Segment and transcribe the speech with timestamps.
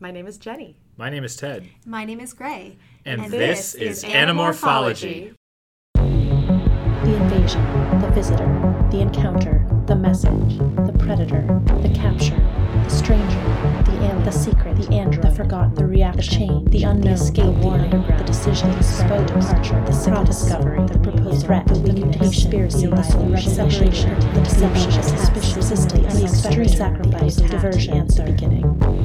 [0.00, 0.76] My name is Jenny.
[0.96, 1.68] My name is Ted.
[1.84, 2.76] My name is Gray.
[3.04, 5.34] And, and this, this, is Animorphology.
[5.96, 7.64] The invasion,
[8.00, 8.46] the visitor,
[8.92, 11.42] the encounter, the message, the predator,
[11.82, 12.38] the capture,
[12.84, 13.42] the stranger,
[13.86, 17.10] the alien, the secret, the android, the forgotten, the reaction, the chain, the unknown, the
[17.10, 21.74] escape, the warning, the decision, the spoke departure, the simple discovery, the proposed threat, the
[21.74, 28.97] limitation, the solution, separation, the deception, the suspicion, the unexpected sacrifice, the diversion, the beginning.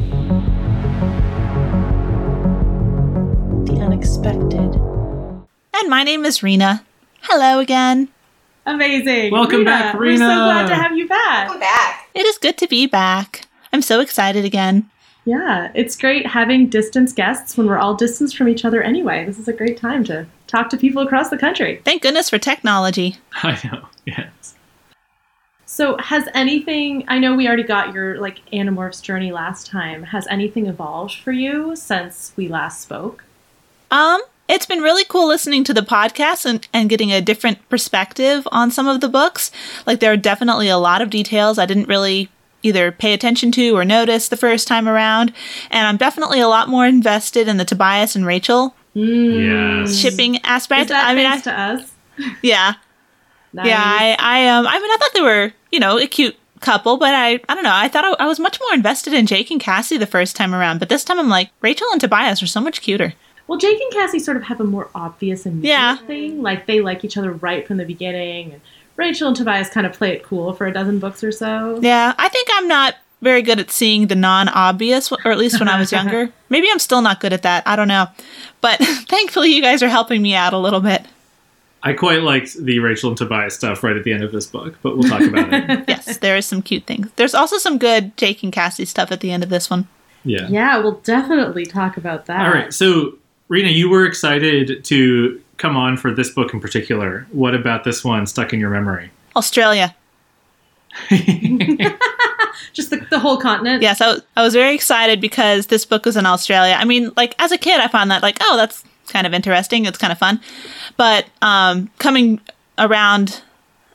[3.83, 4.75] Unexpected.
[5.75, 6.85] And my name is Rena.
[7.21, 8.07] Hello again.
[8.65, 9.31] Amazing.
[9.31, 11.49] Welcome Rena, back, We're so glad to have you back.
[11.49, 12.09] Welcome back.
[12.13, 13.45] It is good to be back.
[13.73, 14.89] I'm so excited again.
[15.25, 19.25] Yeah, it's great having distance guests when we're all distanced from each other anyway.
[19.25, 21.81] This is a great time to talk to people across the country.
[21.83, 23.17] Thank goodness for technology.
[23.43, 23.87] I know.
[24.05, 24.55] Yes.
[25.65, 30.03] So, has anything, I know we already got your like Animorphs journey last time.
[30.03, 33.25] Has anything evolved for you since we last spoke?
[33.93, 38.45] Um, it's been really cool listening to the podcast and, and getting a different perspective
[38.51, 39.51] on some of the books.
[39.85, 42.29] Like, there are definitely a lot of details I didn't really
[42.63, 45.31] either pay attention to or notice the first time around.
[45.69, 49.95] And I'm definitely a lot more invested in the Tobias and Rachel Yes.
[49.95, 50.81] shipping aspect.
[50.83, 51.91] Is that I mean, I, to us?
[52.41, 52.73] yeah,
[53.53, 53.67] Nice.
[53.67, 53.81] yeah.
[53.83, 57.13] I, I, um, I mean, I thought they were, you know, a cute couple, but
[57.13, 57.71] I, I don't know.
[57.73, 60.55] I thought I, I was much more invested in Jake and Cassie the first time
[60.55, 63.13] around, but this time I'm like, Rachel and Tobias are so much cuter.
[63.47, 65.97] Well, Jake and Cassie sort of have a more obvious and Yeah.
[65.97, 66.41] thing.
[66.41, 68.53] Like they like each other right from the beginning.
[68.53, 68.61] And
[68.95, 71.79] Rachel and Tobias kind of play it cool for a dozen books or so.
[71.81, 75.69] Yeah, I think I'm not very good at seeing the non-obvious, or at least when
[75.69, 76.29] I was younger.
[76.49, 77.63] Maybe I'm still not good at that.
[77.65, 78.07] I don't know.
[78.61, 81.05] But thankfully, you guys are helping me out a little bit.
[81.85, 84.75] I quite liked the Rachel and Tobias stuff right at the end of this book,
[84.81, 85.83] but we'll talk about it.
[85.89, 87.09] Yes, there is some cute things.
[87.17, 89.87] There's also some good Jake and Cassie stuff at the end of this one.
[90.23, 90.47] Yeah.
[90.47, 92.45] Yeah, we'll definitely talk about that.
[92.45, 92.73] All right.
[92.73, 93.17] So,
[93.53, 97.27] Rena, you were excited to come on for this book in particular.
[97.31, 99.11] What about this one stuck in your memory?
[99.35, 99.95] Australia.
[102.73, 103.83] Just the, the whole continent.
[103.83, 106.75] Yes, I, was- I was very excited because this book was in Australia.
[106.79, 109.85] I mean, like as a kid, I found that like, oh, that's kind of interesting.
[109.85, 110.41] It's kind of fun.
[110.97, 112.41] But um, coming
[112.79, 113.43] around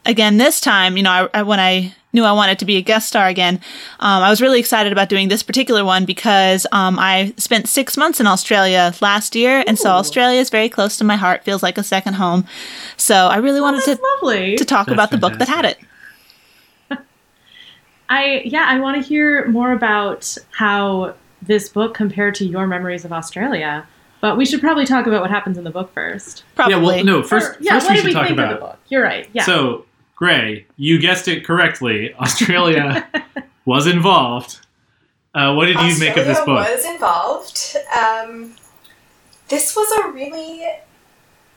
[0.06, 2.82] again this time, you know, I, I, when I knew I wanted to be a
[2.82, 3.56] guest star again,
[4.00, 7.96] um, I was really excited about doing this particular one because um, I spent six
[7.96, 11.44] months in Australia last year, and so Australia is very close to my heart.
[11.44, 12.46] Feels like a second home.
[12.96, 14.56] So I really wanted That's to lovely.
[14.56, 15.78] to talk That's about the book that had it.
[18.08, 23.04] I yeah, I want to hear more about how this book compared to your memories
[23.04, 23.86] of Australia.
[24.20, 26.42] But we should probably talk about what happens in the book first.
[26.56, 26.74] Probably.
[26.74, 26.82] Yeah.
[26.82, 27.22] Well, no.
[27.22, 28.52] First, Or- yeah, first what we did should we talk think about.
[28.54, 28.78] of the book?
[28.88, 29.28] You're right.
[29.32, 29.44] Yeah.
[29.44, 29.84] So,
[30.18, 32.12] Gray, you guessed it correctly.
[32.20, 33.08] Australia
[33.64, 34.58] was involved.
[35.32, 36.48] Uh, what did you Australia make of this book?
[36.58, 37.76] Australia was involved.
[37.96, 38.56] Um,
[39.48, 40.66] this was a really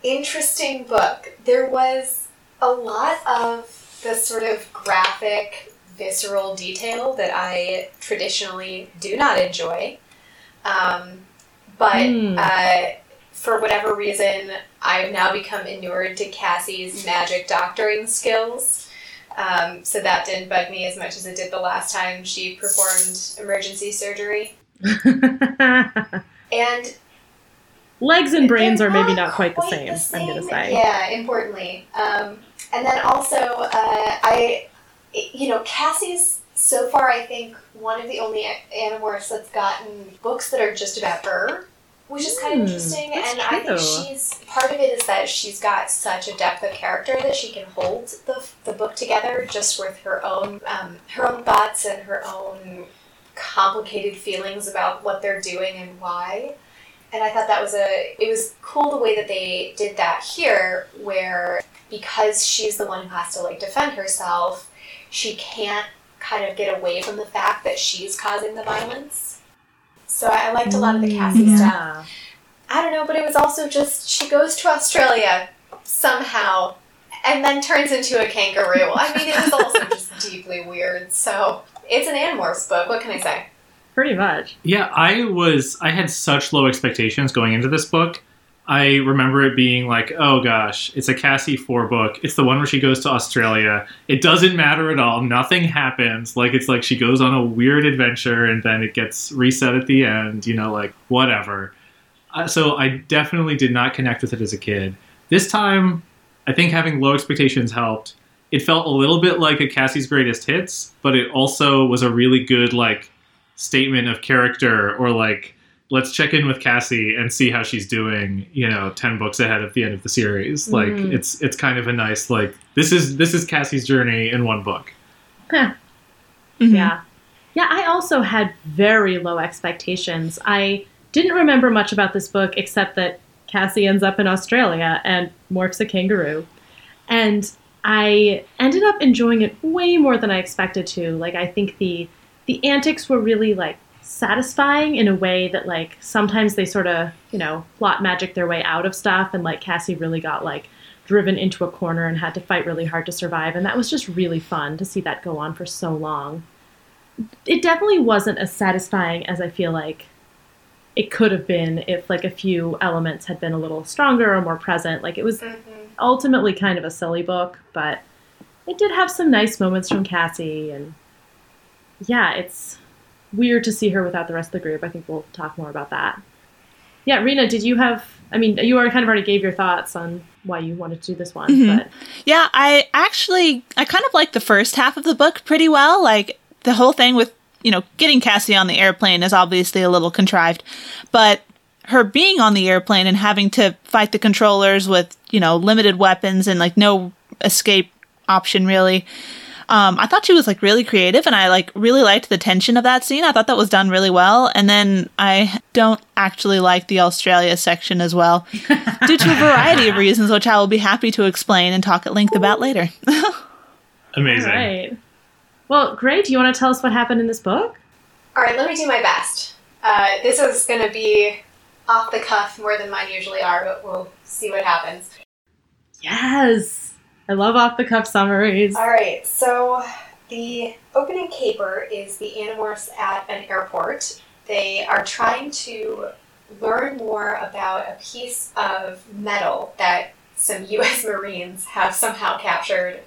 [0.03, 1.31] interesting book.
[1.45, 2.27] There was
[2.61, 9.97] a lot of the sort of graphic, visceral detail that I traditionally do not enjoy.
[10.63, 11.21] Um,
[11.79, 12.35] but Hmm.
[12.37, 12.81] uh,
[13.31, 18.87] for whatever reason, I've now become inured to Cassie's magic doctoring skills.
[19.37, 22.55] Um, so that didn't bug me as much as it did the last time she
[22.55, 24.55] performed emergency surgery.
[26.51, 26.95] And
[27.99, 30.73] Legs and brains they're maybe not quite the quite same, I'm gonna say.
[30.73, 31.87] Yeah, importantly.
[31.93, 32.39] Um,
[32.73, 34.67] and then also, uh, I,
[35.13, 40.49] you know, Cassie's so far, I think, one of the only Animorphs that's gotten books
[40.49, 41.67] that are just about her,
[42.11, 43.11] which is kind of Hmm, interesting.
[43.13, 46.71] And I think she's part of it is that she's got such a depth of
[46.71, 51.27] character that she can hold the, the book together just with her own um, her
[51.31, 52.85] own thoughts and her own
[53.35, 56.53] complicated feelings about what they're doing and why
[57.13, 60.23] and I thought that was a it was cool the way that they did that
[60.23, 64.69] here where because she's the one who has to like defend herself
[65.09, 65.87] she can't
[66.19, 69.30] kind of get away from the fact that she's causing the violence
[70.11, 72.09] so I liked a lot of the Cassie Mm, stuff.
[72.69, 75.49] I don't know but it was also just she goes to Australia
[75.83, 76.75] somehow
[77.25, 81.63] and then turns into a kangaroo I mean it was also just deeply weird so
[81.89, 83.45] it's an Animorphs book what can I say
[83.93, 84.55] Pretty much.
[84.63, 85.77] Yeah, I was.
[85.81, 88.23] I had such low expectations going into this book.
[88.67, 92.19] I remember it being like, oh gosh, it's a Cassie Four book.
[92.23, 93.87] It's the one where she goes to Australia.
[94.07, 95.21] It doesn't matter at all.
[95.21, 96.37] Nothing happens.
[96.37, 99.87] Like it's like she goes on a weird adventure and then it gets reset at
[99.87, 100.45] the end.
[100.45, 101.73] You know, like whatever.
[102.33, 104.95] Uh, so I definitely did not connect with it as a kid.
[105.29, 106.03] This time,
[106.47, 108.15] I think having low expectations helped.
[108.51, 112.11] It felt a little bit like a Cassie's Greatest Hits, but it also was a
[112.11, 113.11] really good like
[113.55, 115.55] statement of character or like
[115.91, 119.61] let's check in with Cassie and see how she's doing, you know, 10 books ahead
[119.61, 120.67] of the end of the series.
[120.69, 121.13] Like Mhm.
[121.13, 124.63] it's it's kind of a nice like this is this is Cassie's journey in one
[124.63, 124.91] book.
[125.51, 125.73] Huh.
[126.59, 126.73] Mhm.
[126.73, 127.01] Yeah.
[127.53, 130.39] Yeah, I also had very low expectations.
[130.45, 135.29] I didn't remember much about this book except that Cassie ends up in Australia and
[135.51, 136.47] morphs a kangaroo.
[137.09, 137.51] And
[137.83, 141.17] I ended up enjoying it way more than I expected to.
[141.17, 142.07] Like I think the
[142.45, 143.75] the antics were really like
[144.11, 148.47] satisfying in a way that like sometimes they sort of, you know, plot magic their
[148.47, 150.69] way out of stuff and like Cassie really got like
[151.05, 153.89] driven into a corner and had to fight really hard to survive and that was
[153.89, 156.43] just really fun to see that go on for so long
[157.45, 160.05] it definitely wasn't as satisfying as I feel like
[160.95, 164.41] it could have been if like a few elements had been a little stronger or
[164.41, 165.03] more present.
[165.03, 165.71] Like it was mm-hmm.
[165.99, 167.99] ultimately kind of a silly book, but
[168.67, 170.93] it did have some nice moments from Cassie and
[172.07, 172.77] yeah, it's
[173.33, 174.83] weird to see her without the rest of the group.
[174.83, 176.21] I think we'll talk more about that.
[177.05, 179.93] Yeah, Rena, did you have I mean, you already kind of already gave your thoughts
[179.95, 181.77] on why you wanted to do this one, Mhm.
[181.77, 181.87] but
[182.25, 186.01] Yeah, I actually I kind of like the first half of the book pretty well.
[186.01, 187.33] Like the whole thing with,
[187.63, 190.63] you know, getting Cassie on the airplane is obviously a little contrived,
[191.11, 191.41] but
[191.85, 195.97] her being on the airplane and having to fight the controllers with, you know, limited
[195.97, 197.11] weapons and like no
[197.43, 197.91] escape
[198.29, 199.05] option really.
[199.71, 202.75] Um, I thought she was like really creative and I like really liked the tension
[202.75, 203.23] of that scene.
[203.23, 204.51] I thought that was done really well.
[204.53, 208.45] And then I don't actually like the Australia section as well
[209.07, 212.05] due to a variety of reasons, which I will be happy to explain and talk
[212.05, 212.89] at length about later.
[214.15, 214.49] Amazing.
[214.51, 214.97] all right.
[215.69, 216.25] Well, great.
[216.25, 217.79] Do you want to tell us what happened in this book?
[218.35, 219.55] All right, let me do my best.
[219.83, 221.39] Uh, this is going to be
[221.87, 225.09] off the cuff more than mine usually are, but we'll see what happens.
[226.01, 226.90] Yes.
[227.31, 228.75] I love off the cuff summaries.
[228.75, 229.81] All right, so
[230.27, 234.21] the opening caper is the Animorphs at an airport.
[234.47, 236.09] They are trying to
[236.59, 241.05] learn more about a piece of metal that some U.S.
[241.05, 242.99] Marines have somehow captured.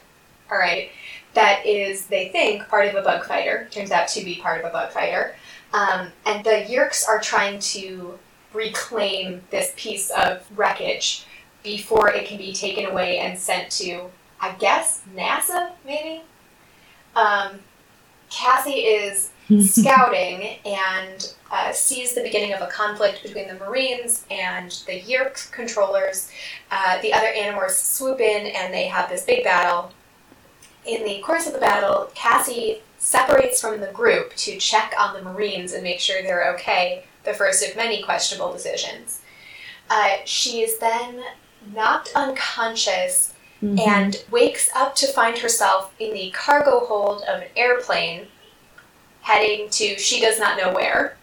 [0.50, 0.88] All right,
[1.34, 3.68] that is, they think, part of a bug fighter.
[3.70, 5.36] Turns out to be part of a bug fighter.
[5.74, 8.18] Um, and the Yeerks are trying to
[8.54, 11.26] reclaim this piece of wreckage
[11.64, 14.10] before it can be taken away and sent to
[14.44, 16.22] I guess NASA, maybe.
[17.16, 17.60] Um,
[18.30, 19.30] Cassie is
[19.60, 25.50] scouting and uh, sees the beginning of a conflict between the Marines and the Yeerk
[25.50, 26.30] controllers.
[26.70, 29.92] Uh, the other Animorphs swoop in and they have this big battle.
[30.84, 35.22] In the course of the battle, Cassie separates from the group to check on the
[35.22, 39.22] Marines and make sure they're okay, the first of many questionable decisions.
[39.88, 41.22] Uh, she is then
[41.72, 43.32] knocked unconscious
[43.62, 43.86] Mhm.
[43.86, 48.28] and wakes up to find herself in the cargo hold of an airplane
[49.22, 51.16] heading to she does not know where.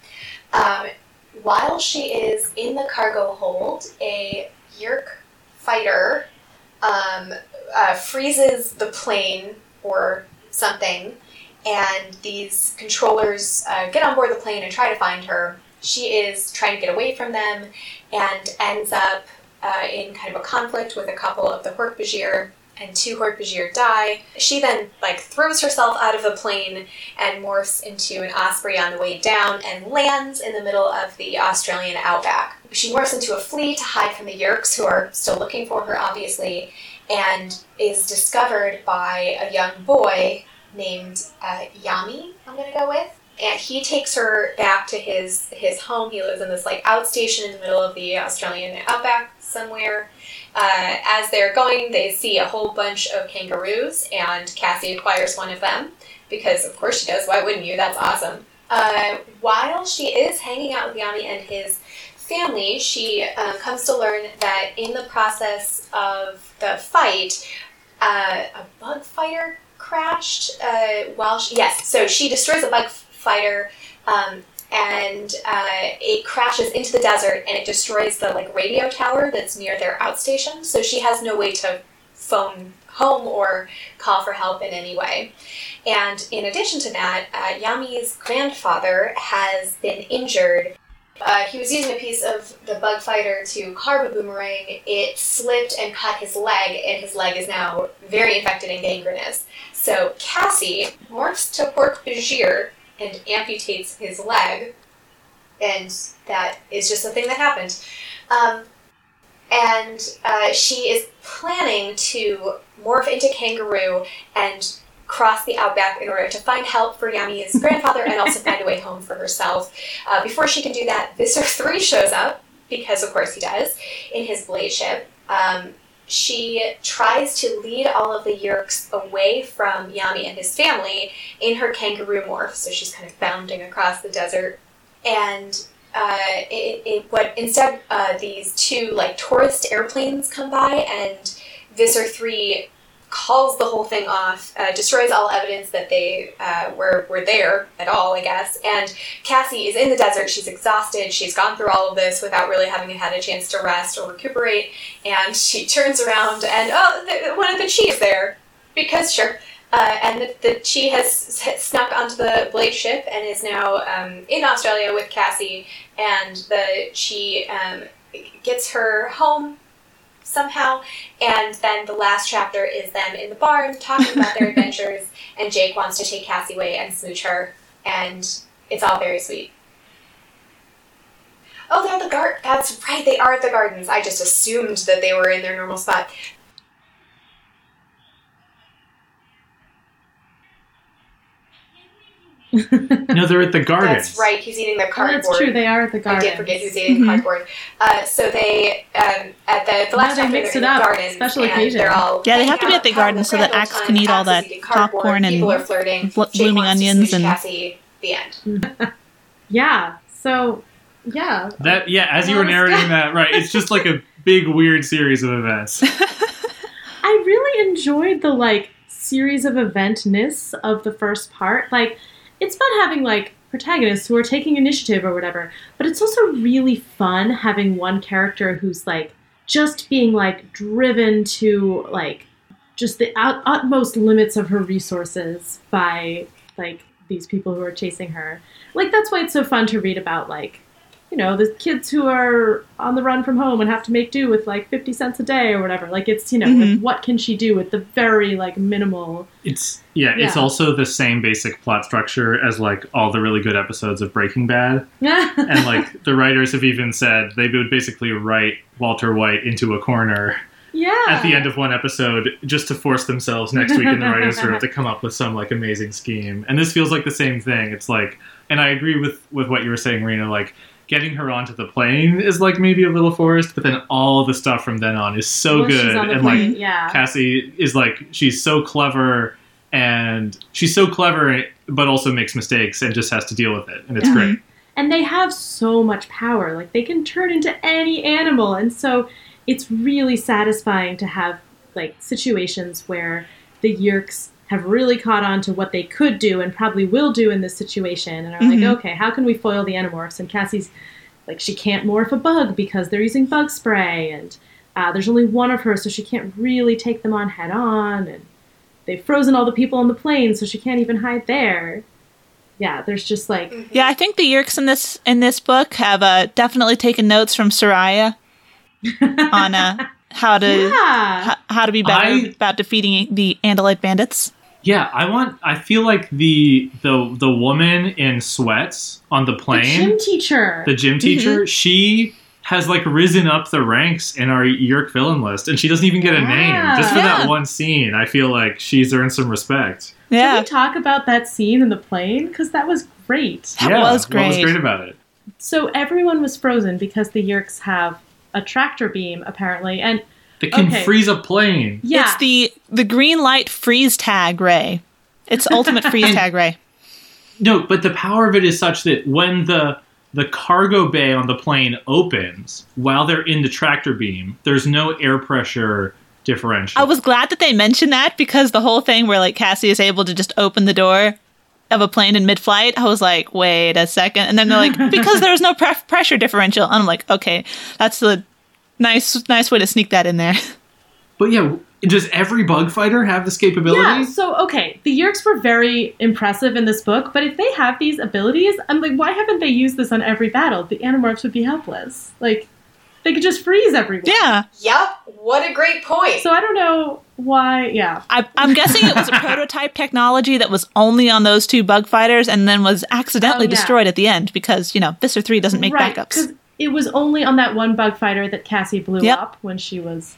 [0.54, 0.88] Um,
[1.44, 4.50] while she is in the cargo hold, a
[4.80, 5.18] Yeerk
[5.60, 6.28] fighter
[6.82, 7.34] um,
[7.76, 11.16] uh, freezes the plane or something,
[11.66, 15.60] and these controllers uh, get on board the plane and try to find her.
[15.82, 17.72] She is trying to get away from them
[18.12, 19.26] and ends up
[19.64, 23.74] uh, in kind of a conflict with a couple of the Hork-Bajir, and two Hork-Bajir
[23.74, 24.22] die.
[24.38, 26.88] She then like throws herself out of the plane
[27.20, 31.16] and morphs into an osprey on the way down and lands in the middle of
[31.18, 32.58] the Australian outback.
[32.72, 35.86] She morphs into a flea to hide from the Yeerks, who are still looking for
[35.86, 36.72] her, obviously,
[37.10, 40.46] and is discovered by a young boy
[40.76, 42.32] named uh, Yami.
[42.48, 46.12] I'm gonna go with and he takes her back to his his home.
[46.12, 50.10] He lives in this like outstation in the middle of the Australian outback somewhere.
[50.56, 55.52] Uh, as they're going, they see a whole bunch of kangaroos, and Cassie acquires one
[55.52, 55.92] of them
[56.30, 57.28] because, of course, she does.
[57.28, 57.78] Why wouldn't you?
[57.78, 58.46] That's awesome.
[58.70, 61.80] Uh, while she is hanging out with Yami and his
[62.16, 67.46] family, she um, comes to learn that in the process of the fight,
[68.00, 73.70] uh, a bug fighter crashed uh, while she, yes, so she destroys a bug fighter
[74.08, 79.30] um, and uh, it crashes into the desert and it destroys the like radio tower
[79.32, 80.64] that's near their outstation.
[80.64, 81.82] So she has no way to
[82.14, 85.34] phone home or call for help in any way.
[85.86, 90.78] And in addition to that, uh, Yami's grandfather has been injured.
[91.20, 94.82] Uh, he was using a piece of the bug fighter to carve a boomerang.
[94.86, 99.46] It slipped and cut his leg, and his leg is now very infected and gangrenous.
[99.74, 102.70] So Cassie morphs to Hork Bajir
[103.00, 104.76] and amputates his leg,
[105.62, 105.94] and
[106.28, 107.84] that is just a thing that happened.
[108.30, 108.64] Um,
[109.52, 114.06] and uh, she is planning to morph into kangaroo
[114.36, 114.76] and
[115.08, 118.66] cross the outback in order to find help for Yami's grandfather and also find a
[118.66, 119.76] way home for herself.
[120.10, 123.78] Uh, before she can do that, Visser 3 shows up, because of course he does,
[124.14, 125.10] in his blade ship.
[125.28, 125.74] Um,
[126.12, 131.56] she tries to lead all of the Yeerks away from Yami and his family in
[131.56, 134.60] her kangaroo morph, so she's kind of bounding across the desert.
[135.06, 135.66] And
[135.96, 136.18] uh,
[136.50, 141.42] it, it, what instead uh, these two like tourist airplanes come by and
[141.78, 142.68] Visser 3
[143.12, 147.68] calls the whole thing off, uh, destroys all evidence that they uh, were, were there
[147.78, 148.58] at all, I guess.
[148.66, 148.92] And
[149.24, 150.30] Cassie is in the desert.
[150.30, 151.14] She's exhausted.
[151.14, 154.12] She's gone through all of this without really having had a chance to rest or
[154.12, 154.72] recuperate.
[155.06, 158.38] And she turns around and, oh, the, one of the Chee is there.
[158.74, 159.40] Because, sure.
[159.74, 164.26] Uh, and the, the Chee has snuck onto the Blade ship and is now um,
[164.30, 165.68] in Australia with Cassie.
[165.98, 167.84] And the Chee um,
[168.44, 169.58] gets her home
[170.32, 170.82] somehow.
[171.22, 175.08] And then the last chapter is them in the barn talking about their adventures,
[175.40, 177.54] and Jake wants to take Cassie away and smooch her,
[177.86, 178.28] and
[178.70, 179.52] it's all very sweet.
[181.70, 182.42] Oh, they're at the garden.
[182.44, 183.88] That's right, they are at the gardens.
[183.88, 186.10] I just assumed that they were in their normal spot.
[192.72, 193.94] no, they're at the garden.
[193.94, 194.40] That's right.
[194.40, 195.24] He's eating their Oh, cardboard.
[195.24, 195.54] that's true.
[195.54, 196.20] They are at the garden.
[196.22, 196.30] I garden.
[196.32, 197.48] did forget he was eating cardboard.
[197.80, 200.70] Uh, so they um, at the, the Now last they chapter mixed they're it in
[200.70, 200.84] the up.
[200.84, 201.14] gardens.
[201.16, 201.78] Special and occasion.
[201.80, 204.10] They're all Yeah, they have to be at the garden so that Ax can eat
[204.10, 206.10] all Ax that is eating cardboard, popcorn and people are flirting.
[206.10, 207.80] blo- Jake blooming onions and- Cassie.
[208.02, 208.76] The end.
[209.50, 209.98] Yeah.
[210.14, 210.64] So,
[211.06, 211.50] yeah.
[211.60, 213.34] That yeah, as you were narrating that, right?
[213.34, 215.84] It's just like a big weird series of events.
[217.04, 221.72] I really enjoyed the like series of eventness of the first part.
[221.72, 221.98] Like,
[222.42, 226.76] it's fun having like protagonists who are taking initiative or whatever, but it's also really
[226.76, 229.14] fun having one character who's like
[229.46, 232.26] just being like driven to like
[232.76, 236.26] just the ut- utmost limits of her resources by
[236.58, 238.42] like these people who are chasing her.
[238.74, 240.62] Like that's why it's so fun to read about like
[241.12, 244.12] you know the kids who are on the run from home and have to make
[244.12, 245.88] do with like 50 cents a day or whatever.
[245.88, 246.76] Like it's you know Mhm.
[246.76, 250.86] like, what can she do with the very like minimal It's yeah, it's also the
[250.86, 254.88] same basic plot structure as like all the really good episodes of Breaking Bad.
[255.02, 259.80] And like the writers have even said they would basically write Walter White into a
[259.80, 260.38] corner
[260.74, 264.06] yeah at the end of one episode just to force themselves next week in the
[264.06, 266.46] writers' room to come up with some like amazing scheme.
[266.48, 267.74] And this feels like the same thing.
[267.74, 268.18] It's like,
[268.50, 270.30] and I agree with with what you were saying, Rena.
[270.32, 270.54] Like
[270.92, 274.34] getting her onto the plane is like maybe a little forced, but then all the
[274.34, 275.96] stuff from then on is so she's good.
[275.96, 279.36] And plane, like yeah Cassie is like she's so clever
[279.72, 283.84] and she's so clever but also makes mistakes and just has to deal with it
[283.88, 284.14] and it's Yeah.
[284.14, 284.40] great
[284.76, 289.08] and they have so much power like they can turn into any animal and so
[289.48, 291.40] it's really satisfying to have
[291.74, 293.26] like situations where
[293.62, 297.32] the yeerks have really caught on to what they could do and probably will do
[297.32, 298.62] in this situation and are Mhm.
[298.64, 300.70] like okay how can we foil the animorphs and cassie's
[301.28, 304.38] like she can't morph a bug because they're using bug spray and
[304.76, 308.08] uh, there's only one of her so she can't really take them on head on
[308.08, 308.26] and
[308.86, 311.84] they've frozen all the people on the plane so she can't even hide there
[312.60, 316.04] yeah there's just like Yeah, I think the Yeerks in this in this book have
[316.04, 318.16] uh, definitely taken notes from Soraya
[319.32, 319.78] on uh,
[320.12, 324.34] how to yeah h- how to be better I- about defeating the Andalite bandits.
[324.64, 329.62] Yeah i want i feel like the the the woman in sweats on the plane,
[329.64, 330.64] The plane gym teacher.
[330.66, 331.00] the gym mm-hmm.
[331.00, 335.68] teacher she has like risen up the ranks in our Yeerk villain list and she
[335.68, 337.18] doesn't even get a name just for Yeah.
[337.20, 341.06] that one scene i feel like she's earned some respect Can Yeah, we talk about
[341.06, 342.28] that scene in the plane?
[342.28, 343.44] Because that was great.
[343.62, 344.44] That yeah was what was great.
[344.44, 344.96] great about it
[345.38, 348.00] So everyone was frozen because the Yeerks have
[348.34, 349.82] a tractor beam, apparently.
[349.82, 350.02] And
[350.42, 350.84] that can Okay.
[350.84, 354.82] freeze a plane yeah, it's the the green light freeze tag ray.
[355.28, 356.58] It's ultimate freeze tag ray.
[357.40, 359.78] No, but the power of it is such that when the
[360.14, 364.92] the cargo bay on the plane opens while they're in the tractor beam, there's no
[364.98, 365.96] air pressure
[366.26, 366.82] differential.
[366.82, 369.80] I was glad that they mentioned that because the whole thing where like Cassie is
[369.80, 371.16] able to just open the door
[371.72, 374.78] of a plane in mid-flight, I was like, wait a second, and then they're like,
[374.92, 377.46] because there's no pre- pressure differential, and I'm like, okay,
[377.80, 378.24] that's the
[378.82, 380.34] nice nice way to sneak that in there.
[381.20, 383.80] But yeah, does every bug fighter have this capability?
[383.84, 384.04] yeah.
[384.06, 388.00] So okay, the Yeerks were very impressive in this book, but if they have these
[388.00, 390.64] abilities, I'm like, why haven't they used this on every battle?
[390.64, 392.12] The Animorphs would be helpless.
[392.20, 392.48] Like,
[393.04, 394.06] they could just freeze everyone.
[394.08, 394.88] yeah, Yep.
[395.18, 396.22] what a great point.
[396.22, 397.68] So I don't know why.
[397.68, 398.02] Yeah.
[398.10, 401.86] I, I'm guessing it was a prototype technology that was only on those two bug
[401.86, 403.56] fighters, and then was accidentally Oh, yeah.
[403.58, 406.36] destroyed at the end because you know Visser Three doesn't make right, backups.
[406.62, 409.20] Because it was only on that one bug fighter that Cassie blew Yep.
[409.20, 410.16] up when she was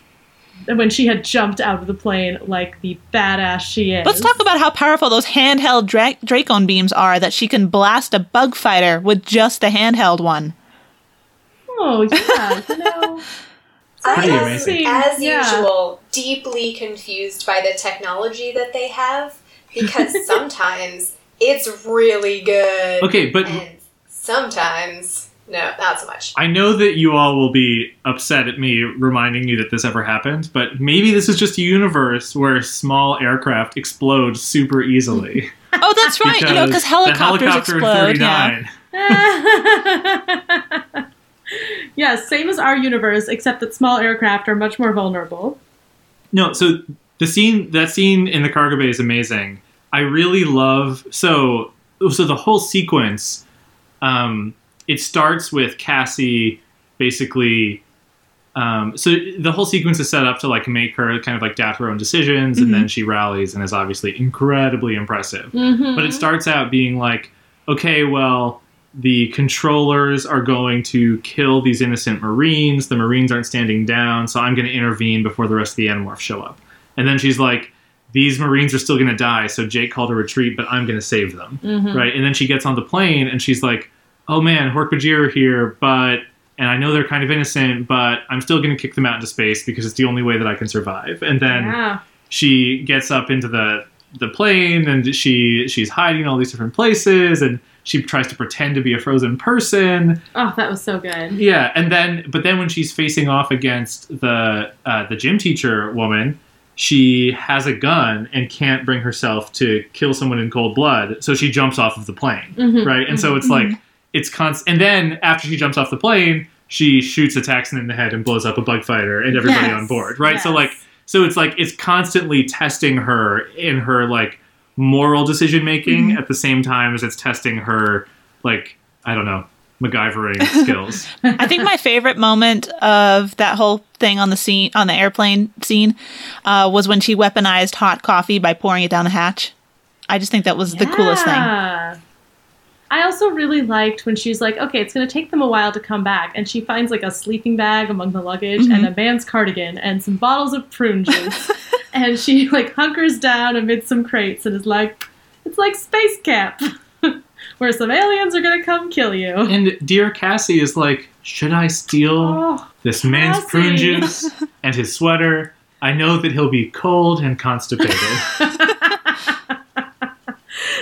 [0.67, 4.05] when she had jumped out of the plane like the badass she is.
[4.05, 8.13] Let's talk about how powerful those handheld dra- Dracon beams are that she can blast
[8.13, 10.53] a bug fighter with just a handheld one.
[11.69, 13.21] Oh yeah, you know.
[14.05, 15.39] I Pretty am, as Yeah.
[15.55, 19.33] usual, deeply confused by the technology that they have
[19.73, 23.01] because sometimes it's really good.
[23.03, 26.33] Okay, but And sometimes, no, not so much.
[26.35, 30.03] I know that you all will be upset at me reminding you that this ever
[30.03, 35.49] happened, but maybe this is just a universe where small aircraft explode super easily.
[35.75, 36.39] Oh, that's right.
[36.39, 38.19] you know, because the helicopters helicopter in explode.
[38.19, 38.67] Yeah.
[38.93, 41.07] 39.
[41.95, 45.57] yeah, same as our universe, except that small aircraft are much more vulnerable.
[46.31, 46.77] No, so
[47.17, 49.63] the scene that scene in the cargo bay is amazing.
[49.91, 51.73] I really love so
[52.11, 53.43] so the whole sequence.
[54.03, 54.53] Um,
[54.87, 56.59] it starts with Cassie
[56.97, 57.83] basically.
[58.55, 61.55] Um, so the whole sequence is set up to like make her kind of like
[61.55, 65.51] doubt her own decisions, and then she rallies and is obviously incredibly impressive.
[65.51, 65.95] Mm-hmm.
[65.95, 67.31] But it starts out being like,
[67.67, 68.61] okay, well,
[68.93, 72.89] the controllers are going to kill these innocent Marines.
[72.89, 75.87] The Marines aren't standing down, so I'm going to intervene before the rest of the
[75.87, 76.59] Animorphs show up.
[76.95, 77.71] And then she's like,
[78.11, 80.99] these Marines are still going to die, so Jake called a retreat, but I'm going
[80.99, 81.59] to save them.
[81.63, 81.97] Mm-hmm.
[81.97, 82.15] Right?
[82.15, 83.89] And then she gets on the plane and she's like,
[84.27, 86.19] oh man, Hork-Bajir are here, but.
[86.59, 89.15] And I know they're kind of innocent, but I'm still going to kick them out
[89.15, 91.23] into space because it's the only way that I can survive.
[91.23, 91.99] And then yeah.
[92.29, 93.85] she gets up into the
[94.19, 98.35] the plane and she she's hiding in all these different places and she tries to
[98.35, 101.31] pretend to be a frozen person Oh, that was so good.
[101.31, 105.91] yeah and then but then when she's facing off against the uh, the gym teacher
[105.93, 106.39] woman
[106.75, 111.33] she has a gun and can't bring herself to kill someone in cold blood so
[111.33, 112.85] she jumps off of the plane Mhm.
[112.85, 113.69] right and so it's like
[114.13, 117.87] it's const and then after she jumps off the plane she shoots a Taxxon in
[117.87, 119.73] the head and blows up a bug fighter and everybody Yes.
[119.73, 120.71] on board right so like
[121.05, 124.39] so it's like it's constantly testing her in her like
[124.77, 126.17] moral decision making Mm-hmm.
[126.17, 128.07] at the same time as it's testing her
[128.43, 129.45] like I don't know
[129.81, 131.07] MacGyvering skills.
[131.23, 135.51] I think my favorite moment of that whole thing on the scene on the airplane
[135.61, 135.95] scene
[136.45, 139.51] uh, was when she weaponized hot coffee by pouring it down the hatch.
[140.07, 141.33] I just think that was the coolest thing.
[142.95, 143.01] Yeah.
[143.01, 145.71] I also really liked when she's like, okay, it's going to take them a while
[145.71, 146.31] to come back.
[146.35, 148.71] And she finds like a sleeping bag among the luggage Mm-hmm.
[148.71, 151.51] and a man's cardigan and some bottles of prune juice.
[151.93, 155.07] and she like hunkers down amid some crates and is like,
[155.45, 156.61] it's like space camp
[157.57, 159.35] where some aliens are going to come kill you.
[159.35, 163.49] and dear Cassie is like, should I steal Oh, this man's Cassie.
[163.49, 164.29] prune juice
[164.63, 165.53] and his sweater?
[165.81, 167.97] I know that he'll be cold and constipated.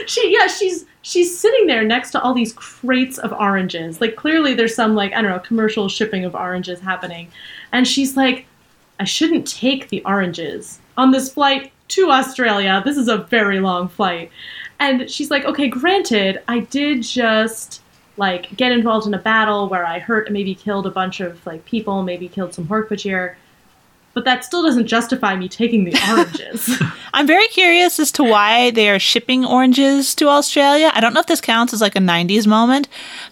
[0.06, 4.00] she yeah she's she's sitting there next to all these crates of oranges.
[4.00, 7.30] Like clearly there's some like i don't know commercial shipping of oranges happening.
[7.72, 8.46] And she's like
[9.00, 12.82] i shouldn't take the oranges on this flight to australia.
[12.86, 14.32] This is a very long flight.
[14.80, 17.82] And she's like okay granted i did just
[18.18, 21.46] like get involved in a battle where i hurt and maybe killed a bunch of
[21.46, 22.90] like people maybe killed some hork
[24.14, 26.82] but that still doesn't justify me taking the oranges
[27.14, 30.92] I'm very curious as to why they are shipping oranges to Australia.
[30.94, 32.88] I don't know if this counts as like a 90s moment,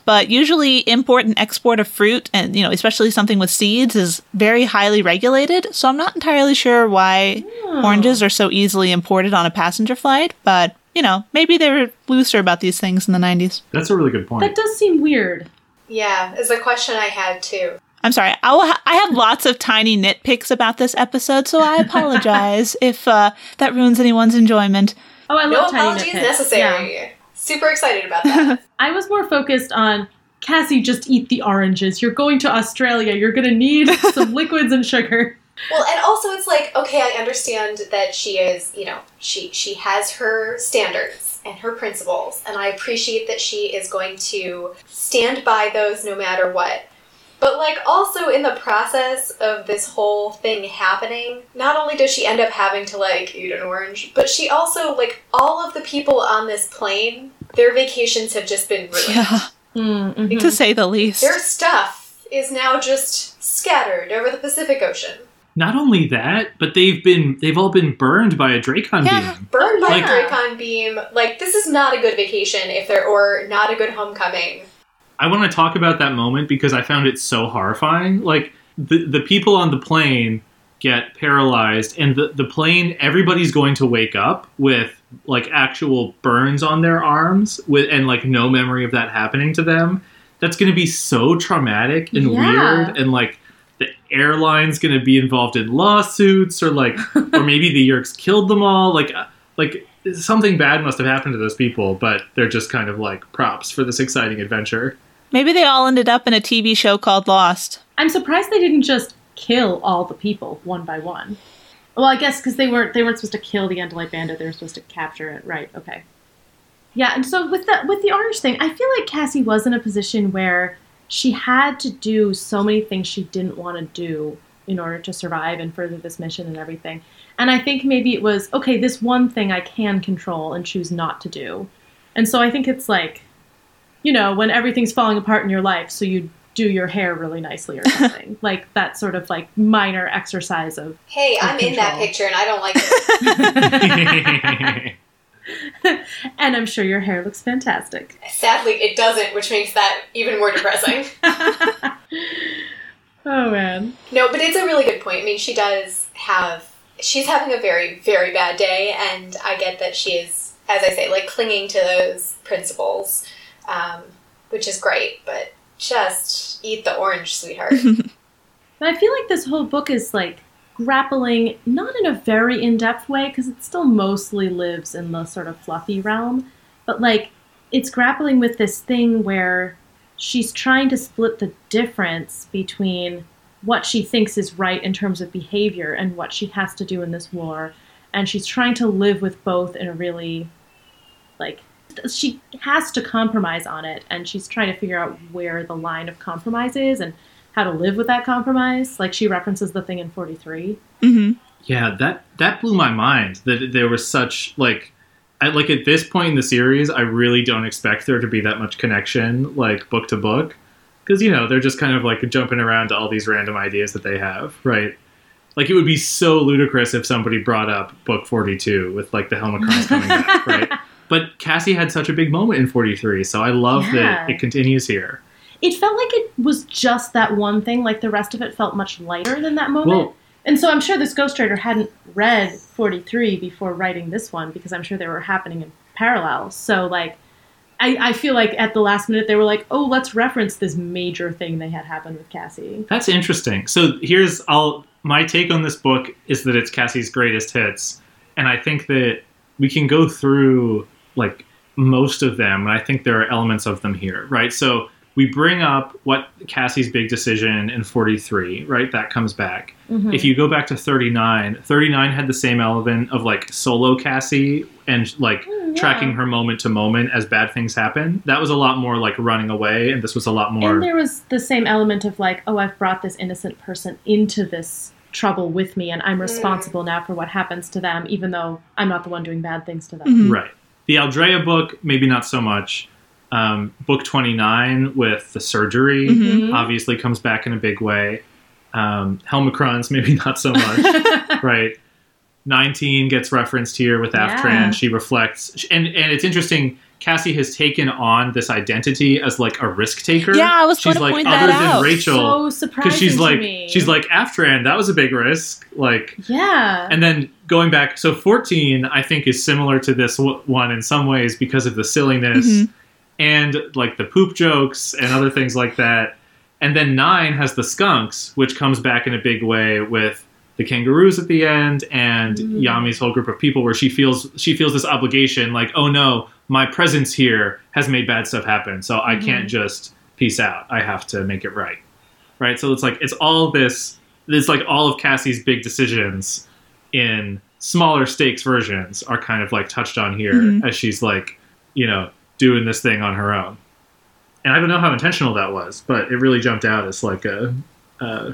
[0.05, 4.21] but usually import and export of fruit and you know, especially something with seeds is
[4.33, 5.73] very highly regulated.
[5.73, 7.85] So I'm not entirely sure why oh.
[7.85, 11.91] oranges are so easily imported on a passenger flight, but you know, maybe they were
[12.07, 13.61] looser about these things in the 90s.
[13.71, 14.41] That's a really good point.
[14.41, 15.49] that does seem weird
[15.87, 17.79] Yeah, is a question I had too.
[18.03, 18.33] I'm sorry.
[18.43, 22.75] I, will ha- I have lots of tiny nitpicks about this episode, so I apologize
[22.81, 24.95] if uh, that ruins anyone's enjoyment.
[25.29, 26.13] Oh, I No love tiny apologies nitpicks.
[26.13, 26.21] Yeah.
[26.21, 27.11] necessary.
[27.33, 28.63] Super excited about that.
[28.79, 30.07] I was more focused on
[30.41, 30.81] Cassie.
[30.81, 32.01] Just eat the oranges.
[32.01, 33.15] You're going to Australia.
[33.15, 35.37] You're going to need some liquids and sugar.
[35.71, 39.73] Well, and also it's like, okay, I understand that she is, you know, she she
[39.75, 45.43] has her standards and her principles, and I appreciate that she is going to stand
[45.43, 46.83] by those no matter what.
[47.39, 52.25] But like also in the process of this whole thing happening, not only does she
[52.25, 55.81] end up having to like eat an orange, but she also like all of the
[55.81, 59.05] people on this plane, their vacations have just been ruined.
[59.09, 59.39] Yeah,
[59.75, 60.37] Mm-hmm.
[60.39, 61.21] to say the least.
[61.21, 65.17] Their stuff is now just scattered over the Pacific Ocean.
[65.55, 69.33] Not only that, but they've been they've all been burned by a Dracon Yeah.
[69.35, 69.47] beam.
[69.51, 70.99] burned by Like- a Dracon beam.
[71.13, 74.61] Like this is not a good vacation if there or not a good homecoming.
[75.19, 78.21] I want to talk about that moment because I found it so horrifying.
[78.21, 80.41] Like the the people on the plane
[80.79, 86.63] get paralyzed and the, the plane everybody's going to wake up with like actual burns
[86.63, 90.01] on their arms with and like no memory of that happening to them.
[90.39, 92.39] That's going to be so traumatic and Yeah.
[92.85, 93.37] weird and like
[93.79, 98.47] the airline's going to be involved in lawsuits or like or maybe the Yeerks killed
[98.47, 99.25] them all like uh,
[99.57, 103.29] like something bad must have happened to those people but they're just kind of like
[103.33, 104.97] props for this exciting adventure
[105.31, 107.79] Maybe they all ended up in a TV show called Lost.
[107.97, 111.37] I'm surprised they didn't just kill all the people one by one.
[111.95, 114.45] Well, I guess because they weren't they weren't supposed to kill the Andalite Bandit, they
[114.45, 115.45] were supposed to capture it.
[115.45, 115.69] Right?
[115.75, 116.03] Okay.
[116.93, 119.73] Yeah, and so with the with the orange thing, I feel like Cassie was in
[119.73, 124.37] a position where she had to do so many things she didn't want to do
[124.67, 127.01] in order to survive and further this mission and everything.
[127.39, 130.91] And I think maybe it was okay, this one thing I can control and choose
[130.91, 131.67] not to do.
[132.15, 133.21] And so I think it's like,
[134.03, 137.41] you know, when everything's falling apart in your life, so you do your hair really
[137.41, 138.37] nicely or something.
[138.41, 142.35] like that sort of like minor exercise of Hey, Of I'm in that picture and
[142.35, 144.95] I don't like it.
[146.37, 148.19] and I'm sure your hair looks fantastic.
[148.29, 151.05] Sadly, it doesn't, which makes that even more depressing.
[153.25, 153.93] Oh man.
[154.11, 155.21] No, but it's a really good point.
[155.21, 156.65] I mean, she does have.
[156.99, 160.89] She's having a very, very bad day, and I get that she is, as I
[160.89, 163.25] say, like clinging to those principles,
[163.69, 164.03] um,
[164.49, 167.73] which is great, but just eat the orange, sweetheart.
[168.79, 170.39] But I feel like this whole book is like
[170.73, 175.47] grappling not in a very in-depth way because it still mostly lives in the sort
[175.47, 176.49] of fluffy realm,
[176.85, 177.31] but like
[177.73, 179.77] it's grappling with this thing where
[180.15, 183.25] she's trying to split the difference between
[183.61, 187.01] what she thinks is right in terms of behavior and what she has to do
[187.01, 187.73] in this war
[188.13, 190.49] and she's trying to live with both in a really
[191.39, 191.59] like
[192.09, 196.07] she has to compromise on it and she's trying to figure out where the line
[196.09, 197.13] of compromise is and
[197.53, 201.31] how to live with that compromise like she references the thing in 43 hmm
[201.65, 204.93] Yeah, that that blew my mind that there was such like
[205.41, 208.41] I like at this point in the series, I really don't expect there to be
[208.41, 210.55] that much connection like book to book
[211.03, 213.93] because you know, they're just kind of like jumping around to all these random ideas
[213.93, 214.97] that they have, right?
[215.55, 219.35] Like it would be so ludicrous if somebody brought up book 42 with like the
[219.35, 220.71] Helmicrons coming back, right?
[221.09, 224.87] But Cassie had such a big moment in 43, so I love that it continues
[224.87, 225.21] here.
[225.61, 228.75] it felt like it was just that one thing like the rest of it felt
[228.77, 233.35] much lighter than that moment Well, and so i'm sure this ghostwriter hadn't read 43
[233.37, 237.17] before writing this one because i'm sure they were happening in parallel so like
[237.81, 240.75] I, I feel like at the last minute they were like, oh, let's reference this
[240.75, 242.85] major thing they had happened with Cassie.
[242.89, 243.67] That's interesting.
[243.67, 248.01] So here's I'll my take on this book is that it's Cassie's greatest hits,
[248.35, 249.21] and I think that
[249.59, 251.45] we can go through like
[251.75, 254.51] most of them, and I think there are elements of them here, right?
[254.51, 258.91] So we bring up what Cassie's big decision in 43, right?
[258.91, 259.73] That comes back.
[259.91, 260.13] Mhm.
[260.13, 264.65] If you go back to 39, 39 had the same element of like solo Cassie
[264.87, 265.79] and like Mm, yeah.
[265.81, 268.21] tracking her moment to moment as bad things happen.
[268.25, 270.73] That was a lot more like running away, and this was a lot more.
[270.75, 274.45] And there was the same element of like, oh, I've brought this innocent person into
[274.45, 278.61] this trouble with me, and I'm responsible now for what happens to them, even though
[278.77, 280.07] I'm not the one doing bad things to them.
[280.07, 280.31] Mhm.
[280.31, 280.51] Right.
[280.89, 282.89] The Aldrea book, maybe not so much.
[283.31, 286.51] Um, book 29 with the surgery Mhm.
[286.51, 288.23] obviously comes back in a big way.
[288.73, 291.43] Um, Helmicrons, maybe not so much.
[291.43, 291.77] right.
[292.47, 294.43] 19 gets referenced here with Aftran.
[294.51, 294.71] Yeah.
[294.71, 295.63] She reflects.
[295.69, 296.79] And, and it's interesting.
[296.99, 300.35] Cassie has taken on this identity as like a risk taker.
[300.35, 301.83] Yeah, I was She's gonna like point other that than out.
[301.83, 303.67] Rachel So surprising because she's to like me.
[303.69, 304.63] she's like Aftran.
[304.63, 305.67] That was a big risk.
[305.75, 306.87] Like yeah.
[306.89, 310.81] and then going back, so 14, I think, is similar to this w- one in
[310.81, 312.69] some ways because of the silliness Mhm.
[313.19, 316.17] and like the poop jokes and other things like that.
[316.61, 320.25] And then 9 has the skunks, which comes back in a big way with
[320.57, 322.61] the kangaroos at the end and Mm.
[322.61, 326.27] Yami's whole group of people where she feels she feels this obligation like oh no
[326.49, 330.81] my presence here has made bad stuff happen so I can't just peace out I
[330.81, 331.77] have to make it right
[332.39, 333.95] right so it's like it's all this
[334.27, 336.45] it's like all of Cassie's big decisions
[336.93, 340.67] in smaller stakes versions are kind of like touched on here Mhm.
[340.67, 341.39] as she's like
[341.73, 343.57] you know doing this thing on her own
[344.45, 347.25] and I don't know how intentional that was but it really jumped out as like
[347.25, 347.53] a,
[347.99, 348.33] a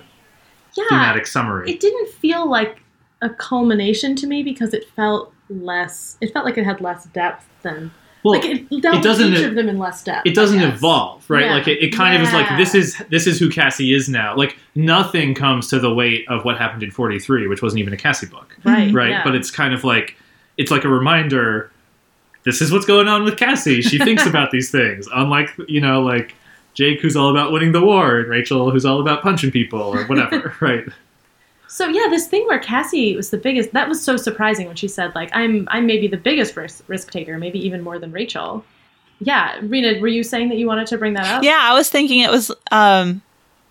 [0.77, 0.83] yeah.
[0.89, 2.81] thematic summary It didn't feel like
[3.21, 6.17] a culmination to me because it felt less.
[6.21, 7.91] It felt like it had less depth than.
[8.25, 10.27] Well like it it doesn't- with each of them in less depth.
[10.27, 11.53] it doesn't evolve right Yeah.
[11.55, 14.35] like it, it kind of is like this is this is who cassie is now
[14.35, 17.97] like nothing comes to the weight of what happened in 43 which wasn't even a
[17.97, 18.87] cassie book Right.
[18.87, 18.97] Mm-hmm.
[18.97, 19.23] right yeah.
[19.23, 20.17] but it's kind of like
[20.57, 21.71] it's like a reminder
[22.43, 26.01] this is what's going on with cassie she thinks about these things unlike you know
[26.01, 26.35] like
[26.73, 30.03] jake who's all about winning the war and rachel who's all about punching people or
[30.05, 30.85] whatever right
[31.67, 33.73] So yeah, this thing where Cassie was the biggest.
[33.73, 37.11] That was so surprising when she said like, "I'm I'm maybe the biggest risk risk
[37.11, 38.63] taker, maybe even more than Rachel."
[39.19, 41.43] Yeah, Rena, were you saying that you wanted to bring that up?
[41.43, 43.21] Yeah, I was thinking it was um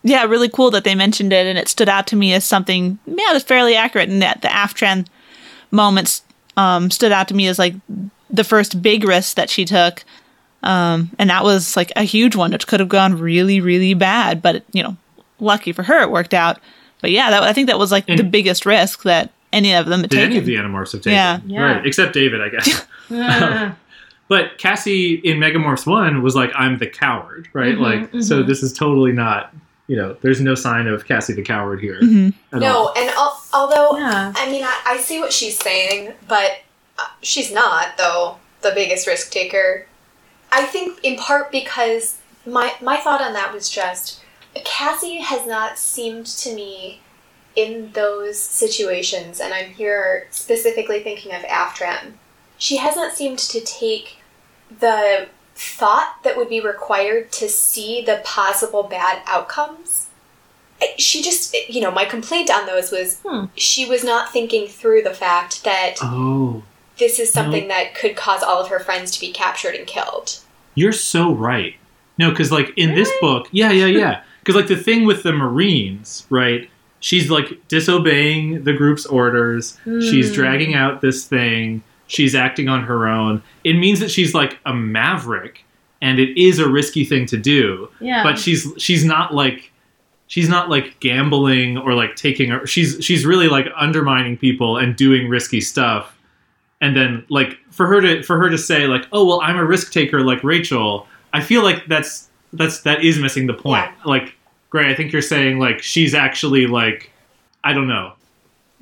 [0.07, 2.99] yeah, really cool that they mentioned it, and it stood out to me as something
[3.07, 5.07] yeah that's fairly accurate, and that the Aftran
[5.71, 6.23] moments
[6.57, 7.75] um, stood out to me as like
[8.31, 10.05] the first big risk that she took,
[10.63, 14.43] um, and that was like a huge one, which could have gone really really bad,
[14.43, 14.97] but you know,
[15.41, 16.59] lucky for her, it worked out.
[17.05, 19.85] But yeah, that, I think that was like And- the biggest risk that any of
[19.85, 20.31] them had Did taken.
[20.31, 21.13] any of the Animorphs have taken?
[21.13, 21.41] Yeah.
[21.45, 21.61] Yeah.
[21.61, 22.87] Right, except David, I guess.
[24.27, 27.75] But Cassie in Megamorphs 1 was like, I'm the coward, right?
[27.77, 28.47] Mhm, like, so mhm.
[28.47, 29.53] this is totally not,
[29.87, 32.33] you know, there's no sign of Cassie the coward here Mhm.
[32.55, 32.95] at No, all.
[32.97, 34.33] and al- although Yeah.
[34.35, 36.53] I mean, I, I see what she's saying, but
[36.99, 39.85] uh, she's not though the biggest risk taker.
[40.51, 44.21] I think in part because my my thought on that was just
[44.65, 47.01] Cassie has not seemed to me
[47.57, 52.13] in those situations, and I'm here specifically thinking of Aftran.
[52.59, 54.19] She hasn't seemed to take
[54.81, 60.09] the thought that would be required to see the possible bad outcomes.
[60.99, 63.45] She just, you know, my complaint on those was Hmm.
[63.57, 66.65] she was not thinking through the fact that Oh,
[66.99, 70.41] this is something that could cause all of her friends to be captured and killed.
[70.75, 71.77] you're so right.
[72.19, 74.23] No, because like in this book, yeah, yeah, yeah.
[74.45, 76.69] Because like the thing with the Marines, right?
[77.01, 79.79] She's like disobeying the group's orders.
[79.85, 80.35] She's Hmm.
[80.35, 81.83] dragging out this thing.
[82.07, 83.43] She's acting on her own.
[83.65, 85.65] It means that she's like a maverick,
[86.03, 87.89] and it is a risky thing to do.
[88.01, 88.23] Yeah.
[88.23, 89.71] But she's she's not like
[90.27, 92.53] she's not like gambling or like taking.
[92.53, 96.17] A, she's she's really like undermining people and doing risky stuff.
[96.81, 99.65] And then like for her to for her to say like, oh well, I'm a
[99.65, 101.07] risk taker like Rachel.
[101.33, 103.91] I feel like that's that's that is missing the point.
[104.05, 104.35] Like,
[104.71, 107.11] Gray, I think you're saying like she's actually like
[107.63, 108.13] I don't know,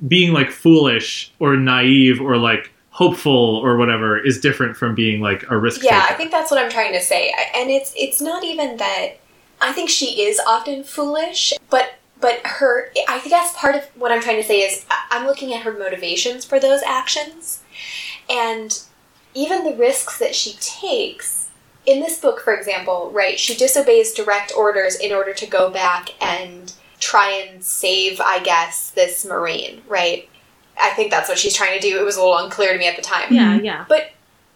[0.07, 5.49] being like foolish or naive or like hopeful or whatever is different from being like
[5.49, 6.13] a risk Yeah, taker.
[6.13, 7.33] I think that's what I'm trying to say.
[7.55, 9.17] And it's it's not even that
[9.61, 14.21] I think she is often foolish, but but her I guess part of what I'm
[14.21, 17.63] trying to say is I'm looking at her motivations for those actions.
[18.29, 18.79] And
[19.33, 21.42] even the risks that she takes
[21.85, 26.09] in this book, for example, right, she disobeys direct orders in order to go back
[26.21, 30.29] and try and save, I guess, this Marine, right?
[30.79, 31.99] I think that's what she's trying to do.
[31.99, 33.33] It was a little unclear to me at the time.
[33.33, 33.65] yeah, mm-hmm.
[33.65, 33.85] yeah.
[33.87, 34.11] But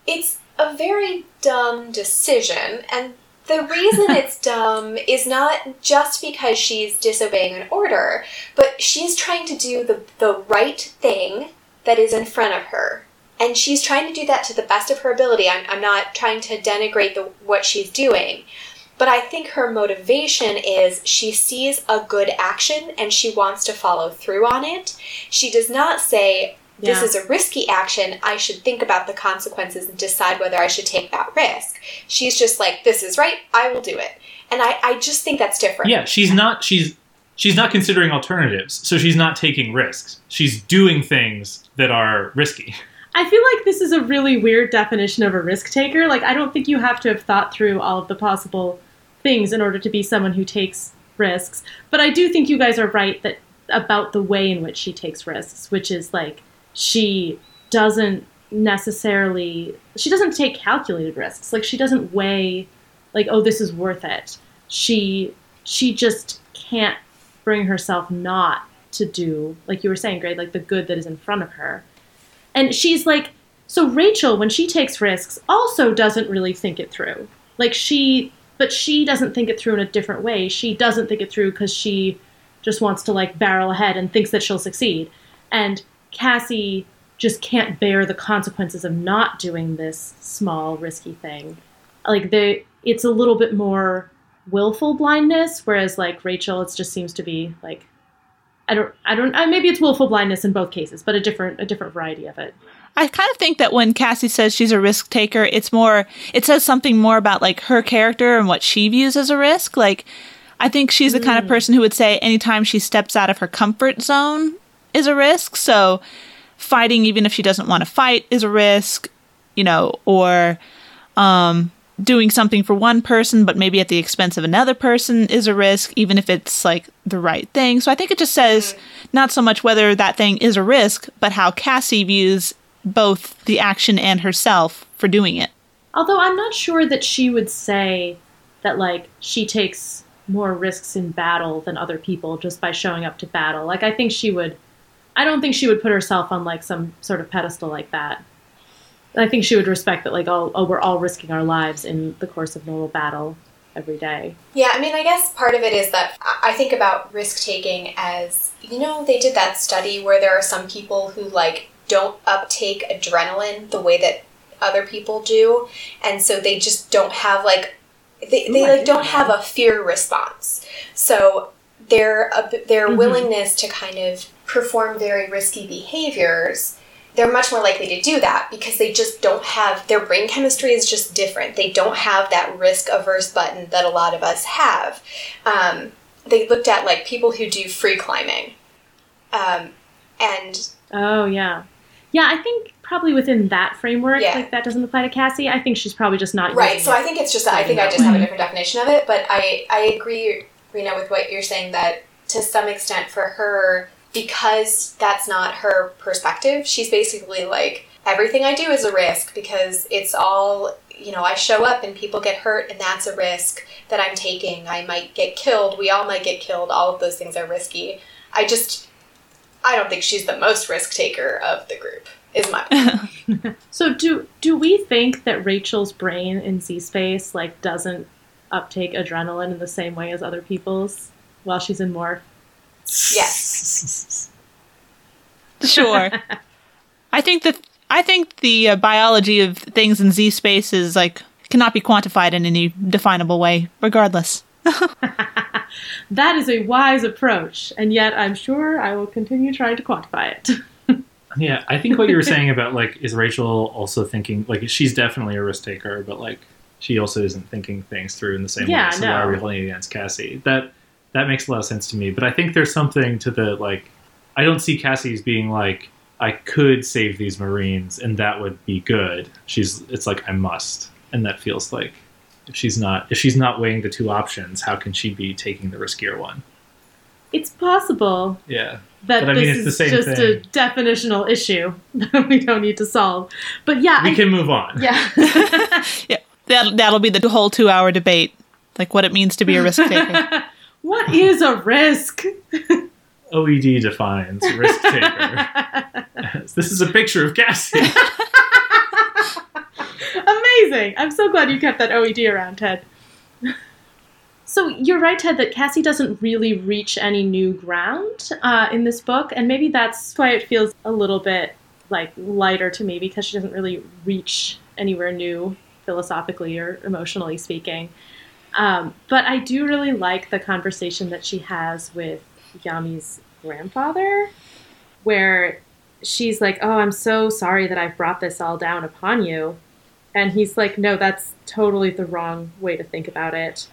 [0.05, 3.13] it's a very dumb decision, and
[3.47, 8.23] the reason it's dumb is not just because she's disobeying an order,
[8.55, 11.49] but she's trying to do the, the right thing
[11.83, 13.05] that is in front of her.
[13.39, 15.47] And she's trying to do that to the best of her ability.
[15.49, 18.43] I'm, I'm not trying to denigrate the, what she's doing.
[18.97, 23.73] But I think her motivation is she sees a good action and she wants to
[23.73, 24.97] follow through on it.
[25.29, 27.03] She does not say, this Yeah.
[27.05, 28.19] is a risky action.
[28.23, 31.79] I should think about the consequences and decide whether I should take that risk.
[32.07, 33.37] She's just like, this is right.
[33.53, 34.13] I will do it.
[34.49, 35.91] And I, I just think that's different.
[35.91, 36.95] Yeah, she's not she's
[37.35, 40.21] she's not considering alternatives, so she's not taking risks.
[40.29, 42.73] She's doing things that are risky.
[43.17, 46.07] I feel like this is a really weird definition of a risk taker.
[46.07, 48.79] Like, I don't think you have to have thought through all of the possible
[49.23, 51.63] things in order to be someone who takes risks.
[51.89, 54.93] But I do think you guys are right that about the way in which she
[54.93, 57.39] takes risks, which is like she
[57.71, 61.51] doesn't necessarily she doesn't take calculated risks.
[61.51, 62.67] Like she doesn't weigh
[63.13, 64.37] like oh this is worth it.
[64.67, 66.99] She she just can't
[67.43, 71.07] bring herself not to do like you were saying, Greg, like the good that is
[71.07, 71.83] in front of her.
[72.57, 73.29] And she's like,
[73.67, 77.27] so Rachel, when she takes risks, also doesn't really think it through.
[77.59, 80.49] Like she, but she doesn't think it through in a different way.
[80.49, 82.19] She doesn't think it through because she
[82.63, 85.11] just wants to like barrel ahead and thinks that she'll succeed.
[85.51, 86.87] And Cassie
[87.19, 91.57] just can't bear the consequences of not doing this small, risky thing.
[92.07, 94.09] Like the, it's a little bit more
[94.49, 97.85] willful blindness, whereas like Rachel, it just seems to be like
[98.69, 101.59] I don't, I don't, uh, maybe it's willful blindness in both cases, but a different,
[101.59, 102.53] a different variety of it.
[102.97, 106.43] I kind of think that when Cassie says she's a risk taker, it's more, it
[106.45, 109.77] says something more about like her character and what she views as a risk.
[109.77, 110.05] Like,
[110.59, 113.37] I think she's the kind of person who would say anytime she steps out of
[113.37, 114.55] her comfort zone
[114.93, 115.55] is a risk.
[115.55, 116.01] So,
[116.57, 119.07] fighting, even if she doesn't want to fight, is a risk,
[119.55, 120.57] you know, or,
[121.15, 125.47] um, doing something for one person, but maybe at the expense of another person is
[125.47, 127.81] a risk, even if it's like the right thing.
[127.81, 129.07] So I think it just says mm-hmm.
[129.13, 132.53] not so much whether that thing is a risk, but how Cassie views
[132.85, 135.49] both the action and herself for doing it.
[135.93, 138.17] Although I'm not sure that she would say
[138.61, 143.17] that like she takes more risks in battle than other people just by showing up
[143.19, 143.65] to battle.
[143.65, 144.57] Like I think she would
[145.15, 148.23] I don't think she would put herself on like some sort of pedestal like that.
[149.17, 152.15] I think she would respect that like oh, oh we're all risking our lives in
[152.19, 153.35] the course of normal battle.
[153.75, 154.33] every day.
[154.55, 157.93] Yeah, I mean, I guess part of it is that I think about risk taking
[157.95, 162.19] as you know, they did that study where there are some people who like don't
[162.25, 164.23] uptake adrenaline the way that
[164.61, 165.67] other people do,
[166.03, 167.75] and so they just don't have like
[168.19, 170.65] they, they Ooh, like don't have a fear response.
[170.95, 171.49] So
[171.89, 172.97] their ab- their Mhm.
[172.97, 176.77] willingness to kind of perform very risky behaviors
[177.17, 180.71] they're much more likely to do that because they just don't have their brain chemistry
[180.71, 181.55] is just different.
[181.55, 185.03] They don't have that risk averse button that a lot of us have.
[185.43, 185.91] Um,
[186.27, 188.53] they looked at like people who do free climbing,
[189.33, 189.71] um,
[190.19, 191.63] and Oh yeah,
[192.11, 192.29] yeah.
[192.31, 194.35] I think probably within that framework, Yeah.
[194.35, 195.49] like that doesn't apply to Cassie.
[195.49, 196.79] I think she's probably just not right.
[196.79, 196.91] So.
[196.91, 199.25] I think it's just I think I just have a different definition of it, but
[199.27, 203.89] I I agree, Rena, with what you're saying that to some extent for her
[204.23, 206.65] because that's not her perspective.
[206.65, 211.23] She's basically like everything I do is a risk because it's all you know.
[211.23, 214.67] I show up and people get hurt, and that's a risk that I'm taking.
[214.67, 215.77] I might get killed.
[215.77, 216.71] We all might get killed.
[216.71, 217.99] All of those things are risky.
[218.33, 218.89] I just
[219.63, 222.07] I don't think she's the most risk taker of the group.
[222.33, 228.07] Is my So do do we think that Rachel's brain in Z space like doesn't
[228.51, 231.11] uptake adrenaline in the same way as other people's
[231.43, 232.21] while she's in morph?
[233.15, 234.29] Yes.
[235.63, 236.11] Sure.
[237.11, 241.23] I think that I think the uh, biology of things in Z space is like
[241.49, 244.43] cannot be quantified in any definable way, regardless.
[246.11, 250.31] That is a wise approach, and yet I'm sure I will continue trying to quantify
[250.37, 250.49] it.
[251.37, 254.93] Yeah, I think what you were saying about like is Rachel also thinking like she's
[254.93, 256.39] definitely a risk taker, but like
[256.79, 258.95] she also isn't thinking things through in the same Yeah, way.
[258.95, 259.11] So no.
[259.11, 260.41] why are we holding it against Cassie?
[260.45, 260.71] That
[261.17, 262.11] that makes a lot of sense to me.
[262.11, 263.89] But I think there's something to the like
[264.35, 268.63] I don't see Cassie as being like I could save these Marines and that would
[268.65, 269.29] be good.
[269.45, 271.93] She's it's like I must, and that feels like
[272.47, 275.69] if she's not if she's not weighing the two options, how can she be taking
[275.71, 276.43] the riskier one?
[277.33, 278.77] It's possible Yeah.
[279.05, 282.39] that But I mean, this it's the is same just a definitional issue that we
[282.39, 283.29] don't need to solve.
[283.65, 284.81] But yeah, We I, can move on.
[284.81, 285.09] yeah.
[286.07, 288.33] Yeah, that that'll be the whole two-hour debate,
[288.79, 290.43] like what it means to be a risk taker.
[290.87, 292.23] what is a risk?
[293.33, 296.05] OED defines risk taker.
[296.55, 297.77] this is a picture of Cassie.
[300.15, 300.93] Amazing.
[300.97, 302.85] I'm so glad you kept that OED around, Ted.
[304.45, 309.01] So you're right, Ted, that Cassie doesn't really reach any new ground uh, in this
[309.01, 311.53] book, and maybe that's why it feels a little bit
[311.89, 317.89] like lighter to me because she doesn't really reach anywhere new philosophically or emotionally speaking.
[318.57, 322.23] Um, but I do really like the conversation that she has with
[322.63, 324.29] Yami's grandfather,
[325.03, 325.61] where
[326.03, 329.57] she's like, "Oh, I'm so sorry that I've brought this all down upon you,"
[330.15, 333.67] and he's like, "No, that's totally the wrong way to think about it."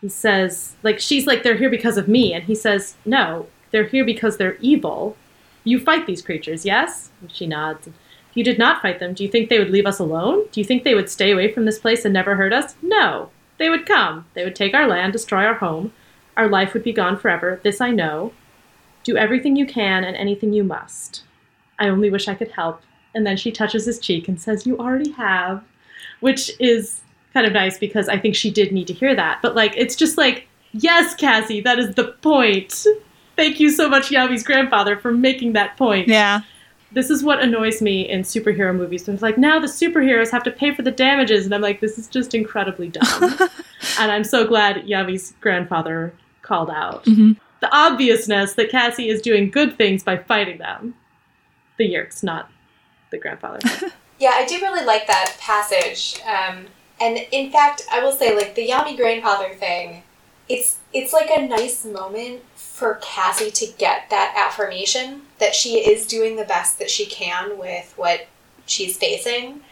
[0.00, 3.84] He says, like, she's like, "They're here because of me," and he says, "No, they're
[3.84, 5.16] here because they're evil.
[5.64, 7.88] You fight these creatures, yes?" And she nods.
[8.34, 10.44] You did not fight them, do you think they would leave us alone?
[10.52, 12.76] Do you think they would stay away from this place and never hurt us?
[12.82, 13.30] No.
[13.58, 14.26] They would come.
[14.34, 15.92] They would take our land, destroy our home.
[16.36, 17.60] Our life would be gone forever.
[17.62, 18.32] This I know.
[19.04, 21.22] Do everything you can and anything you must.
[21.78, 22.82] I only wish I could help.
[23.14, 25.64] And then she touches his cheek and says, You already have.
[26.20, 27.00] Which is
[27.32, 29.40] kind of nice because I think she did need to hear that.
[29.42, 32.84] But like, it's just like, Yes, Cassie, that is the point.
[33.36, 36.40] Thank you so much, Yami's grandfather, for making that point Yeah.
[36.96, 39.06] This is what annoys me in superhero movies.
[39.06, 41.80] When it's like, now the superheroes have to pay for the damages, and I'm like,
[41.82, 43.22] this is just incredibly dumb.
[44.00, 47.36] and I'm so glad Yami's grandfather called out Mhm.
[47.60, 50.94] the obviousness that Cassie is doing good things by fighting them.
[51.76, 52.50] The Yeerks, not
[53.10, 53.60] the grandfather.
[54.18, 56.18] Yeah, I do really like that passage.
[56.24, 60.04] Um, and in fact, I will say, like the Yami grandfather thing,
[60.48, 62.40] it's it's like a nice moment
[62.76, 67.56] for Cassie to get that affirmation that she is doing the best that she can
[67.56, 68.26] with what
[68.66, 69.62] she's facing.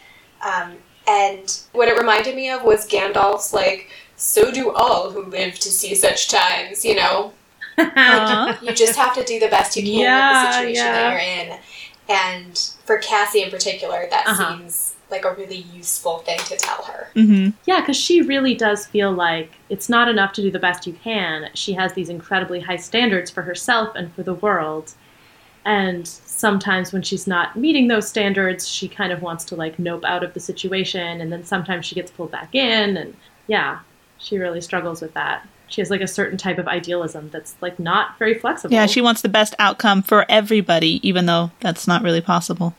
[0.43, 5.59] Um, and what it reminded me of was Gandalf's like, "So do all who live
[5.59, 7.33] to see such times," you know.
[7.77, 8.57] Aw.
[8.63, 10.93] You just have to do the best you can with the situation yeah.
[10.93, 11.59] that you're in.
[12.09, 14.57] And for Cassie in particular, that Uh-huh.
[14.57, 17.07] seems like a really useful thing to tell her.
[17.13, 20.87] hmm Yeah, because she really does feel like it's not enough to do the best
[20.87, 21.49] you can.
[21.53, 24.93] She has these incredibly high standards for herself and for the world.
[25.63, 30.03] And sometimes when she's not meeting those standards, she kind of wants to like nope
[30.05, 31.21] out of the situation.
[31.21, 32.97] And then sometimes she gets pulled back in.
[32.97, 33.15] And
[33.47, 33.79] yeah,
[34.17, 35.47] she really struggles with that.
[35.67, 38.73] She has like a certain type of idealism that's like not very flexible.
[38.73, 42.75] Yeah, she wants the best outcome for everybody, even though that's not really possible.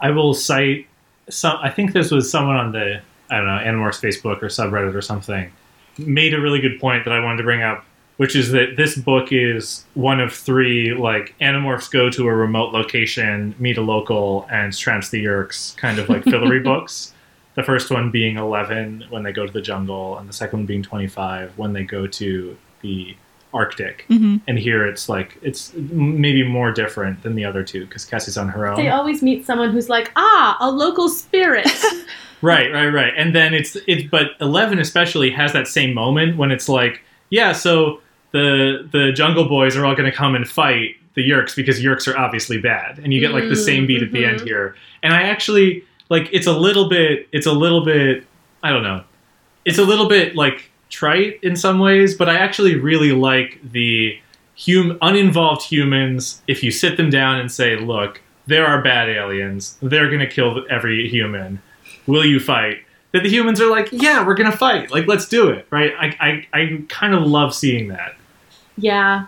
[0.00, 0.86] I will cite
[1.28, 1.58] some.
[1.62, 3.00] I think this was someone on the
[3.30, 5.52] I don't know Animorphs Facebook or subreddit or something
[5.98, 7.84] made a really good point that I wanted to bring up,
[8.16, 12.72] which is that this book is one of three like Animorphs go to a remote
[12.72, 17.12] location, meet a local, and tramps the Yeerks kind of like fillery books.
[17.54, 20.66] The first one being 11 when they go to the jungle, and the second one
[20.66, 23.16] being 25 when they go to the
[23.54, 24.04] Arctic.
[24.10, 24.40] Mhm.
[24.46, 28.48] And here it's like, it's maybe more different than the other two because Cassie's on
[28.48, 28.76] her own.
[28.76, 31.68] They always meet someone who's like, ah, a local spirit.
[32.42, 33.14] Right, right, right.
[33.16, 37.52] And then it's it's but Eleven especially has that same moment when it's like, yeah,
[37.52, 41.80] so the the Jungle Boys are all going to come and fight the Yeerks because
[41.82, 44.44] Yeerks are obviously bad, and you get like the same beat at the end Mhm.
[44.44, 44.76] here.
[45.02, 48.24] And I actually like it's a little bit it's a little bit
[48.62, 49.02] I don't know,
[49.64, 54.18] it's a little bit like trite in some ways, but I actually really like the
[54.58, 56.42] hum- uninvolved humans.
[56.46, 60.28] If you sit them down and say, look, there are bad aliens, they're going to
[60.28, 61.60] kill every human
[62.06, 62.78] will you fight?
[63.12, 64.90] That the humans are like, yeah, we're gonna fight.
[64.90, 65.92] Like, let's do it, right?
[65.98, 68.14] I, I, I kind of love seeing that.
[68.76, 69.26] yeah.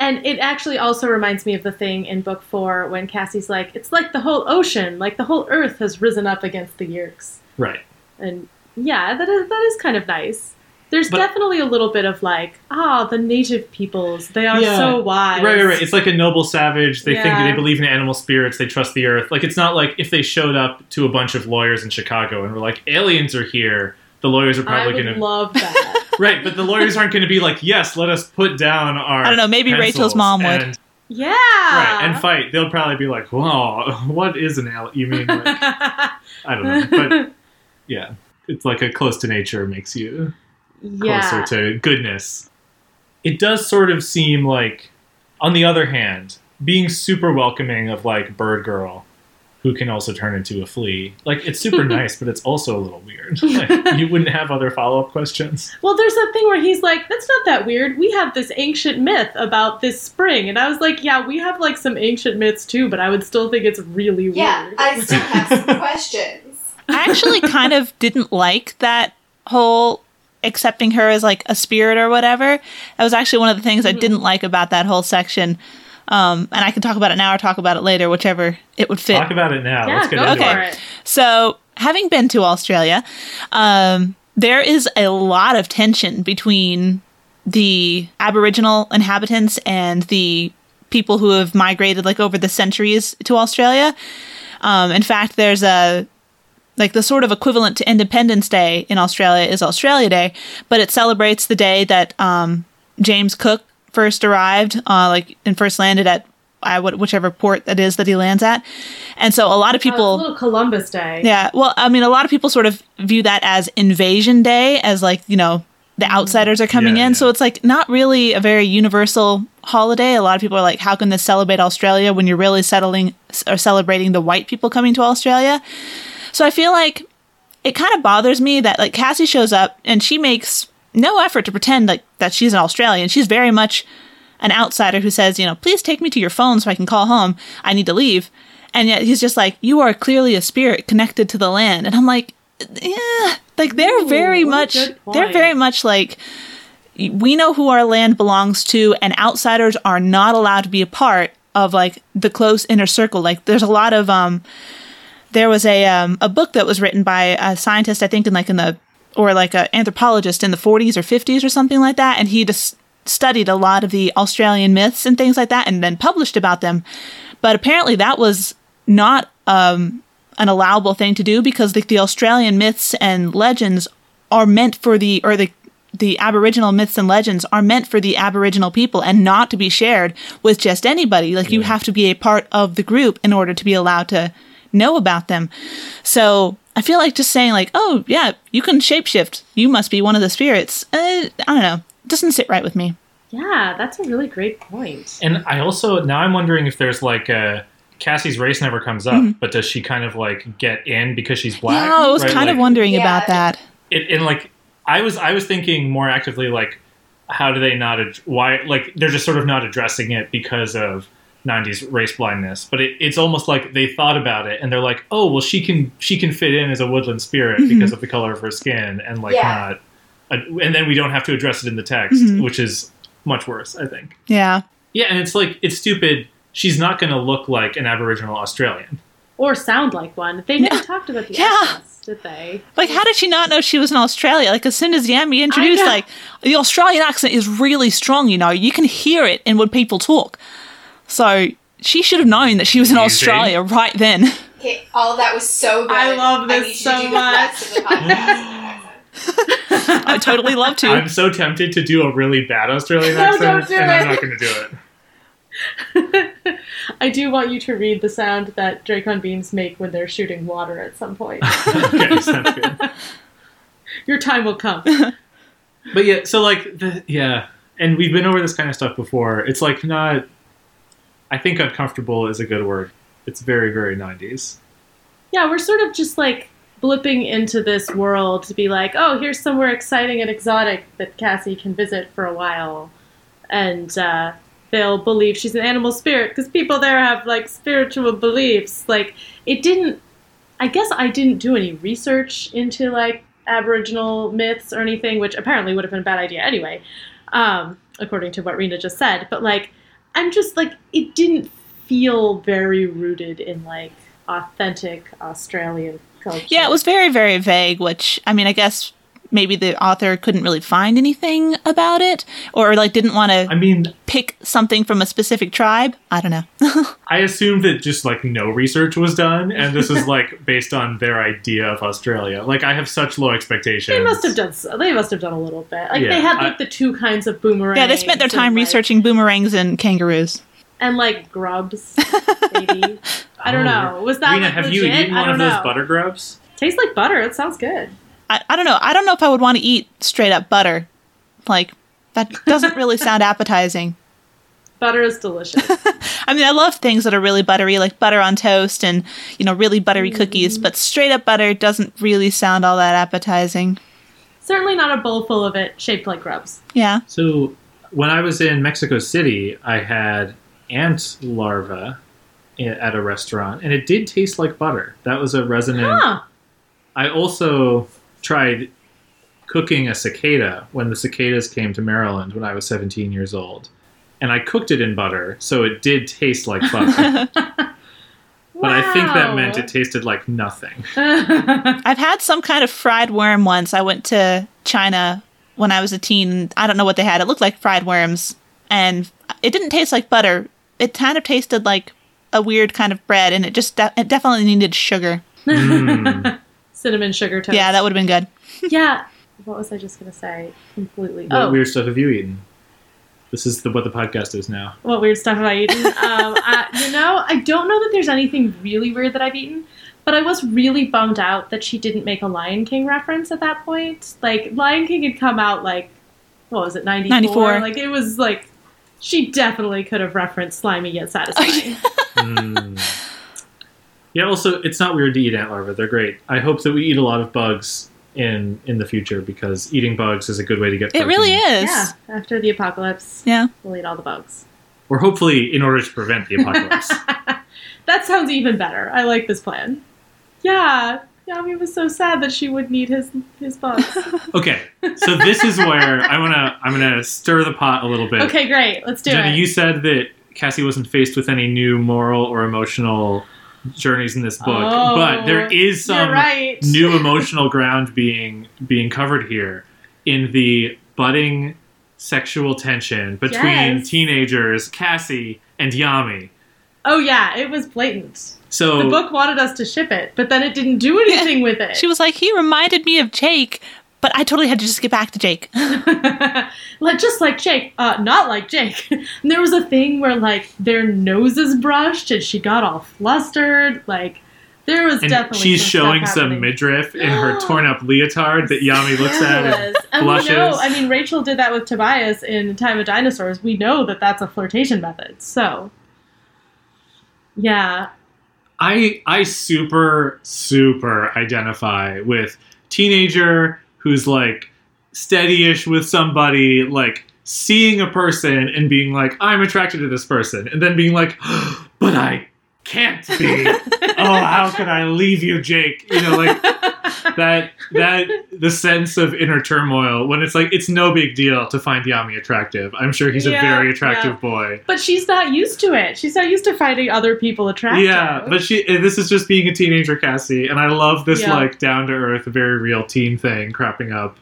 [0.00, 3.74] And it actually also reminds me of the thing in book four when Cassie's like,
[3.74, 7.38] it's like the whole ocean, like the whole earth has risen up against the Yeerks.
[7.56, 7.80] Right.
[8.20, 10.54] And yeah, that is that is kind of nice.
[10.90, 14.76] There's But- definitely a little bit of like, ah, the native peoples, they are Yeah.
[14.76, 15.42] so wise.
[15.42, 15.82] Right, right, right.
[15.82, 17.02] It's like a noble savage.
[17.04, 18.56] They think they believe in animal spirits.
[18.58, 19.30] They trust the earth.
[19.30, 22.44] Like, it's not like if they showed up to a bunch of lawyers in Chicago
[22.44, 23.96] and were like, aliens are here.
[24.20, 26.04] The lawyers are probably going to love that.
[26.18, 29.22] right, but the lawyers aren't going to be like, yes, let us put down our.
[29.24, 30.62] I don't know, maybe Rachel's mom would.
[30.62, 30.78] and-
[31.10, 31.28] yeah.
[31.30, 32.50] right, and fight.
[32.52, 36.10] They'll probably be like, "Whoa, what is an alien?" You mean like I
[36.50, 37.32] don't know, but
[37.86, 38.12] yeah,
[38.46, 40.34] it's like a close to nature makes you
[40.82, 41.28] yeah.
[41.28, 42.50] closer to goodness.
[43.24, 44.90] It does sort of seem like,
[45.40, 49.04] on the other hand, being super welcoming of like Bird Girl,
[49.62, 51.14] who can also turn into a flea.
[51.24, 53.38] Like it's super nice, but it's also a little weird.
[53.58, 55.76] Like, you wouldn't have other follow up questions.
[55.82, 57.98] Well, there's that thing where he's like, "That's not that weird.
[57.98, 61.60] We have this ancient myth about this spring," and I was like, "Yeah, we have
[61.60, 65.00] like some ancient myths too, but I would still think it's really Yeah, weird." I
[65.00, 66.58] still have some questions.
[66.88, 69.12] I actually kind of didn't like that
[69.48, 70.02] whole
[70.44, 72.58] accepting her as like a spirit or whatever.
[72.96, 75.58] That was actually one of the things I didn't like about that whole section.
[76.08, 78.88] Um, and I can talk about it now or talk about it later, whichever it
[78.88, 79.18] would fit.
[79.18, 79.86] Talk about it now.
[79.86, 80.52] yeah, Let's get go into Okay.
[80.54, 80.74] for it.
[80.74, 80.80] it.
[81.04, 83.04] So, having been to Australia,
[83.52, 87.02] um, there is a lot of tension between
[87.44, 90.50] the Aboriginal inhabitants and the
[90.90, 93.94] people who have migrated like over the centuries to Australia.
[94.62, 96.06] Um, in fact, there's a
[96.78, 100.32] like the sort of equivalent to Independence Day in Australia is Australia Day,
[100.68, 102.64] but it celebrates the day that um,
[103.00, 103.62] James Cook
[103.92, 106.26] first arrived, uh, like and first landed at
[106.62, 108.64] uh, what- whichever port that is that he lands at.
[109.16, 110.14] And so a lot of Uh, people.
[110.16, 111.20] it's a little Columbus Day.
[111.24, 114.80] Yeah, well, I mean, a lot of people sort of view that as Invasion Day,
[114.80, 115.64] as like you know
[115.98, 117.12] the outsiders are coming Yeah, in.
[117.12, 117.16] yeah.
[117.18, 120.14] So it's like not really a very universal holiday.
[120.14, 123.14] A lot of people are like, how can this celebrate Australia when you're really settling
[123.48, 125.60] or celebrating the white people coming to Australia?
[126.32, 127.06] So I feel like
[127.64, 131.44] it kind of bothers me that like Cassie shows up and she makes no effort
[131.44, 133.08] to pretend like that she's an Australian.
[133.08, 133.86] She's very much
[134.40, 136.86] an outsider who says, you know, please take me to your phone so I can
[136.86, 137.36] call home.
[137.64, 138.30] I need to leave.
[138.74, 141.86] And yet he's just like, you are clearly a spirit connected to the land.
[141.86, 142.34] And I'm like,
[142.80, 144.74] yeah, like they're Ooh, very much,
[145.12, 146.18] they're very much like,
[146.96, 150.86] we know who our land belongs to, and outsiders are not allowed to be a
[150.86, 153.20] part of like the close inner circle.
[153.20, 154.42] Like there's a lot of um,
[155.32, 158.34] there was a um, a book that was written by a scientist, I think, in
[158.34, 158.76] like in the
[159.16, 162.44] or like an anthropologist in the 40s or 50s or something like that, and he
[162.44, 166.36] just studied a lot of the Australian myths and things like that, and then published
[166.36, 166.84] about them.
[167.40, 168.54] But apparently, that was
[168.86, 170.02] not um,
[170.38, 173.88] an allowable thing to do because the, the Australian myths and legends
[174.30, 175.50] are meant for the or the
[175.92, 179.68] the Aboriginal myths and legends are meant for the Aboriginal people and not to be
[179.68, 181.34] shared with just anybody.
[181.34, 184.08] Like you have to be a part of the group in order to be allowed
[184.08, 184.32] to
[184.72, 185.50] know about them.
[186.02, 189.42] So I feel like just saying like, oh yeah, you can shapeshift.
[189.54, 190.84] You must be one of the spirits.
[190.92, 191.74] Uh, I don't know.
[192.04, 192.94] It doesn't sit right with me.
[193.30, 195.18] Yeah, that's a really great point.
[195.22, 197.66] And I also now I'm wondering if there's like a
[197.98, 201.58] Cassie's race never comes up, but does she kind of like get in because she's
[201.58, 201.84] black?
[201.88, 202.32] yeah, I was right?
[202.32, 203.00] kind of wondering Yeah.
[203.00, 203.58] about that.
[203.90, 204.50] it, and like
[204.86, 206.78] I was I was thinking more actively like
[207.28, 210.74] how do they not ad- why like they're just sort of not addressing it because
[210.76, 211.08] of
[211.46, 215.04] 90s race blindness but it, it's almost like they thought about it and they're like
[215.10, 218.06] oh well she can she can fit in as a woodland spirit because of the
[218.06, 219.76] color of her skin and like Yeah.
[220.30, 222.90] not uh, and then we don't have to address it in the text which is
[223.24, 224.62] much worse I think Yeah.
[224.92, 228.98] yeah and it's like it's stupid she's not going to look like an aboriginal Australian
[229.36, 230.42] or sound like one.
[230.48, 230.80] They never Yeah.
[230.82, 231.48] talked about the Yeah.
[231.62, 232.60] accents, did they?
[232.76, 234.50] Like, how did she not know she was in Australia?
[234.50, 236.06] Like, as soon as Yami introduced, like,
[236.42, 240.00] the Australian accent is really strong, you know, you can hear it in when people
[240.00, 240.40] talk.
[241.08, 241.48] So
[241.80, 244.32] she should have known that she was in You Australia right then.
[244.58, 245.92] Okay, all that was so good.
[245.92, 247.34] I love this need you to so much.
[247.34, 248.78] rest of the podcast.
[250.06, 250.88] I totally love to.
[250.88, 253.94] I'm so tempted to do a really bad Australian No, accent, don't do and it.
[253.94, 254.54] I'm not going to do
[256.04, 256.58] it.
[257.00, 260.46] I do want you to read the sound that Dracon beams make when they're shooting
[260.46, 261.42] water at some point.
[261.66, 262.90] okay, sounds good.
[264.06, 264.82] Your time will come.
[265.94, 267.48] But yeah, so like the yeah,
[267.78, 269.40] and we've been over this kind of stuff before.
[269.40, 270.26] It's like not.
[271.30, 272.90] I think uncomfortable is a good word.
[273.26, 274.56] It's very very 90s.
[275.32, 276.48] Yeah, we're sort of just like
[276.82, 281.56] blipping into this world to be like, oh, here's somewhere exciting and exotic that Cassie
[281.56, 282.90] can visit for a while.
[283.50, 284.32] And uh,
[284.70, 288.88] they'll believe she's an animal spirit because people there have like spiritual beliefs.
[288.88, 289.14] Like,
[289.46, 290.00] it didn't,
[290.60, 295.74] I guess I didn't do any research into like Aboriginal myths or anything, which apparently
[295.74, 296.82] would have been a bad idea anyway,
[297.32, 299.26] um, according to what Rena just said.
[299.30, 299.70] But like,
[300.14, 301.50] I'm just like, it didn't
[301.86, 303.92] feel very rooted in like
[304.28, 306.46] authentic Australian culture.
[306.48, 308.92] Yeah, it was very, very vague, which, I mean, I guess
[309.30, 312.24] maybe the author couldn't really find anything about it
[312.54, 315.94] or, like, didn't want to I mean, pick something from a specific tribe.
[316.10, 316.42] I don't know.
[317.08, 320.98] I assumed that just like no research was done, and this is like based on
[320.98, 322.42] their idea of Australia.
[322.42, 323.96] Like I have such low expectations.
[323.98, 324.52] They must have done.
[324.52, 325.88] So, they must have done a little bit.
[325.90, 327.78] Like Yeah, they had like I- the two kinds of boomerangs.
[327.78, 330.42] yeah, they spent their time and, like- researching boomerangs and kangaroos.
[330.80, 331.96] and like grubs.
[332.52, 332.98] Maybe
[333.40, 334.02] I don't Oh, know.
[334.02, 334.82] Was that Rena, like, have legit?
[334.82, 336.40] you eaten one don't of those butter grubs?
[336.56, 337.20] Tastes like butter.
[337.20, 337.90] It sounds good.
[338.30, 338.78] I, I don't know.
[338.80, 340.88] I don't know if I would want to eat straight up butter.
[341.46, 341.72] Like,
[342.14, 343.96] that doesn't really sound appetizing.
[344.80, 345.64] Butter is delicious.
[346.26, 349.02] I mean, I love things that are really buttery, like butter on toast and,
[349.38, 350.62] you know, really buttery cookies, mm-hmm.
[350.62, 353.78] but straight up butter doesn't really sound all that appetizing.
[354.40, 356.60] Certainly not a bowl full of it shaped like grubs.
[356.74, 357.00] Yeah.
[357.06, 357.56] So
[357.90, 360.34] when I was in Mexico City, I had
[360.70, 361.96] ant larvae
[362.60, 364.96] at a restaurant, and it did taste like butter.
[365.04, 366.00] That was a resonant.
[366.00, 366.20] Huh.
[366.96, 367.88] I also
[368.22, 368.70] tried
[369.46, 373.68] cooking a cicada when the cicadas came to Maryland when I was 17 years old.
[374.20, 377.28] And I cooked it in butter, so it did taste like butter.
[378.60, 380.84] But I think that meant it tasted like nothing.
[380.96, 383.72] I've had some kind of fried worm once.
[383.72, 385.22] I went to China
[385.54, 386.50] when I was a teen.
[386.56, 387.20] I don't know what they had.
[387.20, 388.34] It looked like fried worms,
[388.68, 389.08] and
[389.42, 390.48] it didn't taste like butter.
[390.80, 391.92] It kind of tasted like
[392.32, 395.22] a weird kind of bread, and it just de- it definitely needed sugar.
[395.46, 396.40] Mm.
[396.78, 397.56] Cinnamon sugar toast.
[397.56, 398.26] Yeah, that would have been good.
[398.70, 399.06] Yeah.
[399.44, 400.52] What was I just gonna say?
[400.74, 401.26] Completely.
[401.26, 402.40] What oh, weird stuff have you eaten?
[403.30, 404.74] This is the, what the podcast is now.
[404.82, 405.86] what weird stuff have I eaten?
[405.86, 409.64] um, I, you know, I don't know that there's anything really weird that I've eaten,
[410.04, 413.40] but I was really bummed out that she didn't make a Lion King reference at
[413.40, 414.14] that point.
[414.22, 415.90] Like, Lion King had come out, like,
[416.48, 417.20] what was it, 94?
[417.20, 417.60] 94.
[417.60, 418.50] Like, it was like,
[418.98, 421.76] she definitely could have referenced Slimy Yet Satisfying.
[422.18, 422.76] Mm.
[424.14, 425.74] Yeah, also, it's not weird to eat ant larvae.
[425.74, 426.18] They're great.
[426.28, 429.94] I hope that we eat a lot of bugs in in the future because eating
[429.96, 431.64] bugs is a good way to get It really is.
[431.64, 433.48] yeah, after the apocalypse, Yeah.
[433.62, 434.44] we'll eat all the bugs.
[434.88, 436.92] Or hopefully, in order to prevent the apocalypse.
[437.86, 438.90] That sounds even better.
[438.92, 439.82] I like this plan.
[440.42, 443.86] Yeah, Yami was so sad that she would need his his bugs.
[444.34, 444.60] okay,
[444.96, 448.20] so this is where I wanna I'm gonna stir the pot a little bit.
[448.22, 448.86] okay, great.
[448.86, 449.38] Let's do Jenny, it.
[449.38, 453.24] you said that Cassie wasn't faced with any new moral or emotional
[453.74, 456.62] journeys in this book, Oh, but there is some right.
[456.64, 459.64] new emotional ground being being covered here
[460.06, 461.56] in the budding
[461.96, 463.88] sexual tension between Yes.
[463.88, 466.30] teenagers Cassie and Yami.
[466.84, 468.34] Oh yeah, it was blatant.
[468.50, 471.60] So The book wanted us to ship it, but then it didn't do anything with
[471.60, 471.76] it.
[471.76, 473.60] She was like, he reminded me of Jake,
[474.00, 475.50] but I totally had to just get back to Jake.
[476.80, 478.90] like just like Jake, uh, not like Jake.
[478.90, 483.82] and there was a thing where like their noses brushed, and she got all flustered.
[483.86, 484.20] Like
[484.66, 488.48] there was and definitely she's some showing stuff some midriff in her torn up leotard
[488.48, 489.86] that Yami looks at and Yes.
[489.92, 490.28] And we blushes.
[490.28, 493.42] know, I mean, Rachel did that with Tobias in Time of Dinosaurs.
[493.42, 495.20] We know that that's a flirtation method.
[495.22, 495.70] So,
[497.36, 497.88] yeah,
[498.60, 502.36] I I super super identify with
[502.68, 504.50] teenager who's like
[504.92, 510.48] steady-ish with somebody like seeing a person and being like I'm attracted to this person
[510.48, 511.18] and then being like
[511.78, 512.28] but I
[512.64, 513.46] can't be.
[513.82, 515.86] oh, how can I leave you, Jake?
[515.90, 516.36] You know, like
[517.16, 521.58] that that the sense of inner turmoil when it's like it's no big deal to
[521.58, 522.74] find Yami attractive.
[522.78, 524.20] I'm sure he's Yeah, a very attractive yeah.
[524.20, 524.60] boy.
[524.66, 525.96] But she's not used to it.
[525.98, 527.84] She's not used to finding other people attractive.
[527.84, 531.34] Yeah, but she this is just being a teenager, Cassie, and I love this Yeah.
[531.34, 534.16] like down to earth, very real teen thing cropping up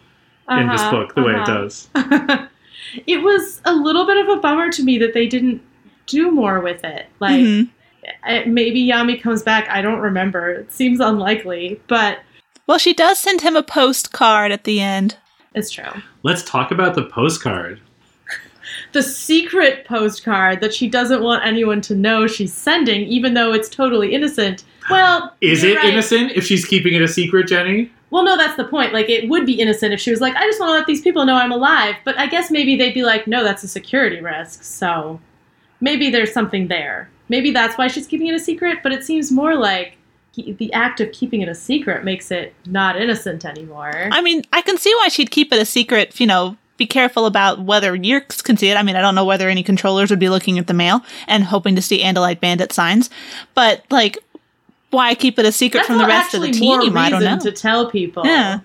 [0.50, 1.62] in this Uh-huh, book the way it uh-huh.
[1.62, 1.88] does.
[3.06, 5.60] it was a little bit of a bummer to me that they didn't
[6.06, 7.06] do more with it.
[7.18, 7.68] Like Mhm.
[8.24, 9.68] eh, maybe Yami comes back.
[9.68, 10.50] I don't remember.
[10.50, 12.18] It seems unlikely, but
[12.66, 15.16] Well, she does send him a postcard at the end.
[15.54, 16.02] it's true.
[16.22, 17.80] Let's talk about the postcard.
[18.92, 23.68] The secret postcard that she doesn't want anyone to know she's sending, even though it's
[23.68, 24.64] totally innocent.
[24.90, 25.86] Well, Is it right.
[25.86, 27.90] innocent if she's keeping it a secret, Jenny?
[28.10, 28.92] Well, no, that's the point.
[28.92, 31.00] Like, it would be innocent if she was like, I just want to let these
[31.00, 31.94] people know I'm alive.
[32.04, 34.62] But I guess maybe they'd be like, no, that's a security risk.
[34.64, 35.20] So
[35.80, 37.08] maybe there's something there.
[37.28, 38.78] Maybe that's why she's keeping it a secret.
[38.82, 39.95] But it seems more like he-
[40.36, 44.08] the act of keeping it a secret makes it not innocent anymore.
[44.12, 47.26] I mean, I can see why she'd keep it a secret, you know, be careful
[47.26, 48.76] about whether Yeerks can see it.
[48.76, 51.44] I mean, I don't know whether any controllers would be looking at the mail and
[51.44, 53.08] hoping to see Andalite Bandit signs,
[53.54, 54.18] but like,
[54.90, 56.96] why keep it a secret That's from the rest of the actually more team?
[56.96, 57.44] I don't reason know.
[57.44, 58.26] to tell people.
[58.26, 58.60] Yeah.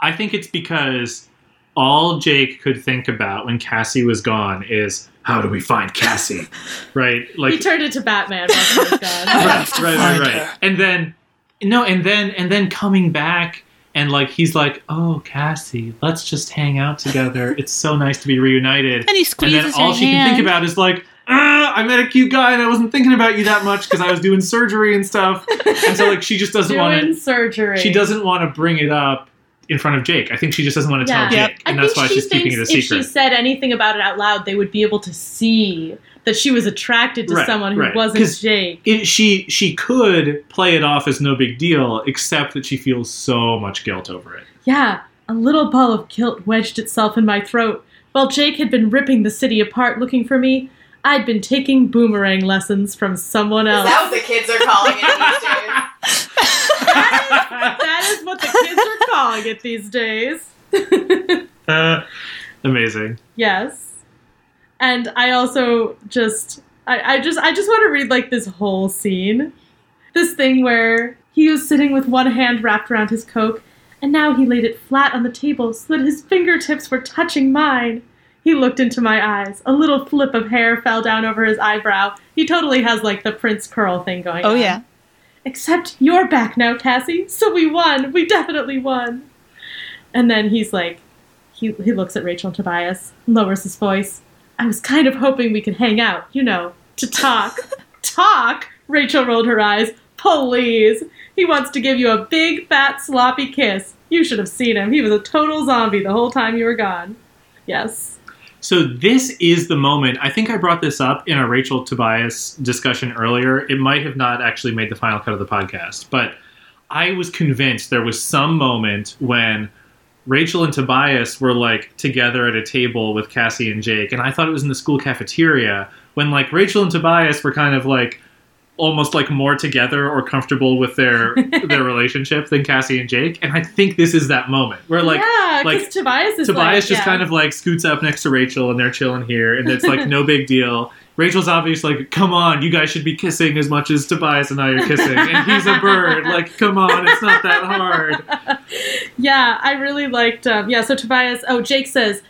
[0.00, 1.28] I think it's because
[1.76, 6.48] all Jake could think about when Cassie was gone is how do we find Cassie?
[6.94, 7.26] right?
[7.38, 8.48] Like he turned into Batman.
[8.48, 9.00] once he was gone.
[9.00, 10.58] right, right, right, right.
[10.62, 11.14] And then
[11.62, 13.64] no, and then and then coming back
[13.94, 17.54] and like he's like, "Oh, Cassie, let's just hang out together.
[17.58, 20.34] It's so nice to be reunited." And he squeezes And then all your she can
[20.34, 23.38] think about is like, ah, I met a cute guy and I wasn't thinking about
[23.38, 25.46] you that much because I was doing surgery and stuff.
[25.86, 27.78] And so like she just doesn't want Doing to surgery.
[27.78, 29.29] she doesn't want to bring it up
[29.70, 30.30] in front of Jake.
[30.32, 31.28] I think she just doesn't want to Yeah.
[31.28, 31.50] tell Yep.
[31.50, 32.78] Jake, I and that's why she she's keeping it a secret.
[33.00, 36.36] If she said anything about it out loud, they would be able to see that
[36.36, 37.94] she was attracted to Right, someone who right.
[37.94, 38.80] wasn't Jake.
[38.84, 43.08] It, she she could play it off as no big deal, except that she feels
[43.10, 44.44] so much guilt over it.
[44.64, 47.84] Yeah, a little ball of guilt wedged itself in my throat.
[48.12, 50.68] While Jake had been ripping the city apart looking for me,
[51.04, 53.88] I'd been taking boomerang lessons from someone Is else.
[53.88, 55.82] that what the kids are calling it these days?
[56.92, 60.50] That is what the kids are calling it these days.
[61.68, 62.04] Uh,
[62.64, 63.16] amazing.
[63.36, 63.92] Yes.
[64.80, 68.88] And I also just I, I just I just want to read like this whole
[68.88, 69.52] scene.
[70.14, 73.62] This thing where he was sitting with one hand wrapped around his coke,
[74.02, 77.52] and now he laid it flat on the table so that his fingertips were touching
[77.52, 78.02] mine.
[78.42, 79.62] He looked into my eyes.
[79.64, 82.16] A little flip of hair fell down over his eyebrow.
[82.34, 84.58] He totally has like the Prince curl thing going Oh on.
[84.58, 84.80] yeah.
[85.44, 87.28] Except you're back now, Cassie.
[87.28, 88.12] So we won.
[88.12, 89.28] We definitely won.
[90.12, 91.00] And then he's like,
[91.52, 94.20] he, he looks at Rachel and Tobias, lowers his voice.
[94.58, 97.58] I was kind of hoping we could hang out, you know, to talk.
[98.02, 98.68] talk?
[98.88, 99.90] Rachel rolled her eyes.
[100.16, 101.02] Please.
[101.36, 103.94] He wants to give you a big, fat, sloppy kiss.
[104.10, 104.92] You should have seen him.
[104.92, 107.16] He was a total zombie the whole time you were gone.
[107.66, 108.18] Yes.
[108.60, 110.18] So this is the moment.
[110.20, 113.60] I think I brought this up in a Rachel Tobias discussion earlier.
[113.70, 116.34] It might have not actually made the final cut of the podcast, but
[116.90, 119.70] I was convinced there was some moment when
[120.26, 124.30] Rachel and Tobias were like together at a table with Cassie and Jake, and I
[124.30, 127.86] thought it was in the school cafeteria when like Rachel and Tobias were kind of
[127.86, 128.20] like
[128.80, 131.34] almost like more together or comfortable with their
[131.68, 133.38] their relationship than Cassie and Jake.
[133.42, 136.88] And I think this is that moment where like yeah, like, Tobias is Tobias like,
[136.88, 137.04] just yeah.
[137.04, 140.08] kind of like scoots up next to Rachel and they're chilling here and it's like
[140.08, 140.92] no big deal.
[141.16, 144.58] Rachel's obviously like, come on, you guys should be kissing as much as Tobias and
[144.58, 145.18] I are kissing.
[145.18, 146.24] And he's a bird.
[146.24, 148.58] Like, come on, it's not that hard.
[149.18, 150.46] Yeah, I really liked.
[150.46, 151.44] Um, yeah, so Tobias.
[151.48, 152.22] Oh, Jake says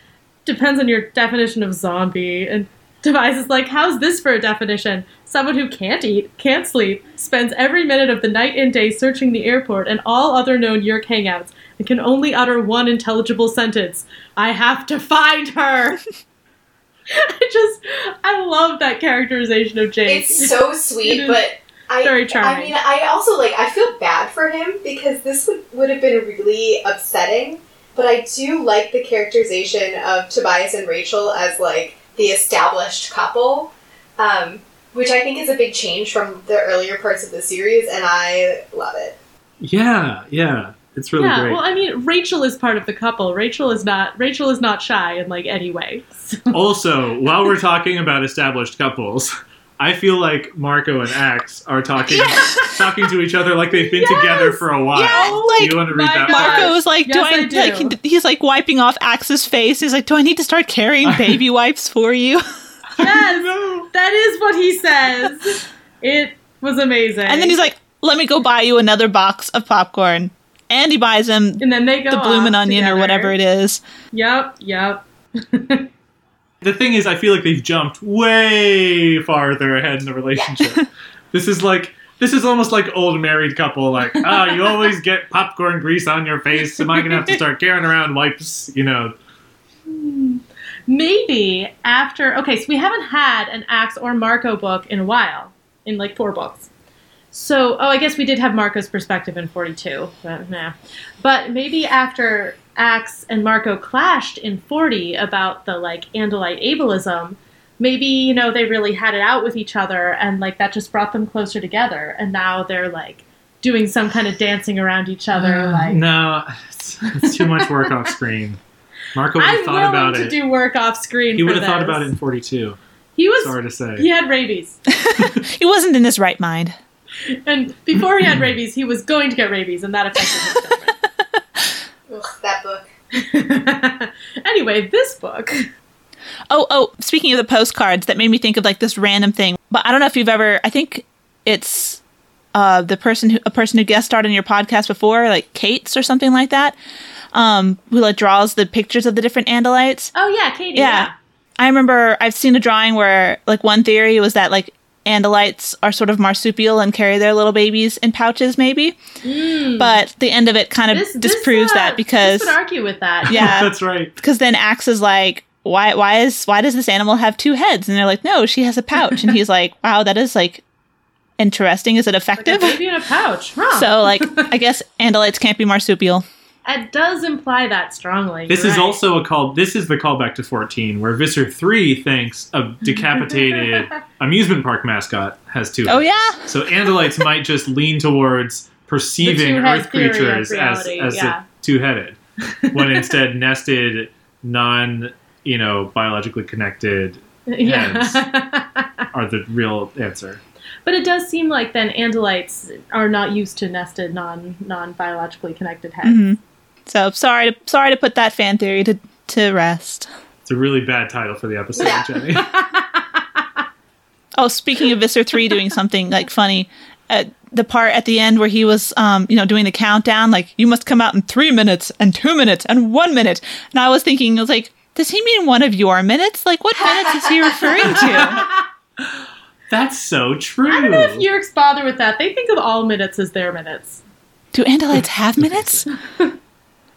[0.43, 2.67] depends on your definition of zombie, and
[3.01, 5.05] Tobias is like, "How's this for a definition?
[5.25, 9.31] Someone who can't eat, can't sleep, spends every minute of the night and day searching
[9.31, 11.49] the airport and all other known Yeerk hangouts,
[11.79, 14.05] and can only utter one intelligible sentence:
[14.37, 15.97] I have to find her."
[17.13, 17.81] I just,
[18.23, 20.21] I love that characterization of Jake.
[20.21, 21.57] It's so sweet, is but
[21.89, 23.53] I, very I mean, I also like.
[23.57, 27.59] I feel bad for him because this would would have been really upsetting.
[27.95, 33.71] But I do like the characterization of Tobias and Rachel as like the established couple,
[34.17, 34.59] um,
[34.93, 38.03] which I think is a big change from the earlier parts of the series, and
[38.05, 39.17] I love it.
[39.59, 40.73] Yeah, yeah.
[40.95, 41.51] It's really yeah, great.
[41.53, 43.33] well, I mean, Rachel is part of the couple.
[43.33, 44.17] Rachel is not.
[44.19, 46.03] Rachel is not shy in like any way.
[46.13, 49.35] So- also, while we're talking about established couples,
[49.81, 52.19] I feel like Marco and Ax are talking
[52.77, 54.21] talking to each other like they've been Yes!
[54.21, 54.99] together for a while.
[55.01, 56.37] Yeah, do like, you want to read that God.
[56.37, 56.59] part?
[56.59, 57.57] Marco was like, "Do I?" I do.
[57.57, 59.79] Like, he's like wiping off Ax's face.
[59.79, 62.35] He's like, "Do I need to start carrying baby wipes for you?"
[62.99, 65.67] yes, that is what he says.
[66.03, 67.25] It was amazing.
[67.25, 70.29] And then he's like, "Let me go buy you another box of popcorn."
[70.69, 73.41] and he buys him And then they go the bloomin' off onion or whatever it
[73.41, 73.81] is.
[74.13, 75.05] Yep, yep.
[76.61, 80.87] The thing is, I feel like they've jumped way farther ahead in the relationship.
[81.31, 83.91] this is like this is almost like old married couple.
[83.91, 86.79] Like, ah, you always get popcorn grease on your face.
[86.79, 88.69] Am I gonna have to start carrying around wipes?
[88.75, 89.13] You know,
[90.87, 95.51] Maybe after okay, so we haven't had an Ax or Marco book in a while,
[95.85, 96.69] in like four books.
[97.31, 100.73] So, oh, I guess we did have Marco's perspective in 42, but nah.
[101.21, 107.35] But maybe after Ax and Marco clashed in 40 about the like Andalite ableism,
[107.79, 110.91] maybe, you know, they really had it out with each other and like that just
[110.91, 113.23] brought them closer together and now they're like
[113.61, 117.69] doing some kind of dancing around each other uh, like no, it's, it's too much
[117.69, 118.57] work off screen.
[119.15, 120.29] Marco would have thought willing about to it.
[120.29, 121.35] do work off screen.
[121.35, 122.77] he would have thought about it in 42.
[123.17, 123.97] He was Sorry to say.
[123.97, 124.79] he had rabies.
[125.59, 126.73] He wasn't in his right mind.
[127.45, 130.81] And before he had rabies, he was going to get rabies, and that affected
[132.13, 132.50] Ugh, his judgment.
[134.45, 135.53] anyway, this book.
[136.49, 139.57] Oh, oh, speaking of the postcards, that made me think of like this random thing.
[139.69, 141.05] But I don't know if you've ever I think
[141.45, 142.01] it's
[142.53, 145.97] uh the person who a person who guest starred in your podcast before, like Kate's
[145.97, 146.75] or something like that.
[147.33, 150.11] Um, who like draws the pictures of the different Andalites.
[150.15, 150.77] Oh yeah, Katie.
[150.77, 151.05] Yeah.
[151.05, 151.13] Yeah.
[151.59, 154.73] I remember I've seen a drawing where like one theory was that like
[155.05, 158.95] Andalites are sort of marsupial and carry their little babies in pouches, maybe.
[159.23, 162.55] But the end of it kind of This disproves this, uh, that because this would
[162.55, 163.31] argue with that.
[163.31, 164.13] yeah, That's right.
[164.15, 167.87] because then Ax is like, why why is why does this animal have two heads?
[167.89, 169.23] And they're like, no, she has a pouch.
[169.23, 170.63] And he's like, wow, that is like
[171.39, 171.95] interesting.
[171.95, 172.61] Is it Like a effective?
[172.61, 173.53] baby in a pouch.
[173.55, 173.79] Huh.
[173.79, 174.21] so like,
[174.53, 176.23] I guess Andalites can't be marsupial.
[176.67, 178.47] It does imply that strongly.
[178.47, 178.83] This You're is right.
[178.83, 179.53] also a call.
[179.53, 183.89] This is the callback to 14, where Visser 3 thinks a decapitated
[184.21, 185.85] amusement park mascot has two.
[185.89, 186.05] Oh heads.
[186.39, 191.43] yeah, So Andalites might just lean towards perceiving two-head Earth creatures as, reality, as yeah.
[191.61, 192.15] two-headed,
[192.73, 194.09] when instead nested,
[194.43, 195.11] non,
[195.43, 199.09] you know, biologically connected yeah.
[199.13, 200.39] are the real answer.
[200.85, 205.53] but it does seem like then Andalites are not used to nested, non non biologically
[205.53, 206.09] connected heads.
[206.09, 206.37] Mhm.
[206.91, 210.09] So sorry to sorry to put that fan theory to to rest.
[210.41, 212.03] It's a really bad title for the episode, Yeah.
[212.03, 212.35] Jenny.
[214.37, 216.69] Oh, speaking of Visser 3 doing something like funny,
[217.09, 220.31] uh, the part at the end where he was, um, you know, doing the countdown,
[220.31, 223.41] like, you must come out in three minutes and two minutes and one minute.
[223.71, 226.45] And I was thinking, I was like, does he mean one of your minutes?
[226.45, 228.47] Like, what minutes is he referring to?
[229.69, 230.71] That's so true.
[230.71, 232.17] I don't know if Yeerks bother with that.
[232.17, 234.01] They think of all minutes as their minutes.
[234.53, 235.85] Do Andalites have minutes?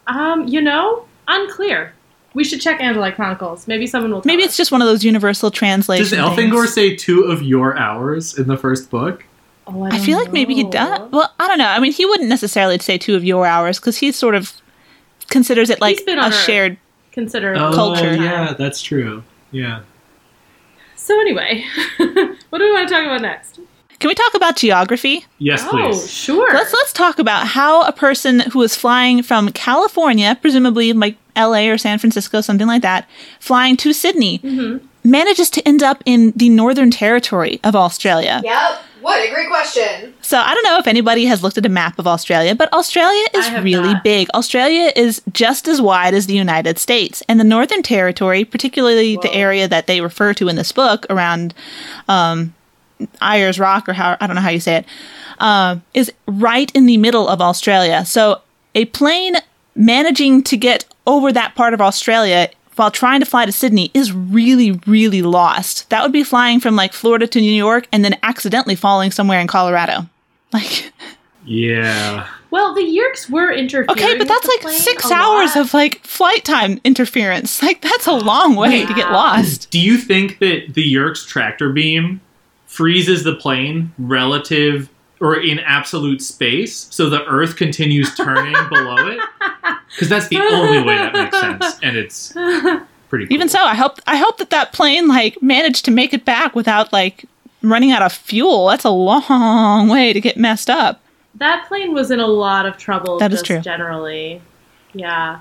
[0.07, 1.93] Um, you know, unclear.
[2.33, 3.67] We should check Andalite Chronicles.
[3.67, 4.21] Maybe someone will.
[4.21, 4.49] Tell Maybe us.
[4.49, 6.09] it's just one of those universal translations.
[6.11, 6.73] Does Elfangor things.
[6.73, 9.23] say two of your hours in the first book?
[9.67, 11.09] Oh, I don't feel like maybe he does.
[11.11, 11.65] Well, I don't know.
[11.67, 14.53] I mean, he wouldn't necessarily say two of your hours because he sort of
[15.29, 16.77] considers it like been a shared.
[17.13, 18.13] Consider Oh, Culture.
[18.15, 19.23] yeah, that's true.
[19.51, 19.81] Yeah.
[20.97, 21.63] So anyway,
[21.97, 23.59] what do we want to talk about next?
[23.99, 25.25] Can we talk about geography?
[25.39, 26.11] Yes, Oh, please.
[26.11, 26.53] sure.
[26.53, 31.69] Let's let's talk about how a person who is flying from California, presumably like L.A.
[31.69, 33.07] or San Francisco, something like that,
[33.39, 34.85] flying to Sydney, Mm-hmm.
[35.09, 38.41] manages to end up in the Northern Territory of Australia.
[38.43, 38.81] Yep.
[39.01, 40.15] What a great question.
[40.21, 43.23] So I don't know if anybody has looked at a map of Australia, but Australia
[43.35, 44.03] is really not.
[44.03, 44.27] big.
[44.33, 49.31] Australia is just as wide as the United States, and the Northern Territory, particularly the
[49.31, 51.53] area that they refer to in this book around
[52.07, 52.54] um,
[53.21, 54.85] Ayers Rock, or how I don't know how you say it,
[55.39, 58.05] uh, is right in the middle of Australia.
[58.05, 58.41] So
[58.73, 59.35] a plane
[59.75, 64.11] managing to get over that part of Australia while trying to fly to Sydney is
[64.11, 65.89] really, really lost.
[65.89, 69.39] That would be flying from like Florida to New York and then accidentally falling somewhere
[69.39, 70.07] in Colorado.
[70.53, 70.91] Like,
[71.45, 72.27] Yeah.
[72.51, 73.89] well, the Yeerks were interfering.
[73.91, 75.65] okay, but that's the like six hours lot.
[75.65, 77.61] of like flight time interference.
[77.61, 79.69] Like, that's a long way to get lost.
[79.71, 82.21] Do you think that the Yeerks tractor beam
[82.75, 84.89] freezes the plane relative
[85.21, 89.19] or in absolute space so the Earth continues turning below it?
[89.91, 93.25] Because that's the only way that makes sense, and it's pretty.
[93.27, 93.33] Cool.
[93.33, 96.53] Even so, I hope I hope that that plane like managed to make it back
[96.55, 97.25] without like
[97.61, 98.67] running out of fuel.
[98.67, 101.01] That's a long way to get messed up.
[101.35, 103.19] That plane was in a lot of trouble.
[103.19, 103.59] That is just true.
[103.59, 104.41] Generally,
[104.93, 105.39] yeah,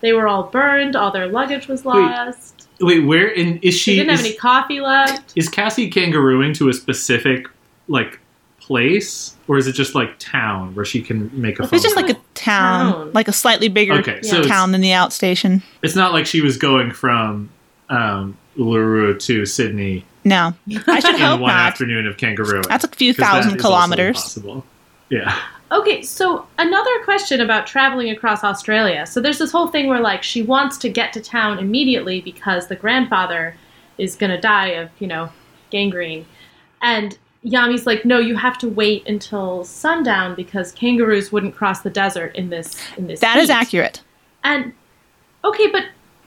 [0.00, 0.96] they were all burned.
[0.96, 2.54] All their luggage was lost.
[2.58, 3.96] Wait, where in is They she?
[3.96, 5.32] didn't have Is, any coffee left.
[5.36, 7.46] is Cassie kangarooing to a specific
[7.88, 8.18] like
[8.60, 11.74] place, or is it just like town where she can make a phone?
[11.74, 13.12] It's just like a town, Town.
[13.12, 15.62] like a slightly bigger Okay, so town than the outstation.
[15.82, 17.50] It's not like she was going from
[17.88, 20.54] um, Uluru to Sydney No,
[20.86, 21.66] I should in hope one not.
[21.68, 22.66] afternoon of kangarooing.
[22.68, 24.16] That's a few 'Cause that thousand is also kilometers.
[24.16, 24.64] impossible.
[25.10, 25.36] Yeah.
[25.72, 29.06] Okay, so another question about traveling across Australia.
[29.06, 32.68] So there's this whole thing where like she wants to get to town immediately because
[32.68, 33.56] the grandfather
[33.98, 35.30] is going to die of, you know,
[35.70, 36.26] gangrene.
[36.82, 41.90] And Yami's like, "No, you have to wait until sundown because kangaroos wouldn't cross the
[41.90, 44.02] desert in this in this That is heat." accurate.
[44.44, 44.72] And
[45.42, 45.86] okay, but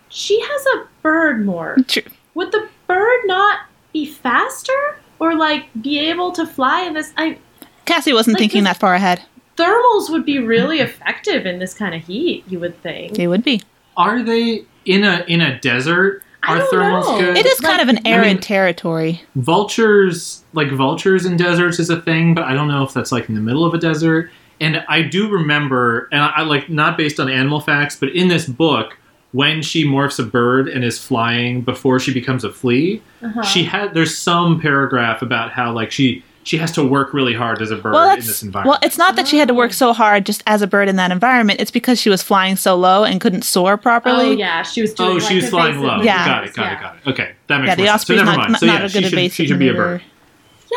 [0.10, 1.78] she has a bird more.
[1.88, 2.04] True.
[2.34, 3.60] Would the bird not
[3.93, 7.38] be faster or like be able to fly in this I
[7.86, 9.22] Cassie wasn't Like thinking this- that far ahead.
[9.58, 13.16] Thermals would be really effective in this kind of heat, you would think.
[13.16, 13.62] they would be.
[13.97, 16.22] Are they in a in a desert?
[16.43, 17.20] I Are don't thermals know.
[17.20, 17.38] good?
[17.38, 19.22] It is kind of an I arid mean- territory.
[19.36, 23.28] vultures like vultures in deserts is a thing but i don't know if that's like
[23.30, 24.30] in the middle of a desert
[24.62, 28.28] and i do remember and i, I like not based on animal facts but in
[28.28, 28.97] this book
[29.32, 33.41] when she morphs a bird and is flying before she becomes a flea Uh-huh.
[33.43, 37.62] she had there's some paragraph about how like she she has to work really hard
[37.62, 38.80] as a bird Well, in that's environment.
[38.82, 38.88] well.
[38.88, 41.12] It's not that she had to work so hard just as a bird in that
[41.12, 41.60] environment.
[41.60, 44.28] It's because she was flying so low and couldn't soar properly.
[44.28, 46.02] Oh yeah, she was doing Oh, like, she was flying low.
[46.02, 46.26] Yeah.
[46.26, 46.78] Got it, got yeah.
[46.78, 47.08] it, got it.
[47.10, 48.06] Okay, that makes Yeah, the sense.
[48.06, 48.52] So never not, mind.
[48.54, 50.02] not, So not yeah, a good she should, she should be a bird.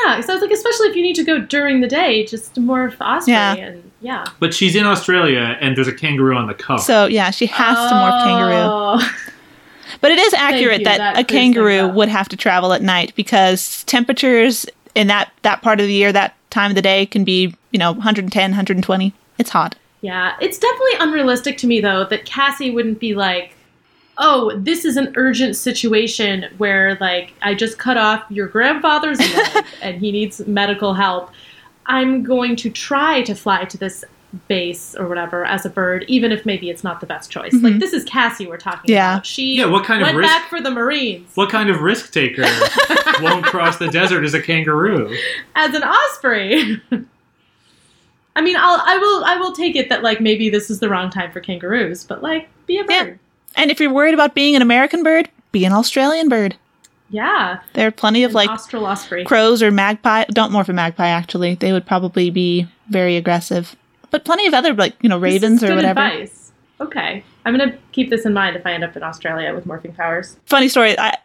[0.04, 2.54] Yeah, so I was like, especially if you need to go during the day, just
[2.54, 3.54] morph osprey Yeah.
[3.56, 4.24] and yeah.
[4.38, 6.80] But she's in Australia and there's a kangaroo on the cover.
[6.82, 8.54] So yeah, she has to morph kangaroo.
[8.54, 9.14] Oh.
[10.00, 13.12] But it is accurate you, that, that a kangaroo would have to travel at night
[13.16, 14.66] because temperatures
[14.98, 17.78] in that that part of the year, that time of the day, can be you
[17.78, 19.14] know 110, 120.
[19.38, 19.76] It's hot.
[20.00, 23.54] Yeah, it's definitely unrealistic to me though that Cassie wouldn't be like,
[24.18, 29.64] "Oh, this is an urgent situation where like I just cut off your grandfather's leg
[29.82, 31.30] and he needs medical help.
[31.86, 34.04] I'm going to try to fly to this
[34.46, 37.52] base or whatever as a bird, even if maybe it's not the best choice.
[37.54, 37.78] Like mm-hmm.
[37.78, 39.14] this is Cassie we're talking Yeah.
[39.14, 39.26] about.
[39.26, 42.12] She Yeah, what kind of went risk- back for the Marines What kind of risk
[42.12, 42.42] taker
[43.22, 45.16] won't cross the desert as a kangaroo?
[45.56, 46.80] as an osprey.
[48.36, 50.88] I mean, I'll I will I will take it that like maybe this is the
[50.88, 53.04] wrong time for kangaroos, but like be a Yeah.
[53.04, 53.18] bird.
[53.56, 56.56] And if you're worried about being an American bird, be an Australian bird.
[57.10, 59.24] Yeah, There are plenty of an like Austral osprey.
[59.24, 60.24] crows or magpie.
[60.24, 61.08] Don't morph a magpie.
[61.08, 63.74] Actually, they would probably be very aggressive.
[64.10, 66.00] But plenty of other like you know This is ravens or good whatever.
[66.00, 66.52] Advice.
[66.80, 69.96] Okay, I'm gonna keep this in mind if I end up in Australia with morphing
[69.96, 70.36] powers.
[70.46, 70.96] funny story.
[70.98, 71.16] I,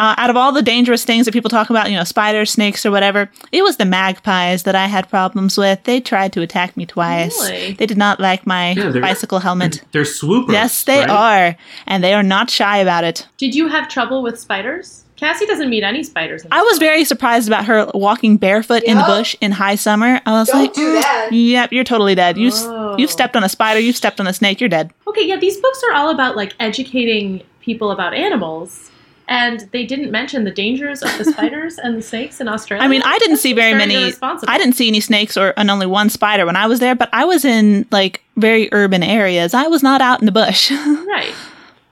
[0.00, 2.86] uh, out of all the dangerous things that people talk about, you know, spiders, snakes,
[2.86, 5.82] or whatever, it was the magpies that I had problems with.
[5.84, 7.36] They tried to attack me twice.
[7.50, 7.72] Really?
[7.72, 9.82] They did not like my Yeah, bicycle helmet.
[9.92, 10.52] They're swoopers.
[10.52, 11.10] yes, they right?
[11.10, 11.56] are,
[11.88, 13.26] and they are not shy about it.
[13.38, 15.04] Did you have trouble with spiders?
[15.18, 16.44] Cassie doesn't meet any spiders.
[16.44, 20.20] In I was very surprised about her walking barefoot in the bush in high summer.
[20.24, 22.38] I was Don't like, do "Mm, that." Yep, you're totally dead.
[22.38, 22.96] You Oh.
[22.96, 23.80] you've stepped on a spider.
[23.80, 24.60] You've stepped on a snake.
[24.60, 24.92] You're dead.
[25.06, 25.26] okay.
[25.26, 28.90] Yeah, these books are all about like educating people about animals,
[29.26, 32.84] and they didn't mention the dangers of the spiders and the snakes in Australia.
[32.84, 34.12] I mean, I didn't That's see very many.
[34.22, 37.08] I didn't see any snakes or and only one spider when I was there, but
[37.12, 39.52] I was in like very urban areas.
[39.52, 40.70] I was not out in the bush.
[41.08, 41.34] Right,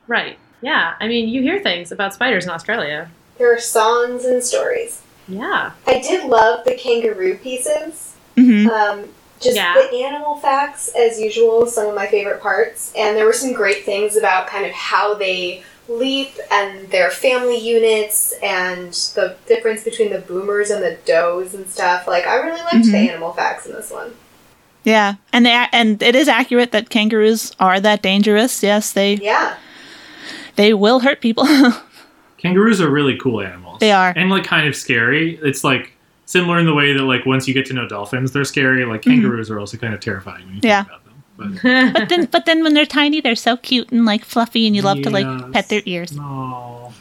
[0.07, 0.39] right.
[0.67, 3.09] Yeah, I mean, you hear things about spiders in Australia.
[3.39, 5.01] There are songs and stories.
[5.29, 5.71] Yeah.
[5.87, 8.15] I did love the kangaroo pieces.
[8.37, 9.05] hmm Um,
[9.41, 9.75] just Yeah.
[9.93, 12.93] the animal facts, as usual, some of my favorite parts.
[12.97, 17.59] And there were some great things about kind of how they leap and their family
[17.59, 22.09] units and the difference between the boomers and the does and stuff.
[22.09, 23.09] Like, I really liked the Mhm.
[23.11, 24.17] animal facts in this one.
[24.83, 28.65] Yeah, and they and it is accurate that kangaroos are that dangerous.
[28.65, 29.55] Yes, they Yeah.
[30.57, 31.47] They will hurt people.
[32.39, 33.79] Kangaroos are really cool animals.
[33.81, 34.13] They are.
[34.17, 35.39] And like kind of scary.
[35.43, 35.93] It's like
[36.27, 38.85] similar in the way that like once you get to know dolphins, they're scary.
[38.85, 39.23] Like Mm-hmm.
[39.23, 40.85] kangaroos are also kind of terrifying when you Yeah.
[40.85, 41.13] think about them.
[41.63, 44.75] But but then but then when they're tiny, they're so cute and like fluffy, and
[44.77, 46.13] you love to like pet their ears.
[46.13, 46.93] no.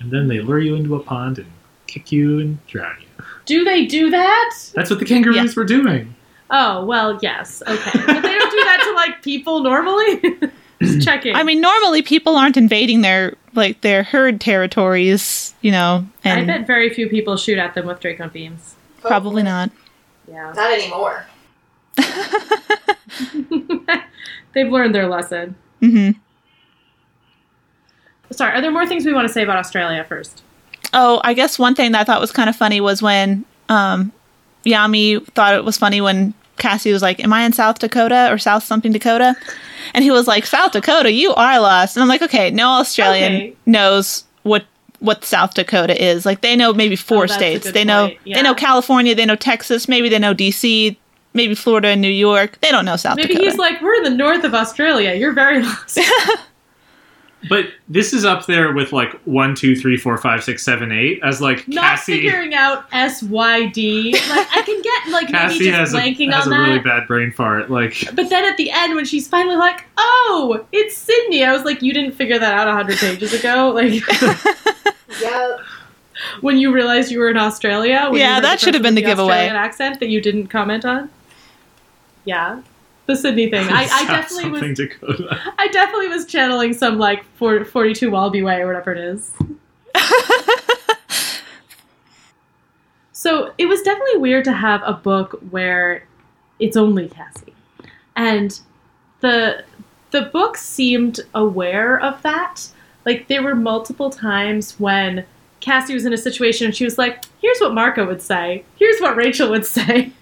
[0.00, 1.48] And then they lure you into a pond and
[1.88, 3.24] kick you and drown you.
[3.46, 4.54] Do they do that?
[4.74, 6.14] That's what the kangaroos were doing.
[6.50, 7.62] Oh, well, yes.
[7.66, 7.90] Okay.
[8.06, 10.20] But they don't do that to like people normally?
[10.82, 11.34] Just checking.
[11.34, 16.66] I mean, normally people aren't invading their like their herd territories, you know, I bet
[16.66, 18.74] very few people shoot at them with Dracon beams.
[19.00, 19.70] probably not.
[20.30, 20.52] Yeah.
[20.54, 21.26] Not anymore.
[24.54, 25.56] They've learned their lesson.
[25.80, 26.10] hmm
[28.30, 30.42] Sorry, are there more things we want to say about Australia first?
[30.92, 34.12] Oh, I guess one thing that I thought was kind of funny was when um,
[34.66, 38.38] Yami thought it was funny when Cassie was like, "Am I in South Dakota or
[38.38, 39.34] South something Dakota?"
[39.94, 43.32] And he was like, "South Dakota, you are lost." And I'm like, "Okay, no Australian
[43.34, 43.56] Okay.
[43.66, 44.64] knows what
[45.00, 46.26] what South Dakota is.
[46.26, 47.70] Like they know maybe four Oh, states.
[47.70, 48.10] They know.
[48.24, 48.36] Yeah.
[48.36, 50.96] they know California, they know Texas, maybe they know DC,
[51.34, 52.58] maybe Florida and New York.
[52.62, 53.48] They don't know South Maybe Dakota.
[53.50, 55.14] he's like, we're in the north of Australia.
[55.14, 56.00] You're very lost.
[57.48, 61.20] But this is up there with like one, two, three, four, five, six, seven, eight
[61.22, 62.22] as like Not Cassie.
[62.22, 64.12] figuring out S Y D.
[64.12, 66.62] Like I can get like Cassie maybe has just a, blanking has on a that.
[66.68, 67.70] really bad brain fart.
[67.70, 71.62] Like But then at the end, when she's finally like, "Oh, it's Sydney," I was
[71.62, 74.02] like, "You didn't figure that out a hundred pages ago." Like
[75.22, 75.56] Yeah.
[76.40, 78.08] when you realized you were in Australia.
[78.10, 79.30] When Yeah, that should have been with the giveaway.
[79.34, 81.08] Australian accent that you didn't comment on.
[82.24, 82.62] Yeah,
[83.08, 83.66] the Sydney thing.
[83.70, 84.76] I, I definitely was.
[84.76, 85.54] Dakota.
[85.58, 89.32] I definitely was channeling some like 40, 42 Wallaby Way or whatever it is.
[93.12, 96.04] so it was definitely weird to have a book where
[96.60, 97.54] it's only Cassie,
[98.14, 98.60] and
[99.20, 99.64] the
[100.10, 102.68] the book seemed aware of that.
[103.06, 105.24] Like there were multiple times when
[105.60, 108.64] Cassie was in a situation and she was like, "Here's what Marco would say.
[108.78, 110.12] Here's what Rachel would say."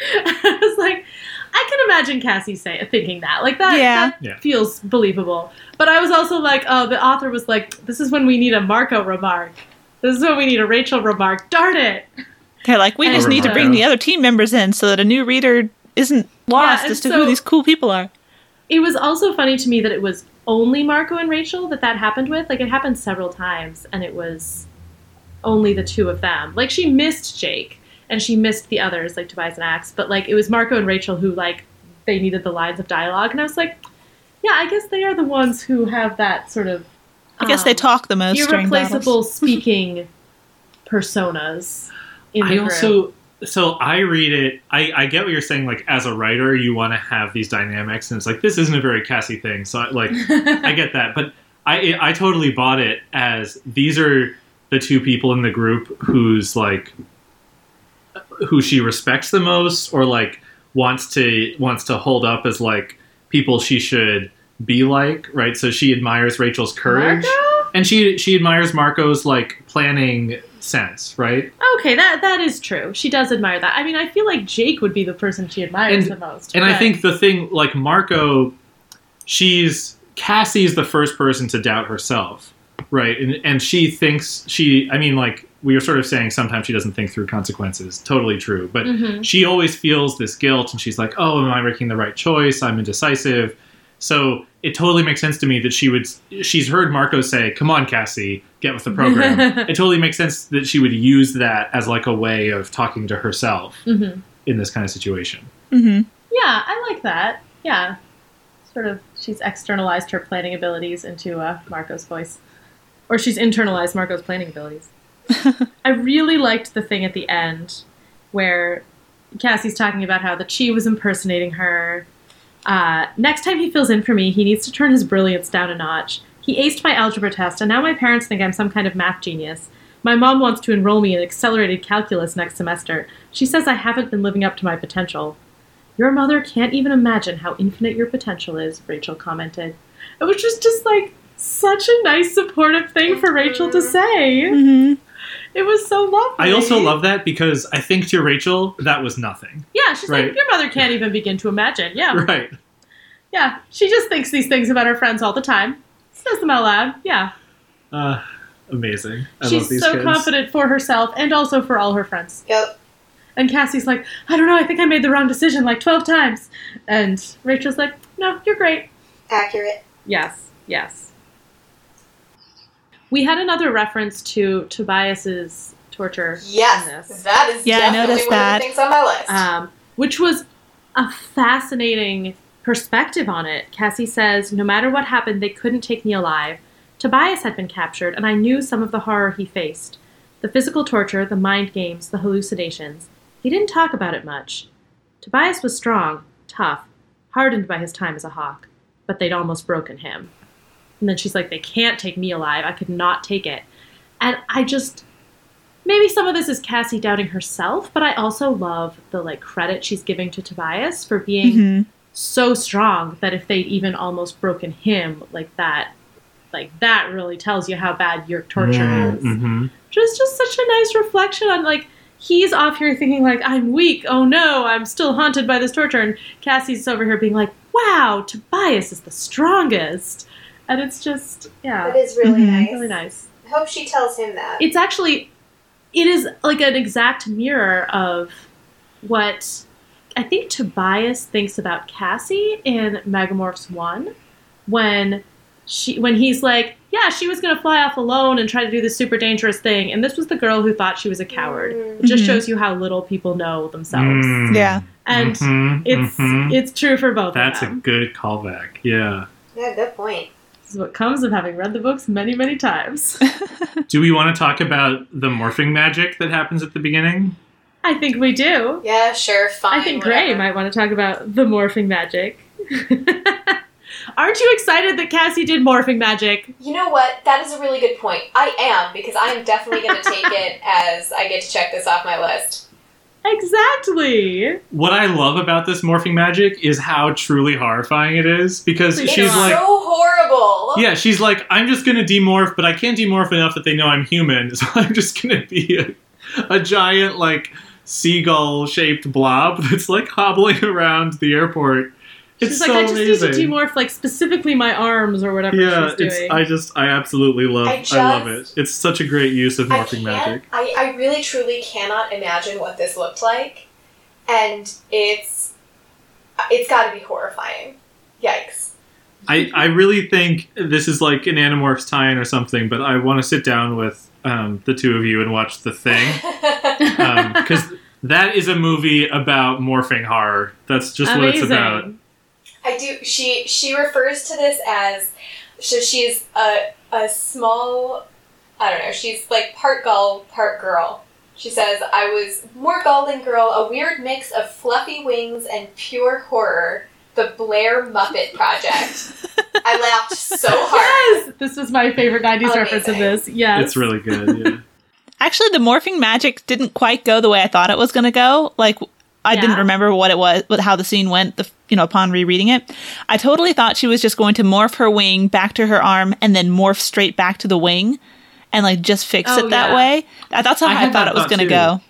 [0.14, 1.04] I was like,
[1.52, 3.42] I can imagine Cassie say thinking that.
[3.42, 4.10] Like that, Yeah.
[4.10, 4.36] that Yeah.
[4.38, 5.52] feels believable.
[5.78, 8.52] But I was also like, oh, the author was like, this is when we need
[8.54, 9.52] a Marco remark.
[10.00, 11.50] This is when we need a Rachel remark.
[11.50, 12.06] Darn it.
[12.66, 15.00] They're like, we And just need to bring the other team members in so that
[15.00, 18.10] a new reader isn't lost and as to so- who these cool people are.
[18.68, 21.96] It was also funny to me that it was only Marco and Rachel that that
[21.96, 22.48] happened with.
[22.48, 24.66] Like it happened several times, and it was
[25.42, 26.54] only the two of them.
[26.54, 27.79] Like she missed Jake,
[28.10, 29.92] and she missed the others, like Tobias and Ax.
[29.92, 31.64] But like it was Marco and Rachel who like
[32.06, 33.78] they needed the lines of dialogue, and I was like,
[34.42, 36.84] yeah, I guess they are the ones who have that sort of.
[37.38, 40.06] I guess they um, talk the most during irreplaceable speaking
[40.84, 41.90] personas
[42.34, 42.70] in the I group.
[42.70, 44.60] also so I read it.
[44.70, 45.66] I, I get what you're saying.
[45.66, 48.74] Like as a writer, you want to have these dynamics, and it's like this isn't
[48.74, 49.64] a very Cassie thing.
[49.64, 51.32] So I, like I get that, but
[51.66, 54.36] I I totally bought it as these are
[54.70, 56.92] the two people in the group who's like
[58.48, 60.40] who she respects the most, or like
[60.74, 64.30] wants to wants to hold up as like people she should
[64.64, 65.56] be like, right?
[65.56, 67.70] So she admires Rachel's courage, Marco?
[67.74, 71.50] and she she admires Marco's like planning sense, right?
[71.78, 72.92] Okay, that that is true.
[72.92, 73.72] She does admire that.
[73.76, 76.54] I mean, I feel like Jake would be the person she admires And- the most.
[76.54, 78.52] And I think the thing, like Marco,
[79.24, 82.52] she's Cassie's the first person to doubt herself,
[82.90, 83.18] right?
[83.18, 84.88] And and she thinks she.
[84.92, 87.98] I mean, like we were sort of saying, sometimes she doesn't think through consequences.
[87.98, 89.22] Totally true, but Mhm.
[89.24, 92.62] she always feels this guilt, and she's like, "Oh, am I making the right choice?
[92.62, 93.54] I'm indecisive."
[93.98, 96.06] So it totally makes sense to me that she would.
[96.42, 99.38] She's heard Marco say, "Come on, Cassie, get with the program."
[99.68, 103.06] it totally makes sense that she would use that as like a way of talking
[103.08, 104.20] to herself Mhm.
[104.46, 105.40] in this kind of situation.
[105.70, 106.00] hmm
[106.32, 107.42] Yeah, I like that.
[107.64, 107.96] Yeah,
[108.72, 109.00] sort of.
[109.18, 112.38] She's externalized her planning abilities into uh, Marco's voice,
[113.10, 114.88] or she's internalized Marco's planning abilities.
[115.84, 117.82] I really liked the thing at the end
[118.32, 118.82] where
[119.38, 122.06] Cassie's talking about how the Chee was impersonating her.
[122.66, 125.70] Uh, next time he fills in for me, he needs to turn his brilliance down
[125.70, 126.20] a notch.
[126.40, 129.22] He aced my algebra test, and now my parents think I'm some kind of math
[129.22, 129.68] genius.
[130.02, 133.06] My mom wants to enroll me in accelerated calculus next semester.
[133.30, 135.36] She says I haven't been living up to my potential.
[135.98, 139.76] Your mother can't even imagine how infinite your potential is, Rachel commented.
[140.20, 144.48] It was just, just like such a nice supportive thing for Rachel to say.
[144.48, 144.94] hmm
[145.54, 146.36] It was so lovely.
[146.38, 149.64] I also love that because I think to Rachel that was nothing.
[149.74, 150.26] Yeah, she's Right.
[150.26, 151.92] like, your mother can't even begin to imagine.
[151.96, 152.50] Yeah, Right.
[153.32, 153.58] yeah.
[153.70, 155.82] She just thinks these things about her friends all the time.
[156.12, 156.94] Says them out loud.
[157.04, 157.30] Yeah,
[157.92, 158.22] Uh,
[158.70, 159.26] amazing.
[159.40, 160.04] I she's love these so kids.
[160.04, 162.44] confident for herself and also for all her friends.
[162.48, 162.78] Yep.
[163.36, 164.56] And Cassie's like, I don't know.
[164.56, 166.50] I think I made the wrong decision like twelve times.
[166.86, 168.90] And Rachel's like, No, you're great.
[169.30, 169.82] Accurate.
[170.06, 171.09] Yes, yes.
[173.10, 177.08] We had another reference to Tobias's torture in Yes.
[177.08, 177.22] this.
[177.24, 178.54] That is Yeah, I definitely noticed one that.
[178.56, 179.30] of the things on my list.
[179.30, 180.44] um, which was
[180.96, 183.70] a fascinating perspective on it.
[183.72, 186.58] Cassie says, No matter what happened, they couldn't take me alive.
[186.98, 189.98] Tobias had been captured, and I knew some of the horror he faced
[190.42, 193.08] the physical torture, the mind games, the hallucinations.
[193.42, 194.68] He didn't talk about it much.
[195.20, 196.84] Tobias was strong, tough,
[197.32, 198.66] hardened by his time as a hawk,
[199.06, 200.30] but they'd almost broken him.
[201.00, 202.64] And then she's like, They can't take me alive.
[202.64, 203.62] I could not take it.
[204.20, 205.04] And I just
[205.84, 209.84] maybe some of this is Cassie doubting herself, but I also love the like credit
[209.84, 211.82] she's giving to Tobias for being hmm
[212.12, 215.92] so strong that if they'd even almost broken him like that,
[216.52, 219.22] like that really tells you how bad your torture is.
[219.22, 221.86] hmm Just just such a nice reflection on like
[222.18, 224.04] he's off here thinking like I'm weak.
[224.08, 228.24] Oh no, I'm still haunted by this torture, and Cassie's over here being like, wow,
[228.26, 230.26] Tobias is the strongest,
[230.70, 232.46] and it's just yeah, that is really Mhm.
[232.46, 232.72] nice.
[232.72, 234.56] really nice I hope she tells him that.
[234.62, 235.30] it's actually
[235.92, 238.30] it is like an exact mirror of
[239.02, 239.64] what
[240.16, 244.14] I think Tobias thinks about Cassie in Megamorphs 1
[244.66, 245.22] when
[245.66, 248.80] she when he's like, yeah, she was gonna fly off alone and try to do
[248.80, 251.72] this super dangerous thing, and this was the girl who thought she was a coward.
[252.00, 252.26] It just Mhm.
[252.26, 254.54] shows you how little people know themselves, Mm.
[254.54, 254.80] Yeah.
[255.06, 256.52] and Mhm, it's mhm.
[256.52, 258.78] it's true for both That's of a good callback.
[258.82, 259.26] Yeah.
[259.56, 260.28] Yeah, good point.
[260.70, 263.18] This is what comes of having read the books many, many times.
[263.88, 267.34] Do we want to talk about the morphing magic that happens at the beginning?
[267.82, 268.80] I think we do.
[268.84, 269.80] Yeah, sure, fine.
[269.80, 272.38] I think Gray might want to talk about the morphing magic.
[274.16, 276.54] Aren't you excited that Cassie did morphing magic?
[276.60, 277.18] You know what?
[277.24, 278.22] That is a really good point.
[278.36, 281.72] I am because I am definitely going to take it as I get to check
[281.72, 282.68] this off my list.
[283.24, 284.58] Exactly.
[284.70, 289.10] What I love about this morphing magic is how truly horrifying it is because Please
[289.10, 290.74] she's like so horrible.
[290.82, 293.86] Yeah, she's like, I'm just gonna demorph, but I can't demorph enough that they know
[293.86, 295.94] I'm human, so I'm just gonna be a,
[296.54, 297.52] a giant, like,
[297.84, 301.92] seagull shaped blob that's like hobbling around the airport.
[302.40, 303.30] It's she's like, so I just amazing.
[303.30, 306.30] need to demorph like specifically my arms or whatever yeah, she's it's.
[306.32, 308.54] I just I absolutely love I I, love it.
[308.56, 310.04] It's such a great use of morphing can't.
[310.04, 310.42] magic.
[310.52, 313.66] I, I really truly cannot imagine what this looked like,
[314.26, 315.52] and it's
[316.50, 317.76] it's got to be horrifying.
[318.22, 318.70] Yikes!
[319.28, 323.22] I, I really think this is like an Animorphs tie-in or something, but I want
[323.22, 326.10] to sit down with um, the two of you and watch The Thing.
[327.34, 327.72] because
[328.02, 330.54] that is a movie about morphing horror.
[330.66, 331.92] That's just what it's about.
[332.64, 332.98] I do.
[333.04, 335.10] She she refers to this as
[335.58, 338.06] so she's a a small.
[338.58, 338.92] I don't know.
[338.92, 341.04] She's like part gull, part girl.
[341.36, 345.74] She says, "I was more gull than girl, a weird mix of fluffy wings and
[345.76, 346.86] pure horror."
[347.16, 349.26] The Blair Muppet Project.
[349.64, 351.26] I laughed so hard.
[351.26, 353.28] yes, this was my favorite '90s reference of this.
[353.28, 354.38] Yes, It's really good.
[354.46, 354.58] Yeah.
[355.18, 358.10] Actually, the morphing magic didn't quite go the way I thought it was going to
[358.12, 358.54] go.
[358.56, 358.78] Like,
[359.24, 359.42] I Yeah?
[359.42, 361.36] didn't remember what it was, what, how the scene went.
[361.36, 362.70] The you know upon rereading it,
[363.08, 366.14] I totally thought she was just going to morph her wing back to her arm
[366.20, 367.98] and then morph straight back to the wing,
[368.52, 369.76] and like just fix Oh, it that yeah.
[369.76, 370.06] way.
[370.30, 371.80] That's how I I, had thought it was going to go.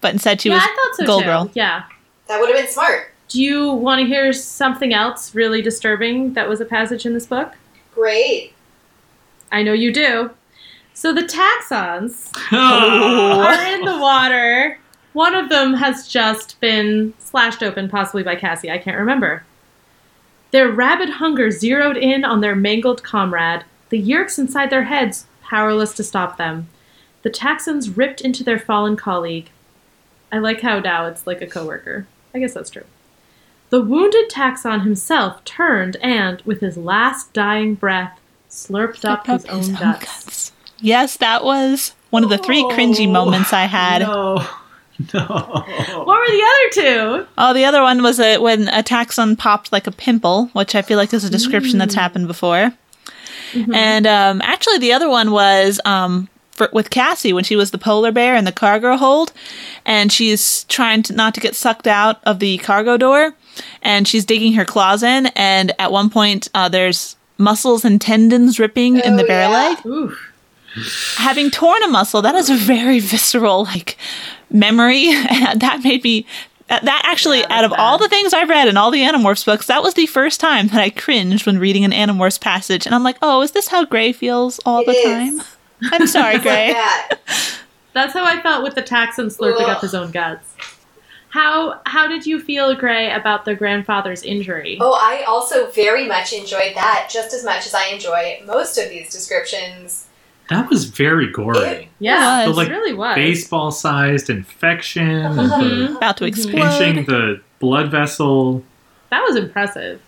[0.00, 1.26] But instead, she yeah, was I thought so Gold too.
[1.28, 1.50] Girl.
[1.54, 1.84] Yeah.
[2.28, 3.12] That would have been smart.
[3.28, 7.26] Do you want to hear something else really disturbing that was a passage in this
[7.26, 7.52] book?
[7.94, 8.52] Great.
[9.50, 10.30] I know you do.
[10.94, 13.40] So the Taxxons Oh.
[13.46, 14.78] are in the water.
[15.12, 18.70] One of them has just been slashed open, possibly by Cassie.
[18.70, 19.44] I can't remember.
[20.50, 25.92] Their rabid hunger zeroed in on their mangled comrade, the yeerks inside their heads powerless
[25.94, 26.68] to stop them.
[27.22, 29.50] The Taxxons ripped into their fallen colleague.
[30.30, 32.06] I like how now it's like a coworker.
[32.34, 32.84] I guess that's true.
[33.70, 38.18] The wounded Taxxon himself turned and, with his last dying breath,
[38.50, 40.52] slurped up, his, own, guts.
[40.78, 44.02] Yes, that was one of the three cringy Oh, moments I had.
[44.02, 44.46] No.
[45.14, 45.24] No.
[46.04, 47.26] What were the other two?
[47.38, 50.82] Oh, the other one was a, when a Taxxon popped like a pimple, which I
[50.82, 52.72] feel like is a description that's happened before.
[53.74, 57.78] And um, actually, the other one was um, for, with Cassie when she was the
[57.78, 59.32] polar bear in the cargo hold,
[59.84, 63.34] and she's trying to not to get sucked out of the cargo door,
[63.82, 68.58] and she's digging her claws in, and at one point uh, there's muscles and tendons
[68.58, 69.74] ripping in the bear yeah.
[69.74, 71.16] leg Oof.
[71.16, 73.96] having torn a muscle that is a very visceral like
[74.52, 75.06] memory
[75.56, 76.26] that made me
[76.68, 79.00] that that actually Yeah, out of that's all the things i've read in all the
[79.02, 82.86] animorphs books that was the first time that i cringed when reading an animorphs passage
[82.86, 85.04] and i'm like oh is this how gray feels all It the is.
[85.04, 85.46] time
[85.92, 87.18] i'm sorry It's like gray that.
[87.94, 89.68] That's how I felt with the Taxxon slurping Ugh.
[89.68, 90.54] up his own guts.
[91.28, 94.78] How how did you feel, Gray, about the grandfather's injury?
[94.80, 98.88] Oh, I also very much enjoyed that, just as much as I enjoy most of
[98.88, 100.06] these descriptions.
[100.50, 101.88] That was very gory.
[101.98, 102.56] yeah, It it was.
[102.56, 103.14] like, really was.
[103.14, 105.88] Baseball-sized infection, and Mhm.
[105.88, 106.28] the about to Mhm.
[106.28, 108.62] explode pinching the blood vessel.
[109.10, 110.00] That was impressive.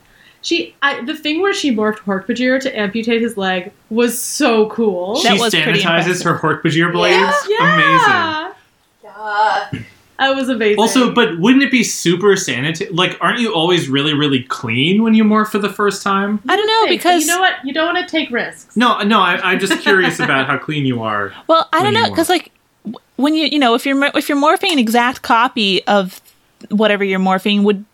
[0.42, 5.14] She, I, the thing where she morphed Hork-Bajir to amputate his leg was so cool.
[5.22, 7.34] That she was pretty sanitizes her Hork-Bajir blades.
[7.48, 9.14] yeah, Amazing.
[9.16, 9.78] Uh,
[10.18, 10.78] that was amazing.
[10.78, 12.90] Also, but wouldn't it be super sanitary?
[12.90, 16.40] Like, aren't you always really, really clean when you morph for the first time?
[16.48, 18.76] i don't know Thanks, but because you know what, you don't want to take risks.
[18.76, 21.32] No, no, I, I'm just curious about how clean you are.
[21.46, 22.52] Well, I don't know because like
[23.16, 26.20] when you you know if you're if you're morphing an exact copy of
[26.70, 27.84] whatever you're morphing, would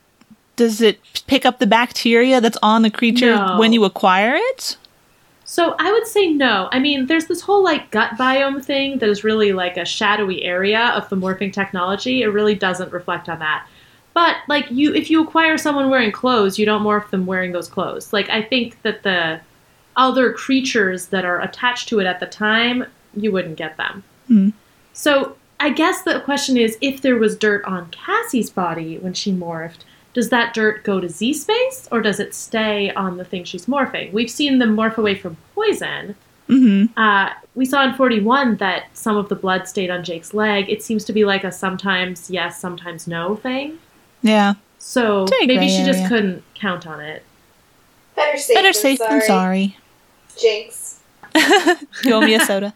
[0.57, 3.59] does it pick up the bacteria that's on the creature No.
[3.59, 4.77] when you acquire it?
[5.51, 6.69] So I would say no.
[6.71, 10.45] I mean, there's this whole like gut biome thing that is really like a shadowy
[10.45, 12.23] area of the morphing technology.
[12.23, 13.67] It really doesn't reflect on that.
[14.15, 17.67] But like you if you acquire someone wearing clothes, you don't morph them wearing those
[17.67, 18.13] clothes.
[18.13, 19.41] Like I think that the
[19.97, 22.87] other creatures that are attached to it at the time,
[23.17, 24.05] you wouldn't get them.
[24.29, 24.51] Hmm.
[24.93, 29.33] So I guess the question is if there was dirt on Cassie's body when she
[29.33, 29.81] morphed,
[30.13, 33.67] does that dirt go to Z space or does it stay on the thing she's
[33.67, 34.13] morphing?
[34.13, 36.17] We've seen them morph away from poison.
[36.49, 36.99] Mm-hmm.
[36.99, 40.69] Uh, we saw in 41 that some of the blood stayed on Jake's leg.
[40.69, 43.79] It seems to be like a sometimes yes, sometimes no thing.
[44.23, 44.55] Yeah.
[44.79, 46.09] So Very maybe gray she just area.
[46.09, 47.23] couldn't count on it.
[48.17, 49.19] Better safe, Better than, safe sorry.
[49.19, 49.77] than sorry.
[50.39, 50.97] Jinx.
[52.05, 52.75] You owe me a soda.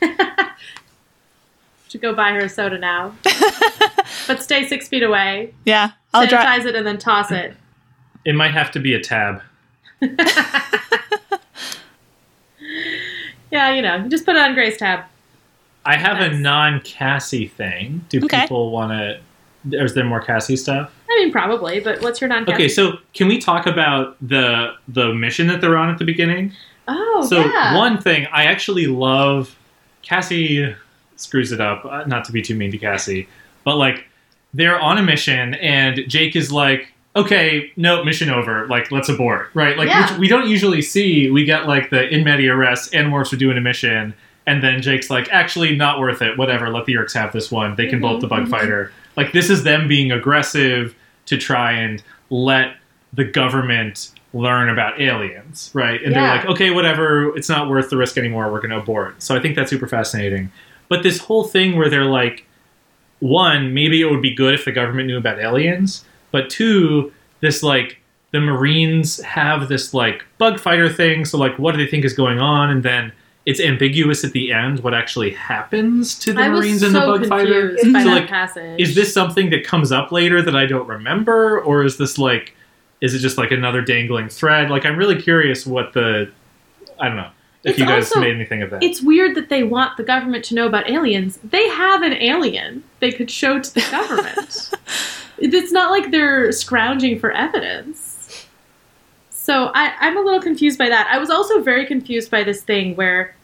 [1.92, 3.14] Should go buy her a soda now.
[4.26, 5.52] but stay six feet away.
[5.66, 5.90] Yeah.
[6.14, 6.46] I'll drive.
[6.62, 7.54] sanitize it and then toss it.
[8.24, 9.42] It might have to be a tab.
[13.50, 15.04] Yeah, you know, you just put it on Gray's tab.
[15.84, 18.02] I have a non Cassie thing.
[18.08, 18.40] Do Okay.
[18.42, 19.20] people want to?
[19.84, 20.90] Is there more Cassie stuff?
[21.10, 22.54] I mean, probably, but what's your non Cassie?
[22.54, 26.52] Okay, so can we talk about the the mission that they're on at the beginning?
[26.88, 27.76] Oh, so yeah.
[27.76, 29.54] one thing I actually love,
[30.00, 30.74] Cassie
[31.16, 31.84] screws it up.
[31.84, 33.28] uh, Not to be too mean to Cassie,
[33.64, 34.06] but like
[34.54, 38.66] they're on a mission and Jake is like, "Okay, no, mission over.
[38.68, 39.76] Like, let's abort." Right?
[39.78, 40.10] Like, Yeah.
[40.10, 41.30] which we don't usually see.
[41.30, 42.90] We get like the in medias res.
[42.90, 44.12] Animorphs are doing a mission,
[44.46, 46.36] and then Jake's like, "Actually, not worth it.
[46.36, 46.68] Whatever.
[46.70, 47.76] Let the Yeerks have this one.
[47.76, 48.50] They can bolt the bug mhm.
[48.50, 50.94] fighter." Like, this is them being aggressive
[51.26, 52.74] to try and let
[53.12, 56.02] the government learn about aliens, right?
[56.02, 56.20] And Yeah.
[56.20, 58.50] they're like, okay, whatever, it's not worth the risk anymore.
[58.50, 59.22] We're going to abort.
[59.22, 60.50] So I think that's super fascinating.
[60.92, 62.44] But this whole thing where they're like,
[63.20, 67.10] one, maybe it would be good if the government knew about aliens, but two,
[67.40, 67.96] this like
[68.32, 71.24] the Marines have this like bug fighter thing.
[71.24, 72.68] So like, what do they think is going on?
[72.68, 73.10] And then
[73.46, 77.00] it's ambiguous at the end what actually happens to the I Marines so and the
[77.00, 77.78] bug fighter.
[77.78, 78.78] So like, passage.
[78.78, 82.54] is this something that comes up later that I don't remember, or is this like,
[83.00, 84.68] is it just like another dangling thread?
[84.68, 86.30] Like, I'm really curious what the,
[87.00, 87.30] I don't know,
[87.64, 88.82] if It's you guys also- made anything of that.
[88.82, 91.38] It's weird that they want the government to know about aliens.
[91.44, 94.70] They have an alien they could show to the government.
[95.38, 98.46] it's not like they're scrounging for evidence.
[99.30, 101.08] So I, I'm a little confused by that.
[101.10, 103.34] I was also very confused by this thing where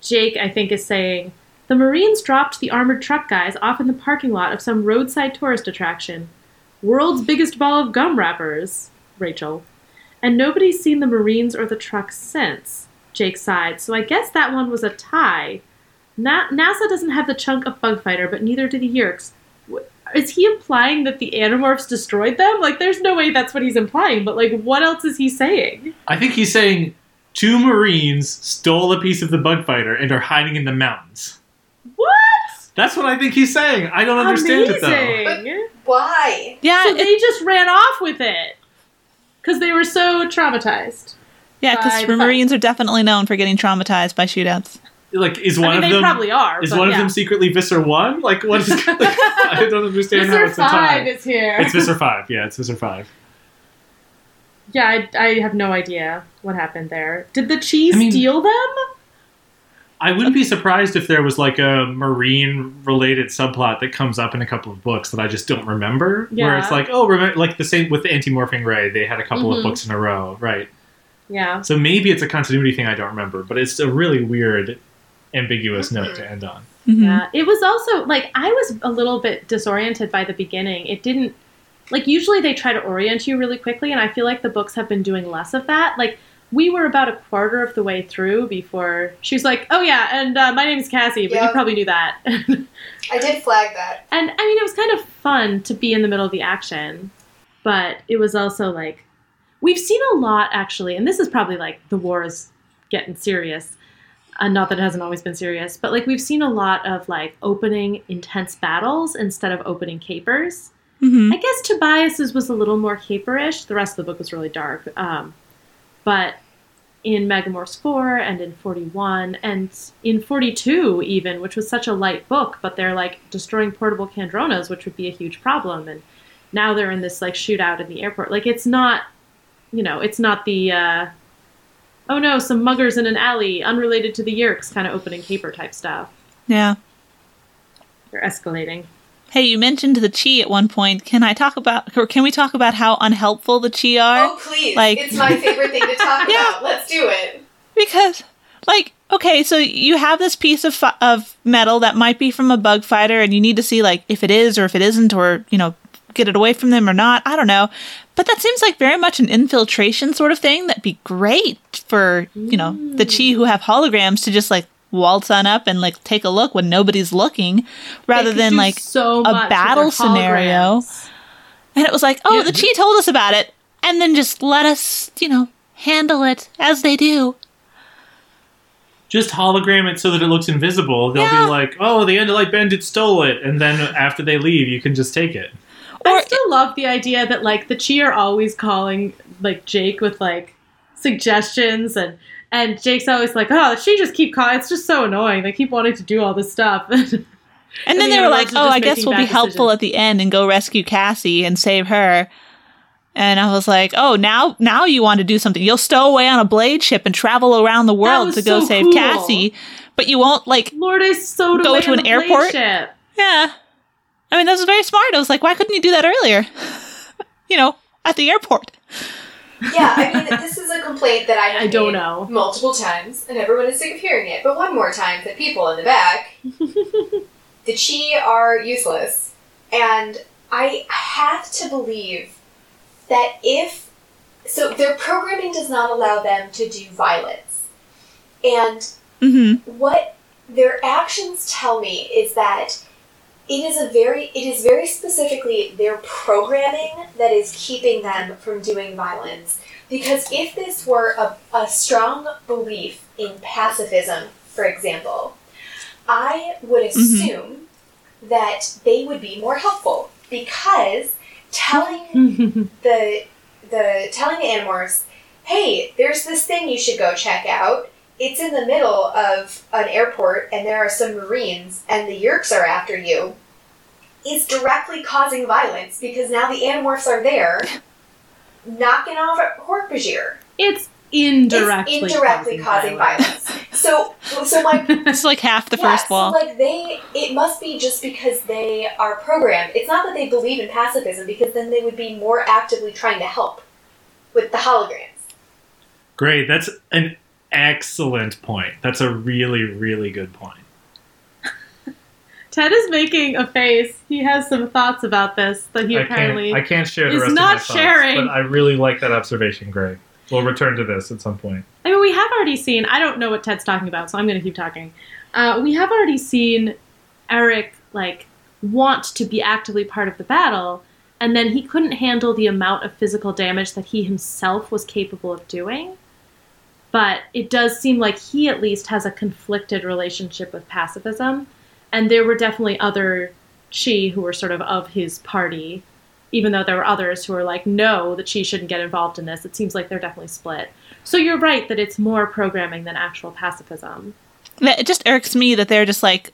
[0.00, 1.32] Jake, I think, is saying
[1.68, 5.34] the Marines dropped the armored truck guys off in the parking lot of some roadside
[5.34, 6.28] tourist attraction.
[6.82, 9.62] World's biggest ball of gum wrappers, Rachel.
[10.22, 12.88] And nobody's seen the Marines or the truck since.
[13.12, 13.80] Jake sighed.
[13.80, 15.60] So I guess that one was a tie.
[16.16, 19.32] Na- NASA doesn't have the chunk of bug fighter, but neither do the Yeerks.
[20.14, 22.60] Is he implying that the Animorphs destroyed them?
[22.60, 24.24] Like, there's no way that's what he's implying.
[24.24, 25.94] But like, what else is he saying?
[26.08, 26.94] I think he's saying
[27.32, 31.38] two Marines stole a piece of the bug fighter and are hiding in the mountains.
[31.94, 32.10] What?
[32.74, 33.88] That's what I think he's saying.
[33.92, 34.88] I don't understand it though.
[34.88, 35.68] Amazing.
[35.84, 36.58] Why?
[36.60, 36.82] Yeah.
[36.84, 38.56] So it- they just ran off with it
[39.40, 41.14] because they were so traumatized.
[41.60, 44.78] Yeah, because by the the fact- Marines are definitely known for getting traumatized by shootouts.
[45.12, 46.62] Like, is I one mean, of they them probably are.
[46.62, 48.20] is but one of them secretly Visser one?
[48.20, 48.68] Like, what is?
[48.86, 50.98] like, I don't understand how Visser it's a tie.
[50.98, 51.56] Five is here.
[51.58, 52.30] It's Visser five.
[52.30, 53.08] Yeah, it's Visser five.
[54.72, 57.26] yeah, I, I have no idea what happened there.
[57.32, 58.52] Did the cheese I mean- steal them?
[60.02, 64.34] I wouldn't be surprised if there was like a marine related subplot that comes up
[64.34, 66.26] in a couple of books that I just don't remember.
[66.30, 69.26] Where it's like, oh, remember, like the same with the anti-morphing ray, they had a
[69.26, 69.58] couple Mhm.
[69.58, 70.70] of books in a row, right?
[71.30, 71.62] Yeah.
[71.62, 74.78] So maybe it's a continuity thing I don't remember, but it's a really weird,
[75.32, 76.62] ambiguous note to end on.
[76.88, 77.04] Mhm.
[77.04, 80.86] Yeah, it was also like I was a little bit disoriented by the beginning.
[80.86, 81.34] It didn't
[81.90, 84.74] like usually they try to orient you really quickly, and I feel like the books
[84.74, 85.96] have been doing less of that.
[85.98, 86.18] Like
[86.52, 90.08] we were about a quarter of the way through before she was like, "Oh yeah,
[90.10, 92.18] and uh, my name is Cassie," but you probably knew that.
[92.26, 94.06] I did flag that.
[94.10, 96.42] And I mean, it was kind of fun to be in the middle of the
[96.42, 97.10] action,
[97.62, 99.04] but it was also like
[99.60, 102.50] we've seen a lot actually, and this is probably like the war is
[102.90, 103.76] getting serious.
[104.38, 107.08] Uh, not that it hasn't always been serious, but like we've seen a lot of
[107.08, 110.70] like opening intense battles instead of opening capers.
[111.02, 111.32] Mhm.
[111.32, 113.66] I guess Tobias's was a little more caperish.
[113.66, 114.88] The rest of the book was really dark.
[114.96, 115.34] Um,
[116.04, 116.34] but
[117.04, 119.70] in Megamorphs 4 and in 41 and
[120.02, 124.68] in 42 even, which was such a light book, but they're like destroying portable Kandronas,
[124.68, 125.88] which would be a huge problem.
[125.88, 126.02] And
[126.52, 128.30] now they're in this like shootout in the airport.
[128.30, 129.02] Like it's not,
[129.72, 131.06] you know, it's not the, uh,
[132.08, 135.50] oh no, some muggers in an alley unrelated to the Yeerks kind of opening caper
[135.52, 136.10] type stuff.
[136.46, 136.76] Yeah.
[138.10, 138.84] They're escalating.
[139.30, 141.04] Hey, you mentioned the Chee at one point.
[141.04, 144.24] Can I talk about, or can we talk about how unhelpful the Chee are?
[144.26, 144.74] Oh please!
[144.76, 146.50] like- it's my favorite thing to talk Yeah.
[146.50, 146.64] about.
[146.64, 147.44] Let's do it.
[147.76, 148.24] Because,
[148.66, 152.50] like, okay, so you have this piece of fi- of metal that might be from
[152.50, 154.82] a bug fighter, and you need to see like if it is or if it
[154.82, 155.74] isn't, or you know,
[156.14, 157.22] get it away from them or not.
[157.26, 157.68] I don't know,
[158.16, 160.66] but that seems like very much an infiltration sort of thing.
[160.66, 165.30] That'd be great for you know the Chee who have holograms to just like waltz
[165.30, 167.64] on up and like take a look when nobody's looking,
[168.06, 170.82] rather than like so a battle scenario.
[171.76, 173.54] And it was like, oh, Yeah, the Chee told us about it,
[173.84, 177.36] and then just let us, you know, handle it as they do.
[179.08, 181.12] Just hologram it so that it looks invisible.
[181.12, 181.44] They'll Yeah.
[181.44, 184.94] be like, "Oh, the Andalite Bandit stole it," and then after they leave, you can
[184.94, 185.50] just take it.
[186.04, 190.20] I still love the idea that like the Chee are always calling like Jake with
[190.20, 190.54] like
[190.94, 192.18] suggestions and
[192.52, 194.58] and Jake's always like, oh, she just keep calling.
[194.58, 195.44] It's just so annoying.
[195.44, 196.90] They keep wanting to do all this stuff.
[197.86, 199.72] And And then the they were like, "Oh, I guess we'll be bad helpful decisions.
[199.74, 202.28] at the end and go rescue Cassie and save her."
[203.14, 205.62] And I was like, "Oh, now now you want to do something?
[205.62, 208.66] You'll stow away on a blade ship and travel around the world to go so
[208.66, 208.92] save cool.
[208.92, 209.54] Cassie,
[209.94, 212.50] but you won't like, Lord, I sewed Go to an airport?
[212.50, 212.90] Ship.
[213.16, 213.52] yeah."
[214.32, 215.14] I mean, that was very smart.
[215.14, 216.46] I was like, "Why couldn't you do that earlier?"
[217.48, 218.72] you know, at the airport.
[219.74, 222.26] Yeah, I mean, this is a complaint that I have I don't know.
[222.30, 224.42] multiple times, and everyone is sick of hearing it.
[224.42, 226.30] But one more time, the people in the back,
[227.64, 229.34] the Chee are useless,
[229.72, 232.30] and I have to believe
[233.08, 233.90] that if
[234.46, 237.66] so, their programming does not allow them to do violence,
[238.44, 238.88] and
[239.20, 239.70] Mm-hmm.
[239.78, 240.16] what
[240.48, 242.82] their actions tell me is that
[243.50, 248.62] it is a very it is very specifically their programming that is keeping them from
[248.62, 249.60] doing violence.
[249.90, 255.36] Because if this were a, a strong belief in pacifism for example
[256.08, 257.00] i would mm-hmm.
[257.00, 257.68] assume
[258.22, 261.14] that they would be more helpful because
[261.50, 263.24] telling the
[263.70, 265.04] the telling the animorphs,
[265.44, 267.90] hey, there's this thing you should go check out.
[268.18, 272.52] It's in the middle of an airport and there are some Marines and the Yeerks
[272.52, 273.34] are after you,
[274.30, 277.60] is directly causing violence because now the animorphs are there
[278.64, 280.36] knocking off Hork-Bajir.
[280.58, 283.50] It's indirectly It's indirectly causing, violence.
[283.72, 286.32] So so my It's like half the yeah, first wall.
[286.32, 289.72] So like they, it must be just because they are programmed.
[289.74, 293.18] It's not that they believe in pacifism, because then they would be more actively trying
[293.20, 293.62] to help
[294.34, 295.06] with the holograms.
[296.16, 296.46] Great.
[296.46, 297.16] That's an
[297.50, 298.74] excellent point.
[298.82, 300.59] That's a really, really good point.
[302.50, 303.98] Ted is making a face.
[304.08, 306.52] He has some thoughts about this that he I apparently.
[306.52, 308.16] can't, I can't share the is rest not of my thoughts, sharing.
[308.16, 309.98] but I really like that observation, Gray.
[310.30, 311.64] We'll return to this at some point.
[311.84, 312.84] I mean, we have already seen.
[312.86, 314.92] I don't know what Ted's talking about, so I'm going to keep talking.
[315.34, 316.74] Uh, we have already seen
[317.30, 318.26] Erek like
[318.62, 320.82] want to be actively part of the battle,
[321.20, 325.32] and then he couldn't handle the amount of physical damage that he himself was capable
[325.32, 325.96] of doing.
[326.92, 331.46] But it does seem like he at least has a conflicted relationship with pacifism,
[331.92, 333.32] and there were definitely other
[333.70, 335.82] Chee who were sort of of his party.
[336.32, 339.24] Even though there were others who were like, no, that Chee shouldn't get involved in
[339.24, 339.44] this.
[339.44, 340.70] It seems like they're definitely split.
[341.02, 344.14] So you're right that it's more programming than actual pacifism.
[344.60, 346.32] It just irks me that they're just like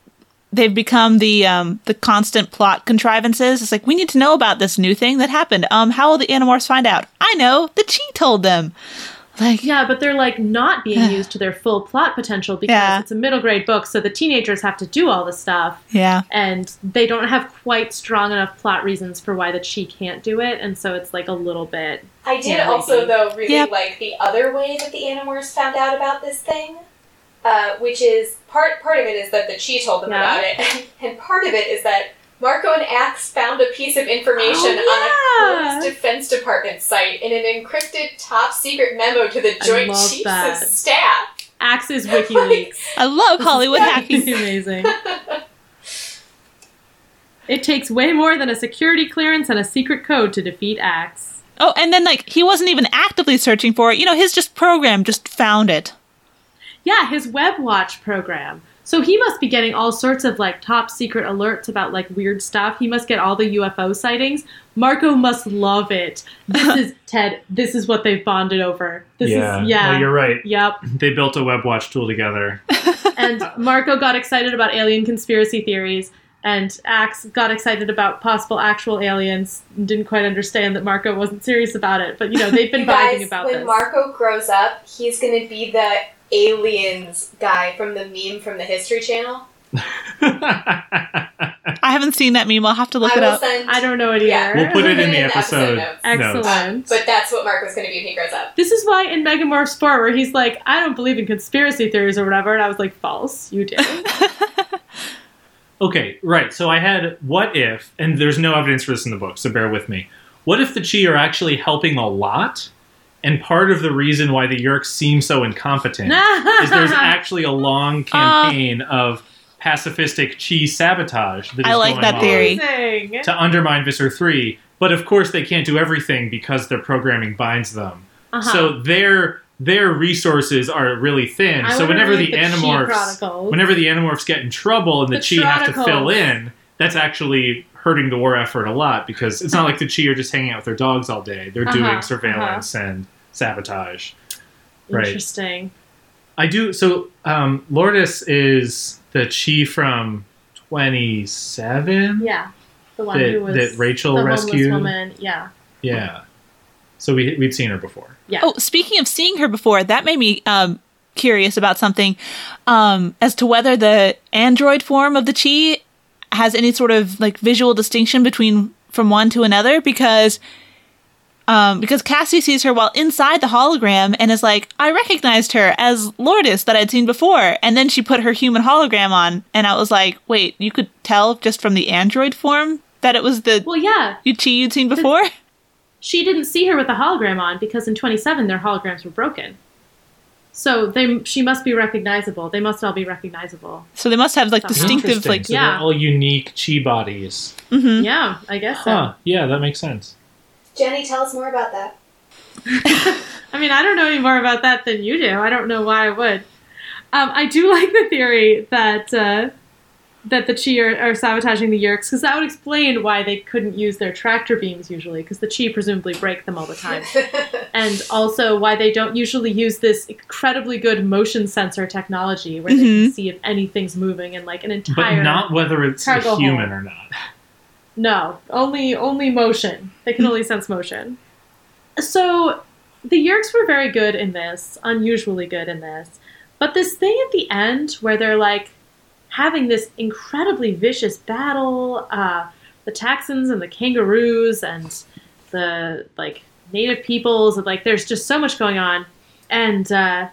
[0.52, 3.62] they've become the um the constant plot contrivances.
[3.62, 5.66] It's like we need to know about this new thing that happened.
[5.70, 7.06] Um, how will the Animorphs find out?
[7.20, 7.70] I know.
[7.74, 8.74] The Chee told them.
[9.40, 13.00] Like, Yeah, but they're like not being used to their full plot potential because Yeah.
[13.00, 16.22] it's a middle grade book, so the teenagers have to do all the stuff, yeah,
[16.30, 20.40] and they don't have quite strong enough plot reasons for why the Chee can't do
[20.40, 22.04] it, and so it's like a little bit.
[22.24, 23.06] I did Yeah, also, maybe.
[23.08, 23.70] though, really Yep.
[23.70, 26.76] like the other way that the Animorphs found out about this thing,
[27.44, 30.40] uh, which is part part of it is that the Chee told them Yeah.
[30.40, 32.06] about it, and part of it is that
[32.40, 37.22] Marco and Ax found a piece of information Oh, on a closed Defense Department site
[37.22, 40.62] in an encrypted top secret memo to the Joint Chiefs that.
[40.62, 41.28] of Staff.
[41.60, 42.76] Ax's WikiLeaks.
[42.98, 44.34] I love Hollywood This is hacking.
[44.34, 44.86] amazing.
[47.48, 51.42] It takes way more than a security clearance and a secret code to defeat Ax.
[51.60, 53.98] Oh, and then like he wasn't even actively searching for it.
[53.98, 55.94] You know, his just program just found it.
[56.82, 58.62] Yeah, his web watch program.
[58.86, 62.40] So he must be getting all sorts of like top secret alerts about like weird
[62.40, 62.78] stuff.
[62.78, 64.44] He must get all the UFO sightings.
[64.76, 66.22] Marco must love it.
[66.46, 67.42] This is Ted.
[67.50, 69.04] This is what they've bonded over.
[69.18, 69.62] This yeah.
[69.62, 69.92] is yeah.
[69.92, 70.36] No, you're right.
[70.46, 70.76] Yep.
[70.96, 72.62] They built a web watch tool together.
[73.18, 76.12] And Marco got excited about alien conspiracy theories,
[76.44, 79.62] and Ax got excited about possible actual aliens.
[79.74, 82.82] and Didn't quite understand that Marco wasn't serious about it, but you know they've been
[82.82, 83.66] You vibing guys, about when this.
[83.66, 88.58] When Marco grows up, he's going to be the aliens guy from the meme from
[88.58, 89.46] the History Channel.
[90.58, 92.64] I haven't seen that meme.
[92.64, 93.40] I'll have to look I it up.
[93.40, 93.70] send.
[93.70, 94.26] I don't know it either.
[94.26, 94.54] Yeah.
[94.54, 95.76] We'll put it in the episode episode.
[95.76, 95.88] notes.
[95.88, 96.00] notes.
[96.04, 96.46] Excellent.
[96.46, 98.56] Um, but that's what Mark was going to be when he grows up.
[98.56, 102.16] This is why in Megamorphs 4, where he's like, I don't believe in conspiracy theories
[102.18, 103.76] or whatever, and I was like, false, you do.
[105.80, 106.52] Okay, right.
[106.52, 109.50] So I had what if, and there's no evidence for this in the book, so
[109.50, 110.08] bear with me.
[110.44, 112.70] What if the Chi are actually helping a lot,
[113.26, 116.12] and part of the reason why the Yeerks seem so incompetent
[116.62, 119.22] is there's actually a long campaign of
[119.62, 122.52] pacifistic Chee sabotage that is I like going that on theory.
[122.54, 123.22] Amazing.
[123.24, 127.72] to undermine Visser 3, but of course they can't do everything because their programming binds
[127.72, 128.06] them.
[128.32, 128.52] Uh-huh.
[128.52, 131.64] So their their resources are really thin.
[131.64, 133.50] I so wanna whenever read the, the Chee animorphs Chronicles.
[133.50, 136.14] whenever the animorphs get in trouble and the, The chee have to fill Chronicles.
[136.16, 140.08] in, that's actually hurting the war effort a lot because it's not like the chee
[140.08, 141.48] are just hanging out with their dogs all day.
[141.50, 143.06] They're Uh-huh, doing surveillance and
[143.36, 144.12] sabotage.
[144.88, 145.06] Right.
[145.06, 145.70] Interesting.
[146.38, 146.72] I do.
[146.72, 150.24] So um, Lourdes is the chee from
[150.68, 152.20] Twenty Seven.
[152.22, 152.50] Yeah.
[152.96, 154.72] The one That- who was that Rachel the rescued?
[154.72, 155.12] woman.
[155.18, 155.48] Yeah.
[155.82, 156.22] Yeah.
[156.98, 158.16] So we we'd seen her before.
[158.28, 158.40] Yeah.
[158.42, 160.80] Oh, speaking of seeing her before, that made me um,
[161.14, 162.16] curious about something
[162.66, 165.82] um, as to whether the android form of the chee
[166.32, 170.40] has any sort of like visual distinction between from one to another because
[171.48, 175.74] um, because Cassie sees her while inside the hologram and is like, I recognized her
[175.78, 177.56] as Lourdes that I'd seen before.
[177.62, 180.88] And then she put her human hologram on, and I was like, wait, you could
[181.02, 184.16] tell just from the android form that it was the Well, yeah.
[184.38, 185.22] chee you'd seen before?
[186.00, 189.56] She didn't see her with the hologram on because in 27 their holograms were broken.
[190.52, 192.48] So they she must be recognizable.
[192.48, 193.86] They must all be recognizable.
[193.94, 194.74] So they must have like Somehow.
[194.88, 195.72] distinctive, like, so yeah.
[195.72, 197.54] they're all unique chee bodies.
[197.70, 198.02] mhm.
[198.04, 198.90] Yeah, I guess so.
[198.90, 199.14] Huh.
[199.24, 200.14] Yeah, that makes sense.
[200.76, 201.96] Jenny, tell us more about that.
[203.52, 205.38] I mean, I don't know any more about that than you do.
[205.40, 206.40] I don't know why I would.
[207.12, 209.50] Um, I do like the theory that uh,
[210.26, 213.78] that the Chee are, are sabotaging the Yeerks because that would explain why they couldn't
[213.78, 217.04] use their tractor beams usually because the Chee presumably break them all the time,
[217.74, 222.82] and also why they don't usually use this incredibly good motion sensor technology where they
[222.82, 223.04] Mhm.
[223.04, 226.68] can see if anything's moving and like an entire But not whether it's a human
[226.70, 226.72] hold.
[226.72, 226.96] or not.
[227.96, 229.90] No, only only motion.
[230.04, 231.16] They can only sense motion.
[231.98, 232.62] So
[233.04, 236.20] the Yeerks were very good in this, unusually good in this.
[236.58, 238.70] But this thing at the end where they're like
[239.28, 242.48] having this incredibly vicious battle, uh,
[242.84, 245.04] the Taxxons and the kangaroos and
[245.50, 246.42] the like
[246.72, 249.06] native peoples, and like there's just so much going on,
[249.48, 250.28] and uh,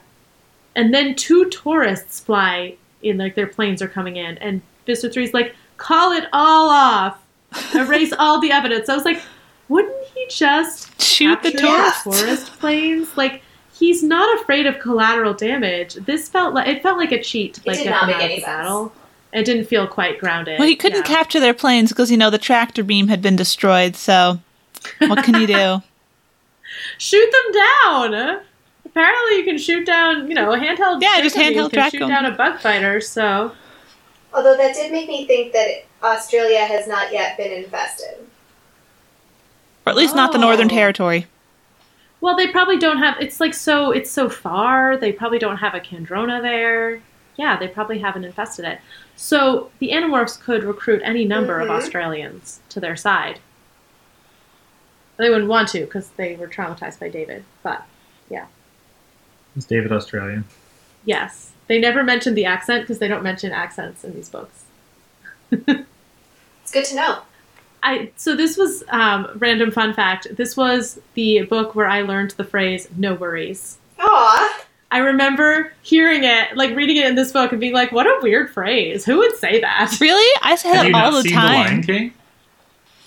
[0.76, 5.34] and then two tourists fly in, like their planes are coming in, and Visser Three's
[5.34, 7.23] like, call it all off
[7.76, 8.90] erase all the evidence.
[8.90, 9.22] I was like,
[9.70, 12.04] wouldn't he just shoot the capture tourists.
[12.22, 13.16] tourist planes?
[13.18, 13.42] Like
[13.74, 15.96] he's not afraid of collateral damage.
[15.96, 17.56] This felt like it felt like a cheat.
[17.56, 18.46] to, Like did not make any the sense.
[18.46, 18.94] battle.
[19.32, 20.60] It didn't feel quite grounded.
[20.60, 21.16] Well, he couldn't Yeah.
[21.16, 23.96] capture their planes because you know the tractor beam had been destroyed.
[23.96, 24.40] So,
[25.00, 25.82] what can you do?
[26.98, 27.62] shoot them
[28.14, 28.42] down.
[28.86, 30.28] Apparently, you can shoot down.
[30.28, 31.02] You know, a handheld.
[31.02, 32.10] Yeah, just tractor beams handheld can shoot them.
[32.10, 33.02] down a bug fighter.
[33.02, 33.52] So
[34.34, 38.28] Although that did make me think that Australia has not yet been infested.
[39.86, 40.70] or at least not the Northern Oh.
[40.70, 41.28] Territory.
[42.22, 43.20] Well, they probably don't have.
[43.20, 43.92] It's like so.
[43.92, 44.96] It's so far.
[44.96, 47.02] They probably don't have a Kandrona there.
[47.36, 48.80] Yeah, they probably haven't infested it.
[49.18, 51.64] So the Animorphs could recruit any number Mhm.
[51.64, 53.40] of Australians to their side.
[55.18, 57.44] They wouldn't want to because they were traumatized by David.
[57.62, 57.84] But
[58.30, 58.46] yeah,
[59.58, 60.46] Is David Australian?
[61.06, 64.64] yes, they never mentioned the accent because they don't mention accents in these books.
[66.74, 67.20] It's good to know.
[67.84, 70.28] I so this was um, random fun fact.
[70.36, 74.66] This was the book where I learned the phrase "no worries." Aw.
[74.90, 78.20] I remember hearing it, like reading it in this book, and being like, "What a
[78.22, 79.04] weird phrase!
[79.06, 80.40] Who would say that?" Really?
[80.44, 81.84] I say Have that you all not the seen The Lion time.
[81.84, 82.14] King?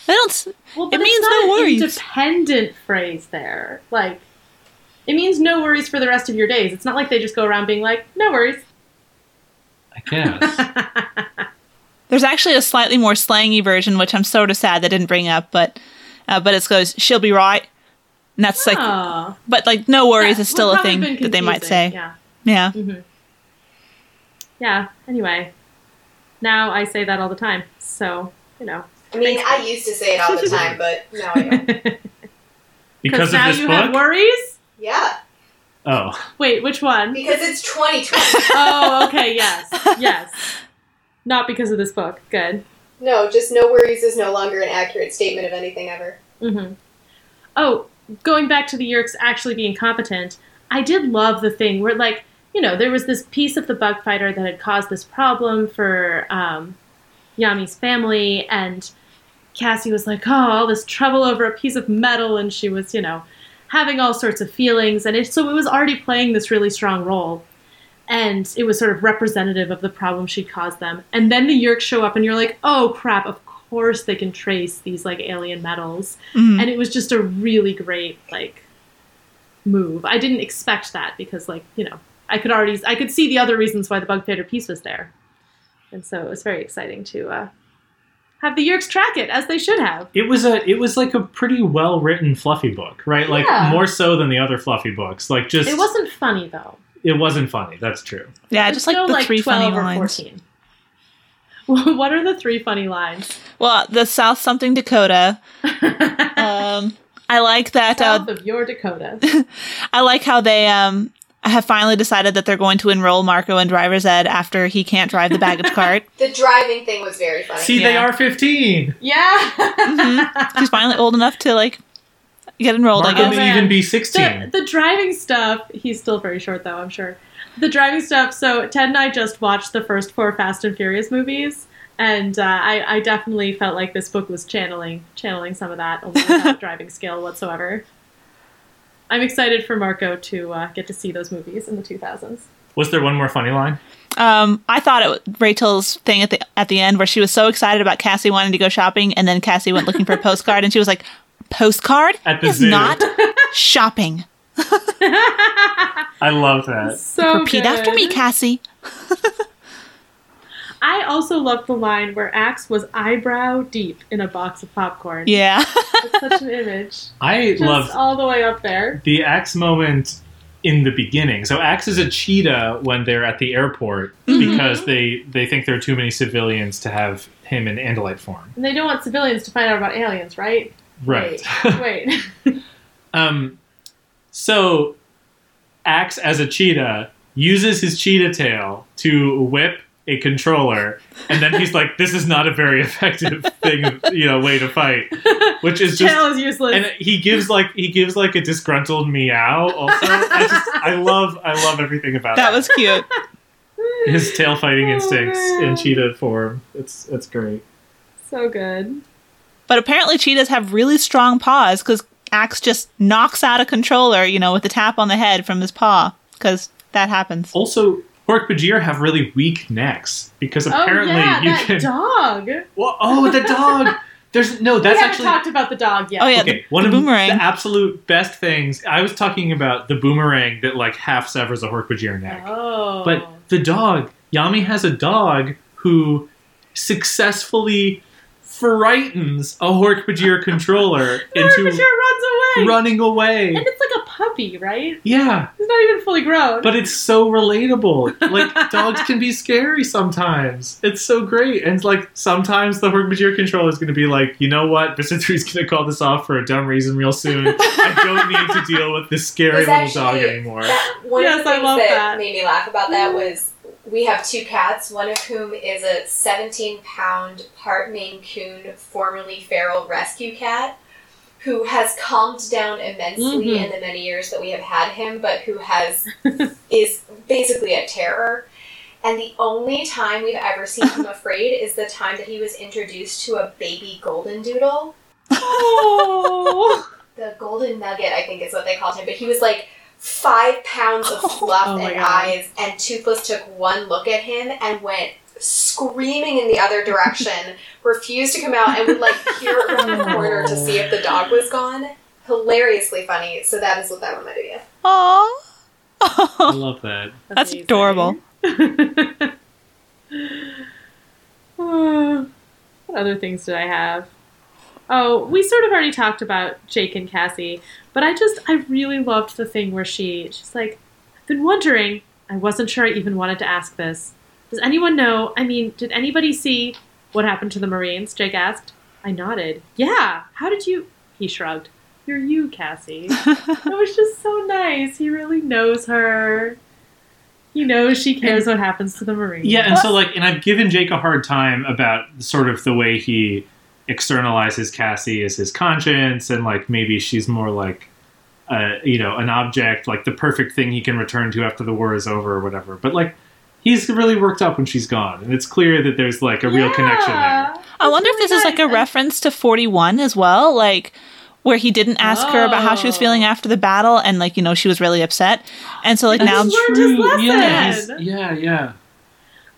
[0.09, 0.47] I don't.
[0.77, 1.83] Well, It but it's means not no worries.
[1.83, 4.21] Independent phrase there, like
[5.07, 6.73] it means no worries for the rest of your days.
[6.73, 8.63] It's not like they just go around being like, "No worries."
[9.95, 11.47] I guess.
[12.09, 15.29] There's actually a slightly more slangy version, which I'm sort of sad they didn't bring
[15.29, 15.79] up, but
[16.29, 17.67] uh, but it goes, "She'll be right,"
[18.37, 21.41] and that's like, oh, but like, no worries That is still a thing that they
[21.41, 21.91] might say.
[21.93, 22.15] Yeah.
[22.45, 22.73] Yeah.
[22.73, 22.95] hmm
[24.61, 24.89] Yeah.
[25.09, 25.53] Anyway,
[26.41, 28.85] now I say that all the time, so you know.
[29.15, 32.01] I mean, I used to say it all the time, but now I don't.
[33.03, 34.59] Because of now this you have worries.
[34.81, 35.19] Yeah,
[35.85, 36.11] oh.
[36.39, 37.13] Wait, which one?
[37.13, 38.45] because it's 2020.
[38.55, 39.69] oh, okay, yes,
[39.99, 40.33] yes.
[41.27, 42.23] Not because of this book.
[42.31, 42.65] Good.
[43.01, 46.19] no, just no worries is no longer an accurate statement of anything ever.
[46.41, 46.73] Mm-hmm.
[47.57, 47.87] Oh,
[48.23, 50.39] going back to the Yeerks actually being competent,
[50.71, 52.25] I did love the thing where, like,
[52.55, 55.69] you know, there was this piece of the bug fighter that had caused this problem
[55.69, 56.77] for um,
[57.37, 58.91] Yami's family, and
[59.53, 62.95] Cassie was like, oh, all this trouble over a piece of metal, and she was,
[62.95, 63.23] you know,
[63.69, 67.05] having all sorts of feelings, and it, so it was already playing this really strong
[67.05, 67.45] role.
[68.09, 71.03] And it was sort of representative of the problem she'd caused them.
[71.13, 74.31] And then the Yeerks show up, and you're like, oh crap, of course they can
[74.31, 76.61] trace these like alien metals Mhm.
[76.61, 78.63] and it was just a really great like
[79.65, 80.05] move.
[80.05, 83.39] I didn't expect that because like you know I could already I could see the
[83.39, 85.13] other reasons why the bug fighter piece was there,
[85.91, 87.49] and so it was very exciting to uh,
[88.43, 90.09] have the Yeerks track it as they should have.
[90.15, 93.29] It was a it was like a pretty well written fluffy book, right?
[93.29, 93.71] Like Yeah.
[93.73, 95.29] more so than the other fluffy books.
[95.29, 96.77] Like just It wasn't funny though.
[97.05, 97.77] It wasn't funny.
[97.77, 98.27] That's true.
[98.51, 100.17] Yeah, It's just like still the three funny or lines.
[100.17, 100.41] 14.
[101.97, 103.39] what are the three funny lines?
[103.59, 105.41] Well, the South something Dakota.
[106.39, 106.97] Um,
[107.31, 108.01] I like that.
[108.01, 109.47] Uh, South of your Dakota.
[109.93, 111.11] I like how they um
[111.43, 115.11] have finally decided that they're going to enroll Marco in driver's ed after he can't
[115.11, 116.05] drive the baggage cart.
[116.19, 117.61] The driving thing was very funny.
[117.61, 118.95] See, they are fifteen.
[119.01, 120.51] yeah.
[120.59, 121.79] He's finally old enough to like
[122.65, 123.05] get enrolled.
[123.05, 123.37] Marco I guess.
[123.37, 124.51] May even be sixteen.
[124.51, 127.17] the driving stuff, he's still very short though, I'm sure.
[127.59, 131.11] The driving stuff, so Ted and I just watched the first four Fast and Furious
[131.11, 131.67] movies.
[131.99, 136.05] And uh, I, I definitely felt like this book was channeling channeling some of that,
[136.05, 137.85] only without driving skill whatsoever.
[139.09, 142.41] I'm excited for Marco to uh, get to see those movies in the 2000s.
[142.75, 143.79] Was there one more funny line?
[144.19, 147.31] Um, I thought it was Rachel's thing at the at the end where she was
[147.31, 150.19] so excited about Cassie wanting to go shopping, and then Cassie went looking for a
[150.23, 151.05] postcard, and she was like,
[151.51, 153.03] "Postcard At the is zoo." not
[153.53, 154.25] shopping."
[154.59, 156.99] I love that.
[156.99, 158.09] So Repeat after me.
[158.09, 158.61] Cassie.
[160.83, 165.25] I also love the line where Ax was eyebrow deep in a box of popcorn.
[165.27, 165.65] Yeah,
[166.05, 167.05] It's such an image.
[167.21, 169.01] I Just love all the way up there.
[169.05, 170.21] the Ax moment
[170.63, 171.45] in the beginning.
[171.45, 174.51] So Ax is a cheetah when they're at the airport Mm-hmm.
[174.51, 178.53] because they they think there are too many civilians to have him in Andalite form.
[178.57, 180.73] And they don't want civilians to find out about aliens, right?
[181.05, 181.43] Right.
[181.81, 182.21] Wait.
[182.45, 182.63] Wait.
[183.15, 183.59] um
[184.31, 184.97] so
[185.85, 191.75] Ax as a cheetah uses his cheetah tail to whip a controller and then he's
[191.75, 195.05] like this is not a very effective thing you know way to fight
[195.63, 196.75] which is just Tail is useless.
[196.77, 201.37] and he gives like he gives like a disgruntled meow also i just i love
[201.43, 203.05] i love everything about that That was cute.
[204.07, 207.65] his tail fighting Oh, instincts in cheetah form it's it's great
[208.31, 209.03] so good.
[209.67, 214.39] But apparently, cheetahs have really strong paws because Ax just knocks out a controller, you
[214.39, 217.51] know, with a tap on the head from his paw because that happens.
[217.53, 217.97] also
[218.29, 222.49] Hork Bajir have really weak necks because oh, apparently oh yeah, you that can dog.
[222.75, 223.95] Well, oh the dog
[224.33, 226.23] there's no that's we haven't actually talked about the dog yet.
[226.23, 226.41] Oh, yeah.
[226.41, 227.29] okay the- one the of boomerang.
[227.29, 231.69] the absolute best things i was talking about the boomerang that like half severs a
[231.69, 233.05] Hork Bajir neck Oh.
[233.05, 236.29] But the dog, Yami has a dog who
[236.75, 238.03] successfully
[238.59, 242.25] frightens a Hork Bajir controller into Hork-Bajir runs
[242.59, 242.67] away.
[242.67, 243.49] running away.
[243.55, 245.01] And it's like a puppy, right?
[245.03, 246.63] Yeah, He's not even fully grown.
[246.63, 248.21] but it's so relatable.
[248.31, 250.81] Like dogs can be scary sometimes.
[250.83, 251.65] It's so great.
[251.65, 254.97] And like sometimes the Hork Bajir controller is going to be like, you know what,
[254.97, 257.47] Visser Three's going to call this off for a dumb reason real soon.
[257.59, 260.65] I don't need to deal with this scary Was little dog anymore.
[261.05, 262.19] One Yes, of the I love that, that.
[262.19, 263.53] made me laugh about that was
[263.91, 269.41] we have two cats, one of whom is a 17 pound part Maine Coon, formerly
[269.41, 270.79] feral rescue cat,
[271.41, 273.65] who has calmed down immensely Mhm.
[273.67, 276.07] in the many years that we have had him, but who has
[276.71, 278.49] is basically a terror.
[279.05, 282.57] And the only time we've ever seen him afraid is the time that he was
[282.57, 284.97] introduced to a baby golden doodle.
[285.31, 286.91] oh.
[287.17, 289.07] the golden nugget, I think is what they called him.
[289.07, 289.69] But he was like
[289.99, 292.25] five pounds of oh fluff Oh and God.
[292.27, 297.57] eyes, and Toothless took one look at him and went screaming in the other direction,
[297.83, 301.01] refused to come out, and would like peer around the corner to see if the
[301.01, 301.03] oh.
[301.03, 301.91] dog was gone.
[302.27, 303.43] Hilariously funny.
[303.45, 304.61] So that is what that reminded me of.
[304.85, 305.33] Aww.
[306.01, 307.13] I love that.
[307.29, 307.65] That's Amazing.
[307.65, 308.17] adorable.
[311.57, 312.27] What
[312.97, 314.09] other things did I have?
[314.89, 317.61] Oh, we sort of already talked about Jake and Cassie,
[317.97, 320.79] but I just I really loved the thing where she she's like,
[321.19, 322.03] I've been wondering.
[322.29, 324.13] I wasn't sure I even wanted to ask this.
[324.51, 325.33] Does anyone know?
[325.35, 326.75] I mean, did anybody see
[327.13, 328.13] what happened to the Marines?
[328.13, 328.75] Jake asked.
[329.03, 329.63] I nodded.
[329.77, 330.25] Yeah.
[330.35, 330.89] How did you?
[331.19, 331.71] He shrugged.
[332.05, 333.07] You're you, Cassie.
[333.11, 334.99] it was just so nice.
[334.99, 336.59] He really knows her.
[337.55, 339.47] He knows she cares what happens to the Marines.
[339.47, 342.75] Yeah, and so like, and I've given Jake a hard time about sort of the
[342.75, 343.47] way he
[343.89, 347.89] externalizes Cassie as his conscience, and like maybe she's more like,
[348.49, 351.73] uh, you know, an object, like the perfect thing he can return to after the
[351.75, 352.77] war is over or whatever.
[352.77, 353.15] But like,
[353.63, 356.73] he's really worked up when she's gone, and it's clear that there's like a real
[356.73, 357.55] connection there.
[357.79, 360.93] I wonder if this is like a reference to 41 as well, like
[361.43, 362.99] where he didn't ask her about how she was Oh.
[363.01, 365.45] feeling after the battle and like, you know, she was really upset.
[365.85, 366.43] And so like That's now
[366.75, 366.75] true.
[366.99, 367.99] learned his lesson.
[368.03, 368.73] Yeah, yeah, yeah.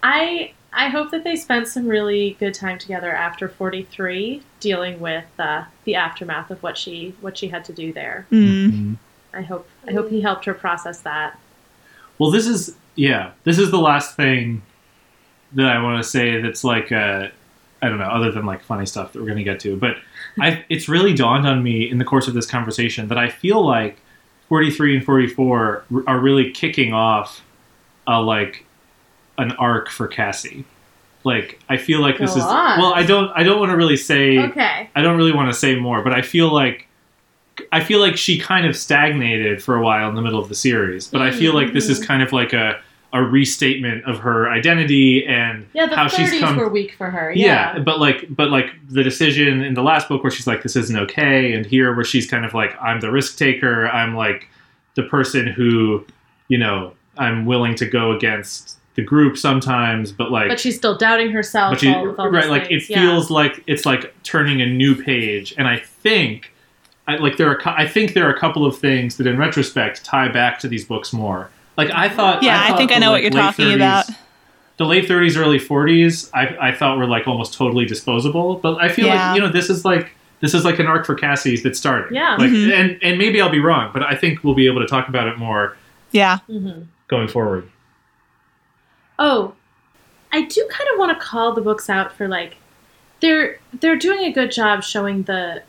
[0.02, 5.24] I I hope that they spent some really good time together after 43, dealing with
[5.36, 8.26] uh, the aftermath of what she what she had to do there.
[8.30, 8.70] Mm.
[8.70, 8.96] Mhm.
[9.34, 11.36] I hope I hope he helped her process that.
[12.18, 13.32] Well, this is yeah.
[13.42, 14.62] This is the last thing
[15.54, 16.40] that I want to say.
[16.40, 17.32] That's like I
[17.82, 19.76] don't know, other than like funny stuff that we're going to get to.
[19.76, 19.96] But
[20.40, 23.66] I, it's really dawned on me in the course of this conversation that I feel
[23.66, 23.98] like
[24.48, 27.42] 43 and 44 are really kicking off
[28.06, 28.64] a like
[29.38, 30.64] an arc for Cassie.
[31.24, 32.78] Like I feel like this is on.
[32.78, 34.88] well, I don't I don't want to really say Okay.
[34.94, 36.86] I don't really want to say more, but I feel like
[37.72, 40.54] I feel like she kind of stagnated for a while in the middle of the
[40.54, 41.08] series.
[41.08, 42.06] But I feel like this is mm-hmm.
[42.06, 42.80] kind of like a
[43.12, 47.10] a restatement of her identity and Yeah, the how she's 30s come were weak for
[47.10, 47.32] her.
[47.32, 47.74] yeah.
[47.74, 47.78] Yeah.
[47.80, 50.96] but like but like the decision in the last book where she's like this isn't
[50.96, 54.48] okay and here where she's kind of like I'm the risk taker, I'm like
[54.94, 56.06] the person who,
[56.48, 60.96] you know, I'm willing to go against the group sometimes, but like But she's still
[60.98, 61.74] doubting herself.
[61.74, 62.82] but you, all, with all right like things.
[62.88, 63.00] it Yeah.
[63.02, 66.52] feels like it's like turning a new page and i think
[67.06, 70.04] I, like there are i think there are a couple of things that in retrospect
[70.04, 73.12] tie back to these books more like i thought Yeah, I, thought think I know
[73.12, 74.06] like, what you're talking 30s about.
[74.78, 78.88] the late 30s early 40s I, I thought were like almost totally disposable but i
[78.88, 79.28] feel Yeah.
[79.30, 80.10] like you know this is like
[80.40, 82.12] this is like an arc for cassie's that started.
[82.12, 82.34] Yeah.
[82.36, 82.72] like Mhm.
[82.72, 85.28] and and maybe i'll be wrong but i think we'll be able to talk about
[85.28, 85.76] it more
[86.10, 86.38] Yeah.
[86.50, 86.86] Mhm.
[87.06, 87.68] going forward
[89.18, 89.54] Oh,
[90.32, 92.56] I do kind of want to call the books out for like
[93.20, 95.62] they're they're doing a good job showing the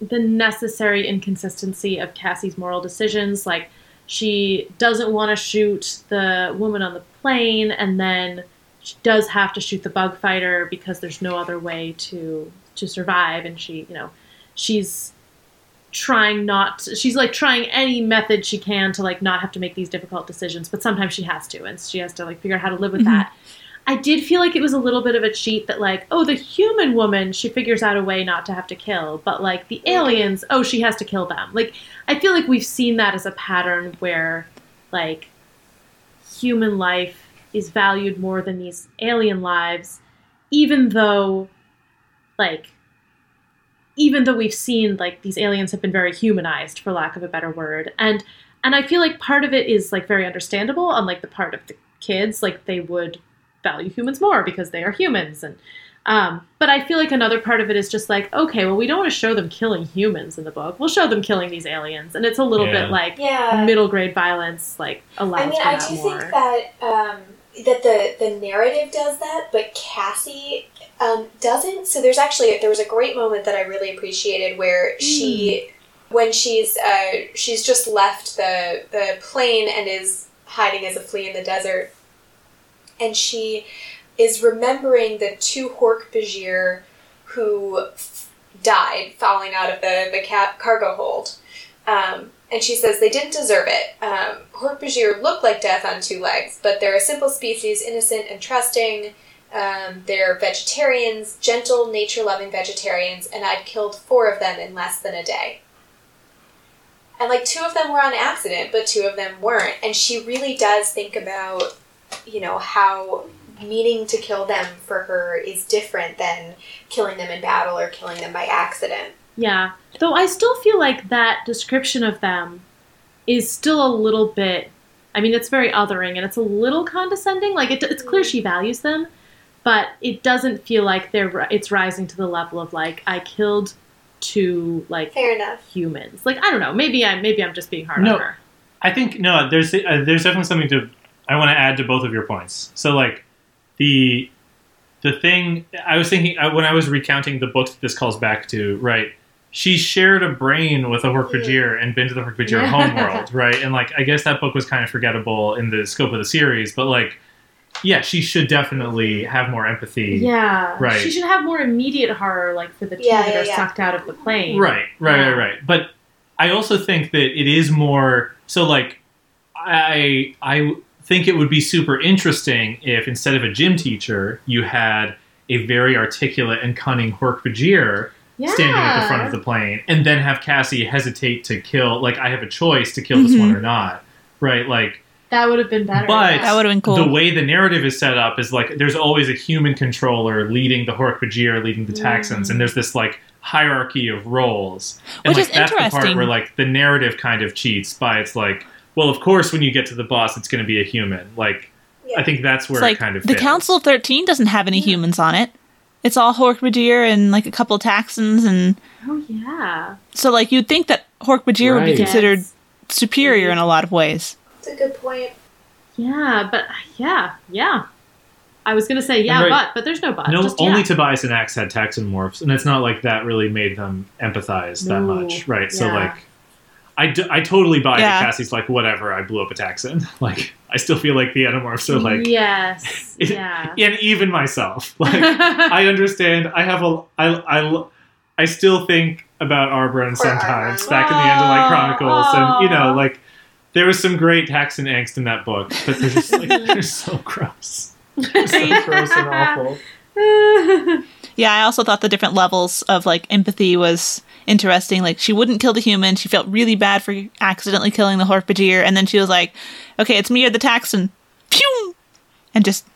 [0.00, 3.46] the necessary inconsistency of Cassie's moral decisions.
[3.46, 3.68] Like
[4.06, 8.44] she doesn't want to shoot the woman on the plane, and then
[8.80, 12.88] she does have to shoot the bug fighter because there's no other way to to
[12.88, 14.10] survive, and she you know
[14.54, 15.12] she's
[15.92, 19.58] trying not to, she's like trying any method she can to like not have to
[19.58, 22.56] make these difficult decisions but sometimes she has to and she has to like figure
[22.56, 23.10] out how to live with mm-hmm.
[23.10, 23.32] that.
[23.86, 26.24] I did feel like it was a little bit of a cheat that like oh
[26.24, 29.66] the human woman she figures out a way not to have to kill but like
[29.68, 29.88] the mm-hmm.
[29.88, 31.50] aliens oh she has to kill them.
[31.52, 31.74] Like
[32.06, 34.46] i feel like we've seen that as a pattern where
[34.92, 35.28] like
[36.38, 40.00] human life is valued more than these alien lives
[40.52, 41.48] even though
[42.38, 42.68] like
[43.96, 47.28] even though we've seen like these aliens have been very humanized for lack of a
[47.28, 48.24] better word and
[48.64, 51.54] and i feel like part of it is like very understandable on like the part
[51.54, 53.18] of the kids like they would
[53.62, 55.56] value humans more because they are humans and
[56.06, 58.86] um, but i feel like another part of it is just like okay well we
[58.86, 61.66] don't want to show them killing humans in the book we'll show them killing these
[61.66, 62.82] aliens and it's a little Yeah.
[62.84, 63.64] bit like Yeah.
[63.66, 67.20] middle grade violence like allows I mean, for I do more think that um,
[67.64, 70.68] that the the narrative does that, but Cassie
[71.00, 71.86] um, doesn't.
[71.86, 75.70] So there's actually there was a great moment that I really appreciated where she,
[76.10, 81.28] when she's uh, she's just left the the plane and is hiding as a flea
[81.28, 81.92] in the desert,
[83.00, 83.66] and she
[84.18, 86.82] is remembering the two Hork-Bajir
[87.24, 88.30] who f-
[88.62, 91.36] died falling out of the the ca- cargo hold.
[91.86, 94.02] Um, and she says they didn't deserve it.
[94.02, 98.40] Um, Hork-Bajir look like death on two legs, but they're a simple species, innocent and
[98.40, 99.14] trusting.
[99.52, 105.14] Um, they're vegetarians, gentle, nature-loving vegetarians, and I'd killed four of them in less than
[105.14, 105.60] a day.
[107.18, 109.76] And like two of them were on accident, but two of them weren't.
[109.82, 111.76] And she really does think about,
[112.26, 113.26] you know, how
[113.62, 116.54] meaning to kill them for her is different than
[116.88, 119.12] killing them in battle or killing them by accident.
[119.40, 119.72] Yeah.
[119.98, 122.60] Though I still feel like that description of them
[123.26, 124.70] is still a little bit.
[125.14, 127.54] I mean, it's very othering and it's a little condescending.
[127.54, 129.06] Like it, it's clear she values them,
[129.64, 131.48] but it doesn't feel like they're.
[131.50, 133.74] It's rising to the level of like I killed
[134.20, 135.66] two like Fair enough.
[135.72, 136.24] humans.
[136.26, 136.72] Like I don't know.
[136.72, 138.14] Maybe I maybe I'm just being hard No.
[138.14, 138.36] on her.
[138.82, 139.48] I think no.
[139.50, 140.88] There's uh, there's definitely something to
[141.28, 142.70] I want to add to both of your points.
[142.74, 143.24] So like
[143.78, 144.30] the
[145.02, 148.18] the thing I was thinking uh, when I was recounting the books that this calls
[148.18, 149.12] back to, right?
[149.52, 152.66] She shared a brain with a Hork-Bajir and been to the Hork-Bajir Yeah.
[152.66, 153.56] homeworld, right?
[153.62, 156.24] And like I guess that book was kind of forgettable in the scope of the
[156.24, 157.18] series, but like
[157.82, 160.18] yeah, she should definitely have more empathy.
[160.20, 160.76] Yeah.
[160.78, 161.00] Right.
[161.00, 163.56] She should have more immediate horror, like for the two Yeah, that yeah, are yeah.
[163.56, 164.58] sucked out of the plane.
[164.58, 165.28] Right, right, Yeah.
[165.30, 165.66] right, right.
[165.66, 165.90] But
[166.38, 168.98] I also think that it is more so like
[169.56, 170.74] I I
[171.04, 175.16] think it would be super interesting if instead of a gym teacher, you had
[175.48, 178.10] a very articulate and cunning Hork-Bajir
[178.40, 178.54] Yeah.
[178.54, 182.00] standing at the front of the plane, and then have Cassie hesitate to kill.
[182.00, 183.40] Like I have a choice to kill this Mhm.
[183.40, 184.02] one or not.
[184.40, 186.06] Right, like That would have been better.
[186.08, 186.96] But- That would have been cool.
[186.96, 190.86] the way the narrative is set up is like there's always a human controller leading
[190.86, 192.50] the Hork-Bajir, leading the Taxxons, Mm.
[192.50, 195.00] and there's this like hierarchy of roles.
[195.24, 198.18] And Which like is that's the part where like the narrative kind of cheats by
[198.18, 200.80] it's like, well, of course when you get to the boss it's going to be
[200.80, 201.26] a human.
[201.36, 201.70] Like
[202.08, 202.18] Yeah.
[202.20, 203.40] I think that's where it's like it kind of the fails.
[203.42, 205.50] Council of Thirteen doesn't have any humans on it.
[206.02, 209.96] It's all Hork-Bajir and like a couple of Taxxons, and Oh yeah.
[210.14, 212.54] so like you'd think that Hork-Bajir would be considered Yes.
[212.88, 214.36] superior in a lot of ways.
[214.60, 215.30] It's a good point.
[215.96, 216.64] Yeah, but
[216.96, 217.84] yeah, yeah.
[218.64, 219.50] I was gonna say yeah, Right.
[219.50, 220.28] but but there's no but.
[220.30, 220.84] no, just, only yeah.
[220.84, 224.86] Tobias and Ax had Taxxon morphs, and it's not like that really made them empathize
[224.86, 225.70] that much, right?
[225.72, 226.14] So like,
[226.98, 228.20] I, d- I totally buy Yeah.
[228.20, 229.12] that Cassie's like whatever.
[229.12, 230.06] I blew up a Taxxon.
[230.20, 233.74] Like I still feel like the Animorphs are like, yes, it- yeah.
[233.78, 236.48] and even myself, like I understand.
[236.54, 237.84] I have a I I
[238.38, 240.90] I still think about Arbron Poor sometimes Arbron.
[240.90, 243.18] back in the Andalite Aw, Chronicles, and you know like.
[243.72, 247.18] There was some great Taxxon angst in that book, but they're just like they're so
[247.18, 247.94] gross.
[248.16, 249.78] They're so gross and awful.
[251.40, 255.02] Yeah, I also thought the different levels of like empathy was interesting.
[255.02, 256.16] Like she wouldn't kill the human.
[256.16, 259.52] She felt really bad for accidentally killing the Hork-Bajir, and then she was like,
[259.98, 261.08] "Okay, it's me or the Taxxon,"
[261.50, 261.94] pew,
[262.54, 262.86] and just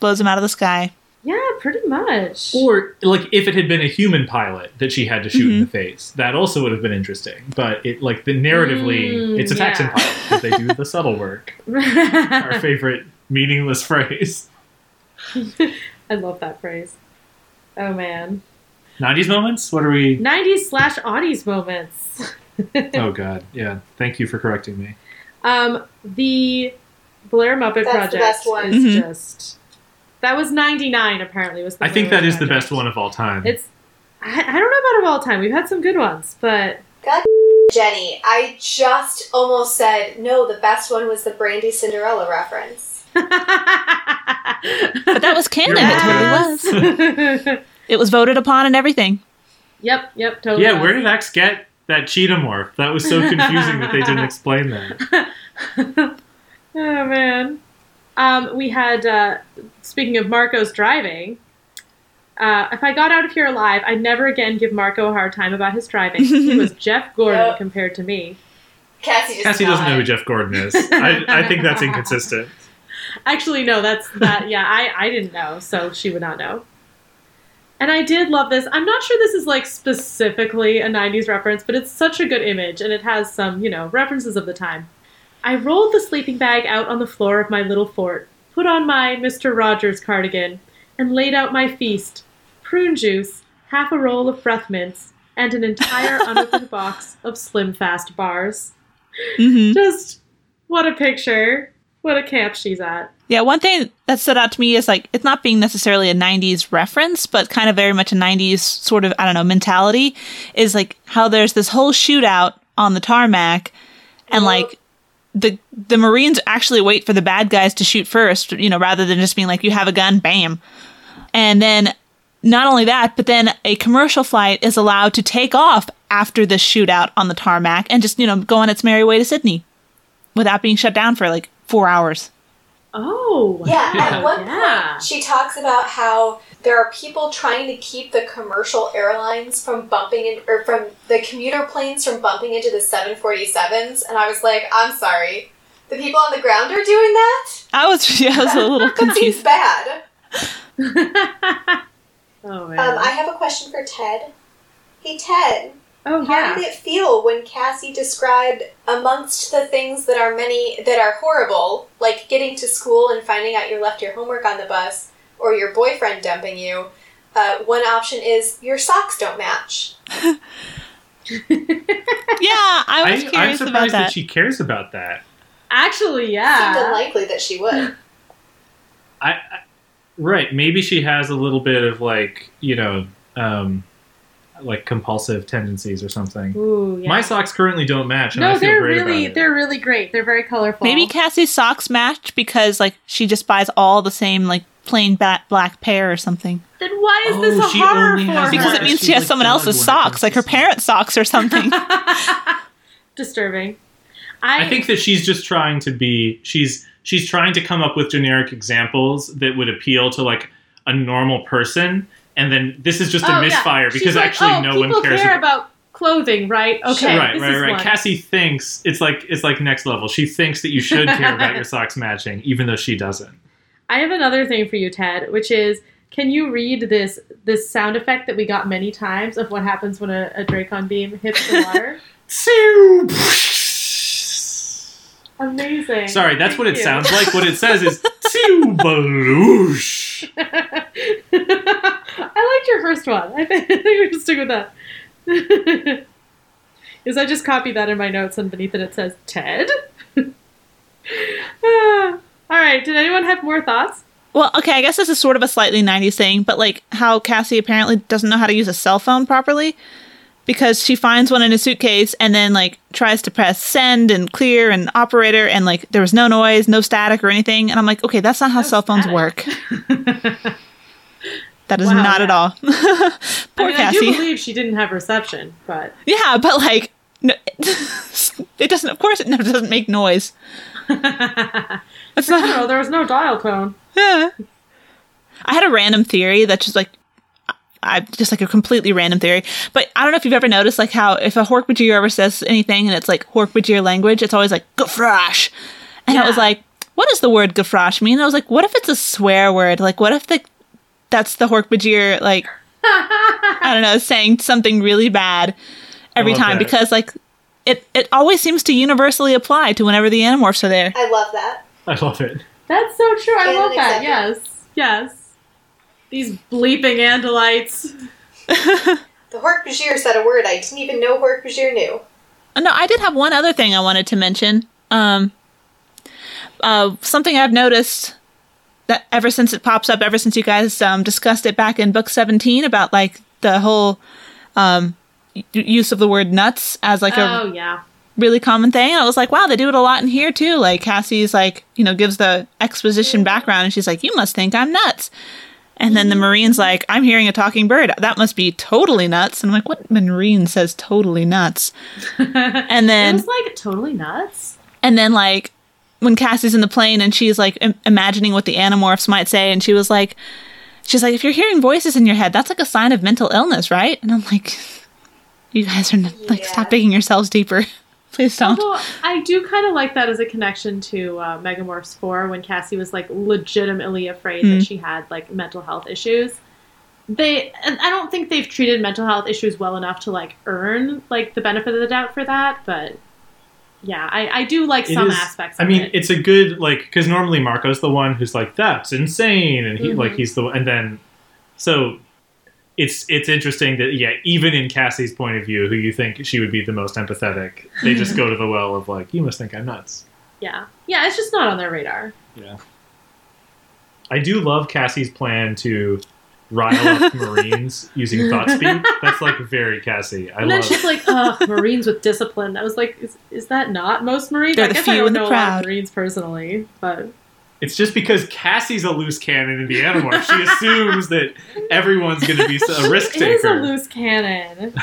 [0.00, 0.92] blows him out of the sky.
[1.24, 2.54] yeah, pretty much.
[2.54, 5.52] Or like if it had been a human pilot that she had to shoot Mm-hmm.
[5.54, 7.42] in the face, that also would have been interesting.
[7.54, 9.72] But it like the narratively, Mm, it's a yeah.
[9.72, 11.54] Taxxon pilot because they do the subtle work.
[11.72, 14.48] Our favorite meaningless phrase.
[16.10, 16.96] I love that phrase.
[17.78, 18.42] Oh man,
[19.00, 19.72] Nineties moments.
[19.72, 20.18] What are we?
[20.18, 22.34] '90s slash '80s moments.
[22.94, 23.78] Oh God, yeah.
[23.98, 24.96] Thank you for correcting me.
[25.44, 26.74] Um, the
[27.30, 28.74] Blair Muppet That's the Project best one.
[28.74, 29.00] is Mhm.
[29.00, 29.58] just
[30.22, 31.20] that was '99.
[31.20, 32.64] Apparently, was the I think Blair that is the Project.
[32.64, 33.46] best one of all time.
[33.46, 33.68] It's
[34.20, 35.38] I, I don't know about of all time.
[35.38, 36.80] We've had some good ones, but
[37.72, 40.48] Jenny, I just almost said no.
[40.52, 42.97] The best one was the Brandy Cinderella reference.
[45.04, 45.76] But that was canon.
[45.76, 47.46] You're It totally was.
[47.46, 47.64] was.
[47.88, 49.18] It was voted upon and everything.
[49.80, 50.62] yep, yep, totally.
[50.62, 50.82] yeah, was.
[50.82, 52.74] where did Ax get that cheetah morph?
[52.76, 55.30] That was so confusing that they didn't explain that.
[56.74, 57.60] oh man.
[58.18, 59.38] Um, we had uh,
[59.80, 61.38] speaking of Marco's driving.
[62.36, 65.32] Uh, if I got out of here alive, I'd never again give Marco a hard
[65.32, 66.24] time about his driving.
[66.24, 67.56] he was Jeff Gordon Yep.
[67.58, 68.36] compared to me.
[69.00, 70.02] Cassie just Cassie doesn't know who.
[70.02, 70.74] Jeff Gordon is.
[70.74, 72.48] I, I think that's inconsistent.
[73.26, 74.48] Actually, no, that's that.
[74.48, 76.64] Yeah, I I didn't know, so she would not know.
[77.80, 78.66] And I did love this.
[78.72, 82.42] I'm not sure this is like specifically a 90s reference, but it's such a good
[82.42, 84.88] image and it has some, you know, references of the time.
[85.44, 88.86] I rolled the sleeping bag out on the floor of my little fort, put on
[88.86, 89.56] my Mr.
[89.56, 90.58] Rogers cardigan,
[90.98, 92.24] and laid out my feast
[92.62, 97.72] prune juice, half a roll of breath mints, and an entire unopened box of slim
[97.72, 98.72] fast bars.
[99.36, 100.20] hmm Just
[100.66, 101.72] what a picture.
[102.02, 103.12] What a camp she's at.
[103.28, 106.14] Yeah, one thing that stood out to me is like it's not being necessarily a
[106.14, 110.14] 90s reference, but kind of very much a 90s sort of, I don't know, mentality
[110.54, 113.72] is like how there's this whole shootout on the tarmac
[114.28, 114.46] and uh-huh.
[114.46, 114.78] like
[115.34, 115.58] the
[115.88, 119.18] the Marines actually wait for the bad guys to shoot first, you know, rather than
[119.18, 120.60] just being like you have a gun, bam.
[121.34, 121.94] And then
[122.42, 126.54] not only that, but then a commercial flight is allowed to take off after the
[126.54, 129.64] shootout on the tarmac and just, you know, go on its merry way to Sydney
[130.34, 132.30] without being shut down for like 4 hours.
[132.94, 133.62] Oh.
[133.66, 134.16] Yeah, Yeah.
[134.16, 134.88] at one Yeah.
[134.92, 139.86] point she talks about how there are people trying to keep the commercial airlines from
[139.86, 144.42] bumping in, or from the commuter planes from bumping into the 747s, and I was
[144.42, 145.52] like, I'm sorry,
[145.90, 147.50] the people on the ground are doing that.
[147.74, 149.44] I was yeah, I was a little That seems confused.
[149.44, 150.02] bad.
[152.44, 152.78] oh man.
[152.78, 154.32] Um, I have a question for Ted.
[155.02, 155.72] Hey Ted,
[156.08, 160.98] oh how did it feel when Cassie described amongst the things that are many that
[160.98, 164.66] are horrible, like getting to school and finding out you left your homework on the
[164.66, 166.86] bus, or your boyfriend dumping you?
[167.34, 169.94] Uh, one option is your socks don't match.
[172.40, 173.90] Yeah, I was I, I'm curious about that.
[173.90, 174.12] that.
[174.12, 175.24] she cares about that.
[175.70, 176.86] Actually, Seemed yeah.
[176.86, 177.74] unlikely that she would.
[179.20, 179.60] I, I
[180.16, 180.52] right.
[180.54, 183.06] Maybe she has a little bit of like you know,
[183.36, 183.84] um,
[184.62, 186.54] like compulsive tendencies or something.
[186.56, 187.08] Ooh, yeah.
[187.08, 189.34] My socks currently don't match, and I no, feel they're great really about it.
[189.34, 190.12] they're really great.
[190.12, 190.84] They're very colorful.
[190.84, 195.42] Maybe Cassie's socks match because like she just buys all the same like plain ba-
[195.48, 196.62] black pair or something.
[196.80, 198.50] Then why is Oh, this a she horror only for her?
[198.50, 201.24] Because it means She's she has like someone else's socks, like her parents' socks or
[201.24, 201.70] something.
[203.16, 203.76] disturbing.
[204.42, 207.96] I, I think that she's just trying to be she's she's trying to come up
[207.96, 210.48] with generic examples that would appeal to like
[210.86, 212.06] a normal person,
[212.38, 213.40] and then this is just Oh, a yeah.
[213.48, 215.54] misfire She's because like, actually oh, no one cares care about.
[215.58, 216.80] about clothing, right?
[216.86, 217.70] Okay, right, this right, is right.
[217.72, 217.80] one.
[217.80, 220.08] Cassie thinks it's like it's like next level.
[220.08, 223.38] She thinks that you should care about your socks matching, even though she doesn't.
[223.90, 227.96] I have another thing for you, Ted, which is can you read this this sound
[227.96, 231.50] effect that we got many times of what happens when a, a Dracon beam hits
[231.50, 232.00] the water?
[235.40, 236.08] Amazing.
[236.08, 236.82] Sorry, that's Thank what it you.
[236.82, 237.32] sounds like.
[237.32, 240.28] What it says is "Tsew baloosh."
[242.38, 243.32] I liked your first one.
[243.40, 244.72] I think, we should stick with that.
[247.04, 249.68] Is I just copied that in my notes and beneath it it says Ted.
[251.64, 252.18] Ah.
[252.50, 252.84] All right.
[252.84, 254.04] Did anyone have more thoughts?
[254.34, 257.18] Well, okay, I guess this is sort of a slightly 90s thing, but like how
[257.18, 259.74] Cassie apparently doesn't know how to use a cell phone properly
[260.44, 264.30] because she finds one in a suitcase and then like tries to press send and
[264.32, 267.70] clear and operator and like there was no noise, no static or anything.
[267.70, 269.46] And I'm like, okay, that's not how cell phones work.
[271.68, 272.50] That is Wow, not at all.
[272.60, 277.34] Poor I mean, I do believe she didn't have reception, but yeah, but like, no,
[277.58, 278.90] it doesn't.
[278.90, 280.32] Of course, it never doesn't make noise.
[280.88, 282.40] That's not.
[282.48, 283.74] no, there was no dial tone.
[283.96, 284.30] Yeah.
[285.44, 286.88] I had a random theory that just like,
[287.82, 289.44] I just like a completely random theory.
[289.72, 292.42] But I don't know if you've ever noticed like how if a Hork-Bajir ever says
[292.46, 295.50] anything and it's like Hork-Bajir language, it's always like Gafrash.
[296.06, 296.62] And I was like,
[296.94, 298.14] what does the word Gafrash mean?
[298.14, 299.78] And I was like, what if it's a swear word?
[299.78, 300.40] Like, what if the
[301.10, 302.46] that's the Hork-Bajir like
[302.84, 305.54] I don't know saying something really bad
[306.16, 306.64] every time that.
[306.64, 307.12] because like
[307.66, 310.92] it it always seems to universally apply to whenever the Animorphs are there.
[310.96, 311.64] I love that.
[311.86, 312.42] I love it.
[312.66, 313.36] That's so true.
[313.38, 314.02] I love that.
[314.02, 314.42] accepted.
[314.44, 314.64] Yes.
[314.74, 315.28] Yes.
[316.10, 317.94] These bleeping Andalites.
[319.30, 322.00] The Hork Bajir said a word I didn't even know Hork Bajir knew.
[322.56, 324.66] Uh, No, I did have one other thing I wanted to mention.
[324.90, 325.32] Um,
[326.62, 328.14] uh, something I've noticed
[328.88, 331.92] that ever since it pops up, ever since you guys um, discussed it back in
[331.92, 333.98] book 17 about like the whole
[334.56, 334.96] um,
[335.52, 337.82] use of the word nuts as like a oh yeah.
[338.16, 338.90] really common thing.
[338.92, 340.56] And I was like, wow, they do it a lot in here too.
[340.56, 344.54] Like Cassie's like, you know, gives the exposition background and she's like, you must think
[344.54, 345.10] I'm nuts.
[345.80, 347.92] And then the Marine's like, I'm hearing a talking bird.
[347.98, 349.42] That must be totally nuts.
[349.44, 351.72] And I'm like, what Marine says totally nuts?
[352.18, 354.58] and It then was like totally nuts.
[354.82, 355.52] and then like
[356.00, 359.52] when Cassie's in the plane and she's like Im- imagining what the Animorphs might say,
[359.52, 360.16] and she was like,
[360.82, 363.28] she's like, if you're hearing voices in your head, that's like a sign of mental
[363.30, 363.98] illness, right?
[364.02, 364.58] And I'm like,
[365.52, 367.64] you guys are n- like, stop digging yourselves deeper,
[368.12, 368.58] please don't.
[368.60, 372.42] Although I do kind of like that as a connection to uh, Megamorphs 4 when
[372.42, 374.50] Cassie was like legitimately afraid Hmm.
[374.58, 376.40] that she had like mental health issues.
[377.10, 381.32] They, I don't think they've treated mental health issues well enough to like earn like
[381.34, 382.60] the benefit of the doubt for that.
[382.66, 382.98] But
[383.82, 385.58] yeah, I, I do like It some is- aspects.
[385.60, 385.90] I mean, it.
[385.94, 389.88] it's a good like because normally Marco's the one who's like that's insane, and he
[389.90, 389.96] Mhm.
[389.98, 390.98] like he's the and then
[391.56, 391.98] so
[392.76, 396.38] it's it's interesting that yeah, even in Cassie's point of view, who you think she
[396.40, 399.38] would be the most empathetic, they just go to the well of like you must
[399.38, 400.04] think I'm nuts.
[400.40, 402.12] yeah, yeah, it's just not on their radar.
[402.36, 402.56] Yeah,
[404.10, 406.00] I do love Cassie's plan to
[406.50, 408.84] rile up Marines using thought-speak.
[409.02, 410.30] That's like very Cassie.
[410.32, 410.68] I And then love.
[410.68, 414.56] she's like, "Ugh, Marines with discipline." I was like, "Is, is that not most Marines?"
[414.56, 415.60] They're I the guess I few don't and the know a lot proud.
[415.60, 417.08] of Marines personally, but
[417.60, 420.22] It's just because Cassie's a loose cannon in the Animorph.
[420.22, 421.34] She assumes that
[421.70, 424.74] everyone's going to be a risk It is a loose cannon.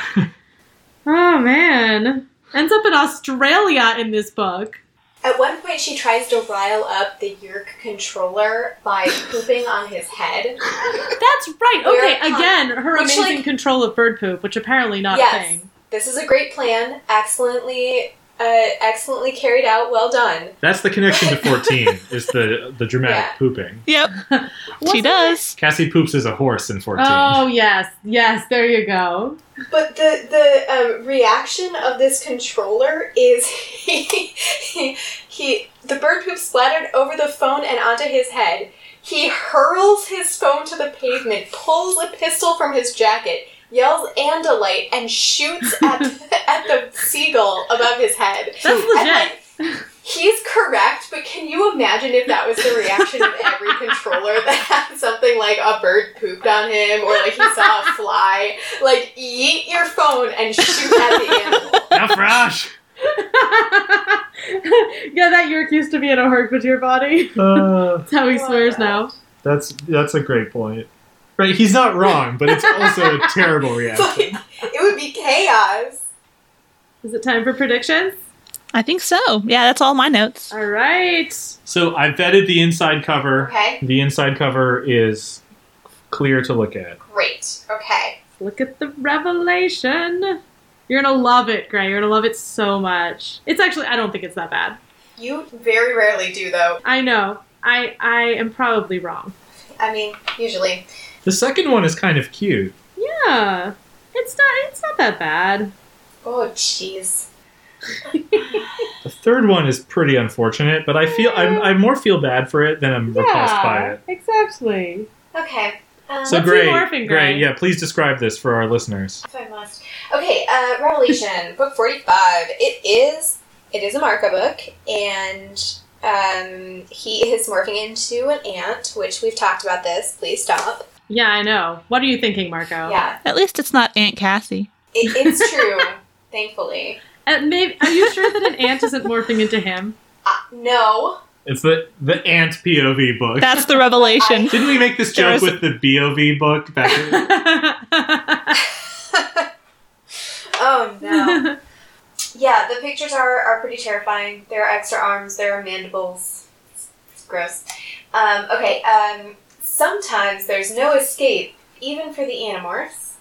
[1.07, 4.79] oh man, ends up in Australia in this book.
[5.25, 10.07] At one point, she tries to rile up the Yeerk controller by pooping on his
[10.07, 10.45] head.
[10.59, 11.83] That's right.
[11.85, 15.33] Okay, con- again, her which, amazing like- control of bird poop, which apparently not Yes.
[15.35, 15.69] a thing.
[15.89, 17.01] This is a great plan.
[17.09, 19.91] Excellently, uh, excellently carried out.
[19.91, 20.49] Well done.
[20.61, 23.31] That's the connection to 14, is the, the dramatic Yeah.
[23.37, 23.81] pooping.
[23.87, 24.37] Yep, she
[24.81, 25.55] Wasn't does.
[25.55, 27.05] Cassie poops as a horse in 14.
[27.07, 28.45] Oh yes, yes.
[28.49, 29.37] There you go.
[29.71, 33.47] But the the um, reaction of this controller is
[33.85, 34.97] he, he
[35.29, 38.69] he the bird poop splattered over the phone and onto his head.
[39.01, 44.89] He hurls his phone to the pavement, pulls a pistol from his jacket, yells "Andalite,"
[44.93, 46.01] and shoots at
[46.47, 48.47] at the seagull above his head.
[48.47, 49.07] That's And, legit.
[49.07, 54.35] like, He's correct, but can you imagine if that was the reaction of every controller
[54.45, 54.53] that
[54.89, 58.55] had something like a bird pooped on him or like he saw a fly?
[58.83, 61.71] Like, yeet your phone and shoot at the animal.
[61.89, 62.69] Now, Frosh!
[65.13, 67.31] yeah, that Yeerk used to be in a Hork-Bajir body.
[67.37, 69.11] Uh, That's how he swears now.
[69.43, 70.87] that's, that's a great point.
[71.37, 74.37] Right, he's not wrong, but it's also a terrible But reaction.
[74.61, 76.01] it would be chaos.
[77.03, 78.13] Is it time for predictions?
[78.73, 79.41] I think so.
[79.45, 80.53] Yeah, that's all my notes.
[80.53, 81.31] All right.
[81.65, 83.47] So I vetted the inside cover.
[83.49, 85.41] Okay, The inside cover is
[86.09, 86.99] clear to look at.
[86.99, 87.65] great.
[87.69, 88.19] Okay.
[88.39, 90.41] Look at the revelation.
[90.87, 91.89] You're gonna love it, Gray.
[91.89, 93.39] You're gonna love it so much.
[93.45, 94.77] It's actually, I don't think it's that bad.
[95.17, 96.79] You very rarely do, though.
[96.85, 97.39] I know.
[97.63, 99.33] I I am probably wrong.
[99.79, 100.85] I mean, usually.
[101.25, 102.73] The second one is kind of cute.
[102.97, 103.73] Yeah,
[104.13, 104.47] it's not.
[104.67, 105.71] It's not that bad.
[106.25, 107.27] Oh, jeez.
[108.13, 112.63] The third one is pretty unfortunate, but I feel I'm, I more feel bad for
[112.63, 114.01] it than I'm repulsed by it.
[114.07, 115.07] exactly.
[115.35, 115.79] Okay.
[116.09, 117.31] Um, So What's great, morphing, Gray?
[117.33, 117.37] great.
[117.37, 119.23] Yeah, please describe this for our listeners.
[119.25, 119.83] If I must.
[120.15, 122.05] Okay, uh, Revelation, book 45.
[122.59, 123.39] It is
[123.73, 125.63] it is a Marco book, and
[126.03, 130.15] Um, he is morphing into an ant, which we've talked about this.
[130.17, 130.87] Please stop.
[131.07, 131.81] Yeah, I know.
[131.87, 132.89] What are you thinking, Marco?
[132.89, 134.69] Yeah, At least it's not Aunt Cassie.
[134.93, 135.79] it, it's true.
[136.31, 139.95] thankfully, Uh, maybe, are you sure that an ant isn't morphing into him?
[140.25, 141.19] uh, no.
[141.47, 143.39] It's the the ant POV book.
[143.39, 144.47] That's the revelation.
[144.47, 146.91] Didn't we make this joke was- with the BOV book back?
[150.57, 151.57] Oh no.
[152.35, 154.45] yeah, the pictures are, are pretty terrifying.
[154.49, 156.47] There are extra arms, there are mandibles.
[156.73, 157.65] It's, it's gross.
[158.13, 159.35] Um, okay, um,
[159.75, 163.15] sometimes there's no escape, even for the Animorphs,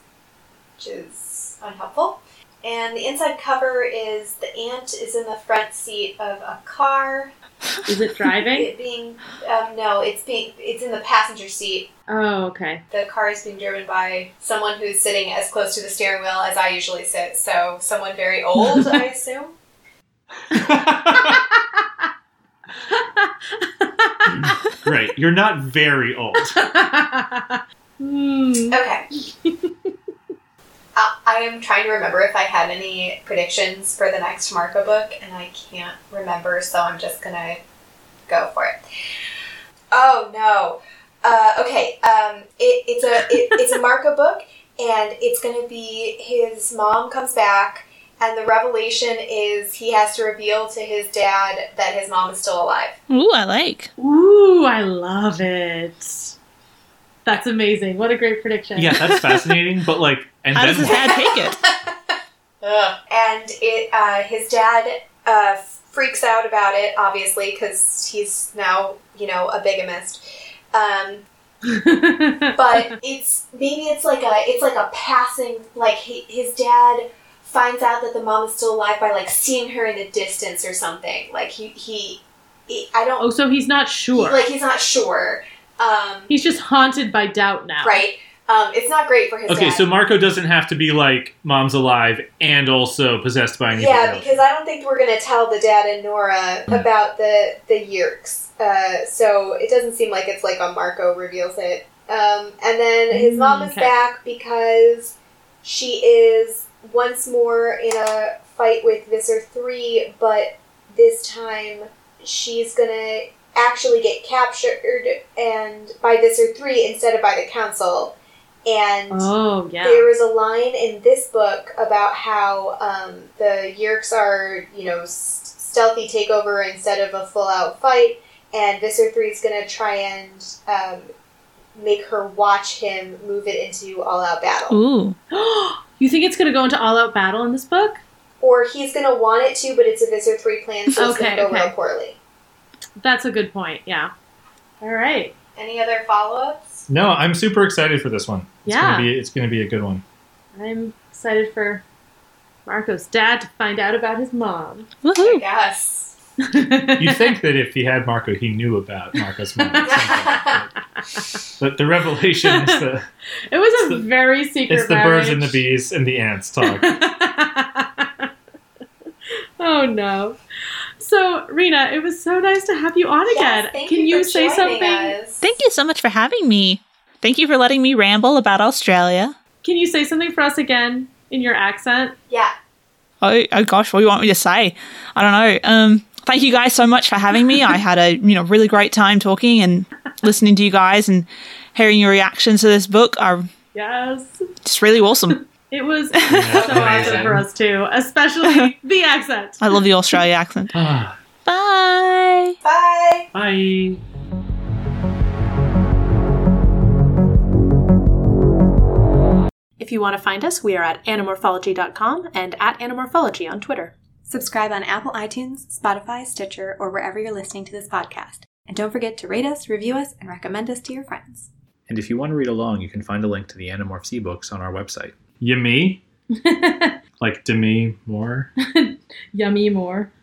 [0.76, 2.20] which is unhelpful.
[2.62, 7.32] And the inside cover is the ant is in the front seat of a car.
[7.89, 8.62] Is it driving?
[8.62, 9.16] It being
[9.48, 11.90] um, no, it's being it's in the passenger seat.
[12.09, 12.82] Oh, okay.
[12.90, 16.40] The car is being driven by someone who's sitting as close to the steering wheel
[16.40, 17.36] as I usually sit.
[17.36, 19.47] So someone very old, I assume.
[24.82, 25.18] Great.
[25.18, 26.36] You're not very old.
[27.98, 28.52] Hmm.
[28.52, 29.09] Okay.
[30.96, 34.84] uh, I am trying to remember if I had any predictions for the next Marco
[34.84, 37.56] book, and I can't remember, so I'm just gonna
[38.28, 38.82] go for it.
[39.92, 40.82] Oh no.
[41.22, 42.01] Uh, okay.
[42.02, 44.42] Um, it, it's a it, it's a Marco book,
[44.78, 47.86] and it's gonna be his mom comes back,
[48.20, 52.41] and the revelation is he has to reveal to his dad that his mom is
[52.41, 52.91] still alive.
[53.11, 53.91] Ooh, I like.
[53.99, 56.36] Ooh, I love it.
[57.24, 57.97] That's amazing.
[57.97, 58.78] What a great prediction.
[58.78, 59.82] Yeah, that's fascinating.
[59.85, 61.57] But like, and How then does his dad take it?
[62.65, 69.27] And it, uh, his dad uh, freaks out about it, obviously, because he's now, you
[69.27, 70.24] know, a bigamist.
[70.73, 71.19] Um,
[71.62, 77.11] but it's maybe it's like a it's like a passing like he, his dad
[77.55, 80.64] finds out that the mom is still alive by like seeing her in the distance
[80.66, 81.32] or something.
[81.32, 82.20] Like he he,
[82.66, 84.31] he I don't oh, so he's not sure.
[84.31, 85.44] like he's not sure.
[85.81, 87.85] Um, he's just haunted by doubt now.
[87.86, 88.14] right.
[88.47, 89.74] Um, it's not great for his Okay, dad.
[89.74, 93.90] so Marco doesn't have to be like mom's alive and also possessed by an evil
[93.94, 94.24] Yeah, ghost.
[94.24, 98.48] because I don't think we're gonna tell the dad and Nora about the the Yeerks.
[98.60, 101.86] Uh, so it doesn't seem like it's like a Marco reveals it.
[102.10, 105.16] Um, and then his Mm, mom is back because
[105.62, 110.56] she is once more in a fight with Visser Three, but
[110.97, 111.81] this time
[112.23, 113.20] she's gonna
[113.56, 115.05] actually get captured
[115.39, 118.16] and by Visser Three instead of by the Council.
[118.66, 119.85] And Oh, yeah.
[119.85, 125.01] there is a line in this book about how um, the Yeerks are, you know,
[125.01, 128.23] s- stealthy takeover instead of a full out fight,
[128.55, 131.02] and Visser 3 is going to try and um,
[131.82, 134.74] make her watch him move it into all out battle.
[134.74, 135.15] Ooh.
[136.05, 137.97] you think it's going to go into all out battle in this book?
[138.40, 141.18] Or he's going to want it to, but it's a Visser 3 plan, so it's
[141.18, 141.55] going to go okay.
[141.64, 142.16] real poorly.
[143.02, 143.81] That's a good point.
[143.86, 144.10] Yeah.
[144.81, 145.35] All right.
[145.56, 146.89] Any other follow ups?
[146.90, 148.40] no, I'm super excited for this one.
[148.66, 148.82] It's Yeah.
[148.82, 150.02] gonna be it's gonna be a good one.
[150.60, 151.82] I'm excited for
[152.66, 154.86] Marco's dad to find out about his mom.
[155.05, 155.93] I guess.
[156.36, 159.69] You'd think that if he had Marco, he knew about Marco's mom.
[159.74, 160.70] at.
[161.61, 163.02] But the revelation is the
[163.52, 166.51] It was a the- very secret it's the birds and the bees and the ants
[166.51, 166.81] talk.
[169.61, 170.36] oh no.
[170.98, 173.65] So, Rena, it was so nice to have you on again.
[173.65, 174.82] Yes, thank Can you, for say something?
[174.82, 175.39] us.
[175.39, 176.81] Thank you so much for having me.
[177.20, 179.36] Thank you for letting me ramble about Australia.
[179.62, 182.16] Can you say something for us again in your accent?
[182.31, 182.51] Yeah.
[183.23, 184.74] Oh, oh gosh, what do you want me to say?
[185.15, 185.59] I don't know.
[185.70, 187.62] Um, thank you guys so much for having me.
[187.62, 189.84] I had a you know really great time talking and
[190.22, 191.26] listening to you guys and
[191.74, 193.16] hearing your reactions to this book.
[193.20, 193.42] Are
[193.74, 194.40] Yes.
[194.64, 195.46] just really awesome.
[195.70, 196.72] It was so amazing.
[196.72, 199.56] awesome for us too, especially the accent.
[199.60, 200.70] I love the Australia accent.
[200.74, 202.55] Ah, Bye.
[202.62, 203.28] Bye.
[203.32, 203.96] Bye.
[209.78, 213.94] If you want to find us, we are at animorphology.com and at animorphology on Twitter.
[214.35, 218.40] Subscribe on Apple iTunes, Spotify, Stitcher, or wherever you're listening to this podcast.
[218.66, 221.51] And don't forget to rate us, review us, and recommend us to your friends.
[221.89, 224.11] And if you want to read along, you can find a link to the Animorphs
[224.11, 225.12] ebooks on our website.
[225.39, 226.02] Yummy?
[227.20, 228.51] Like Demi Moore?
[229.32, 230.11] Yummy more.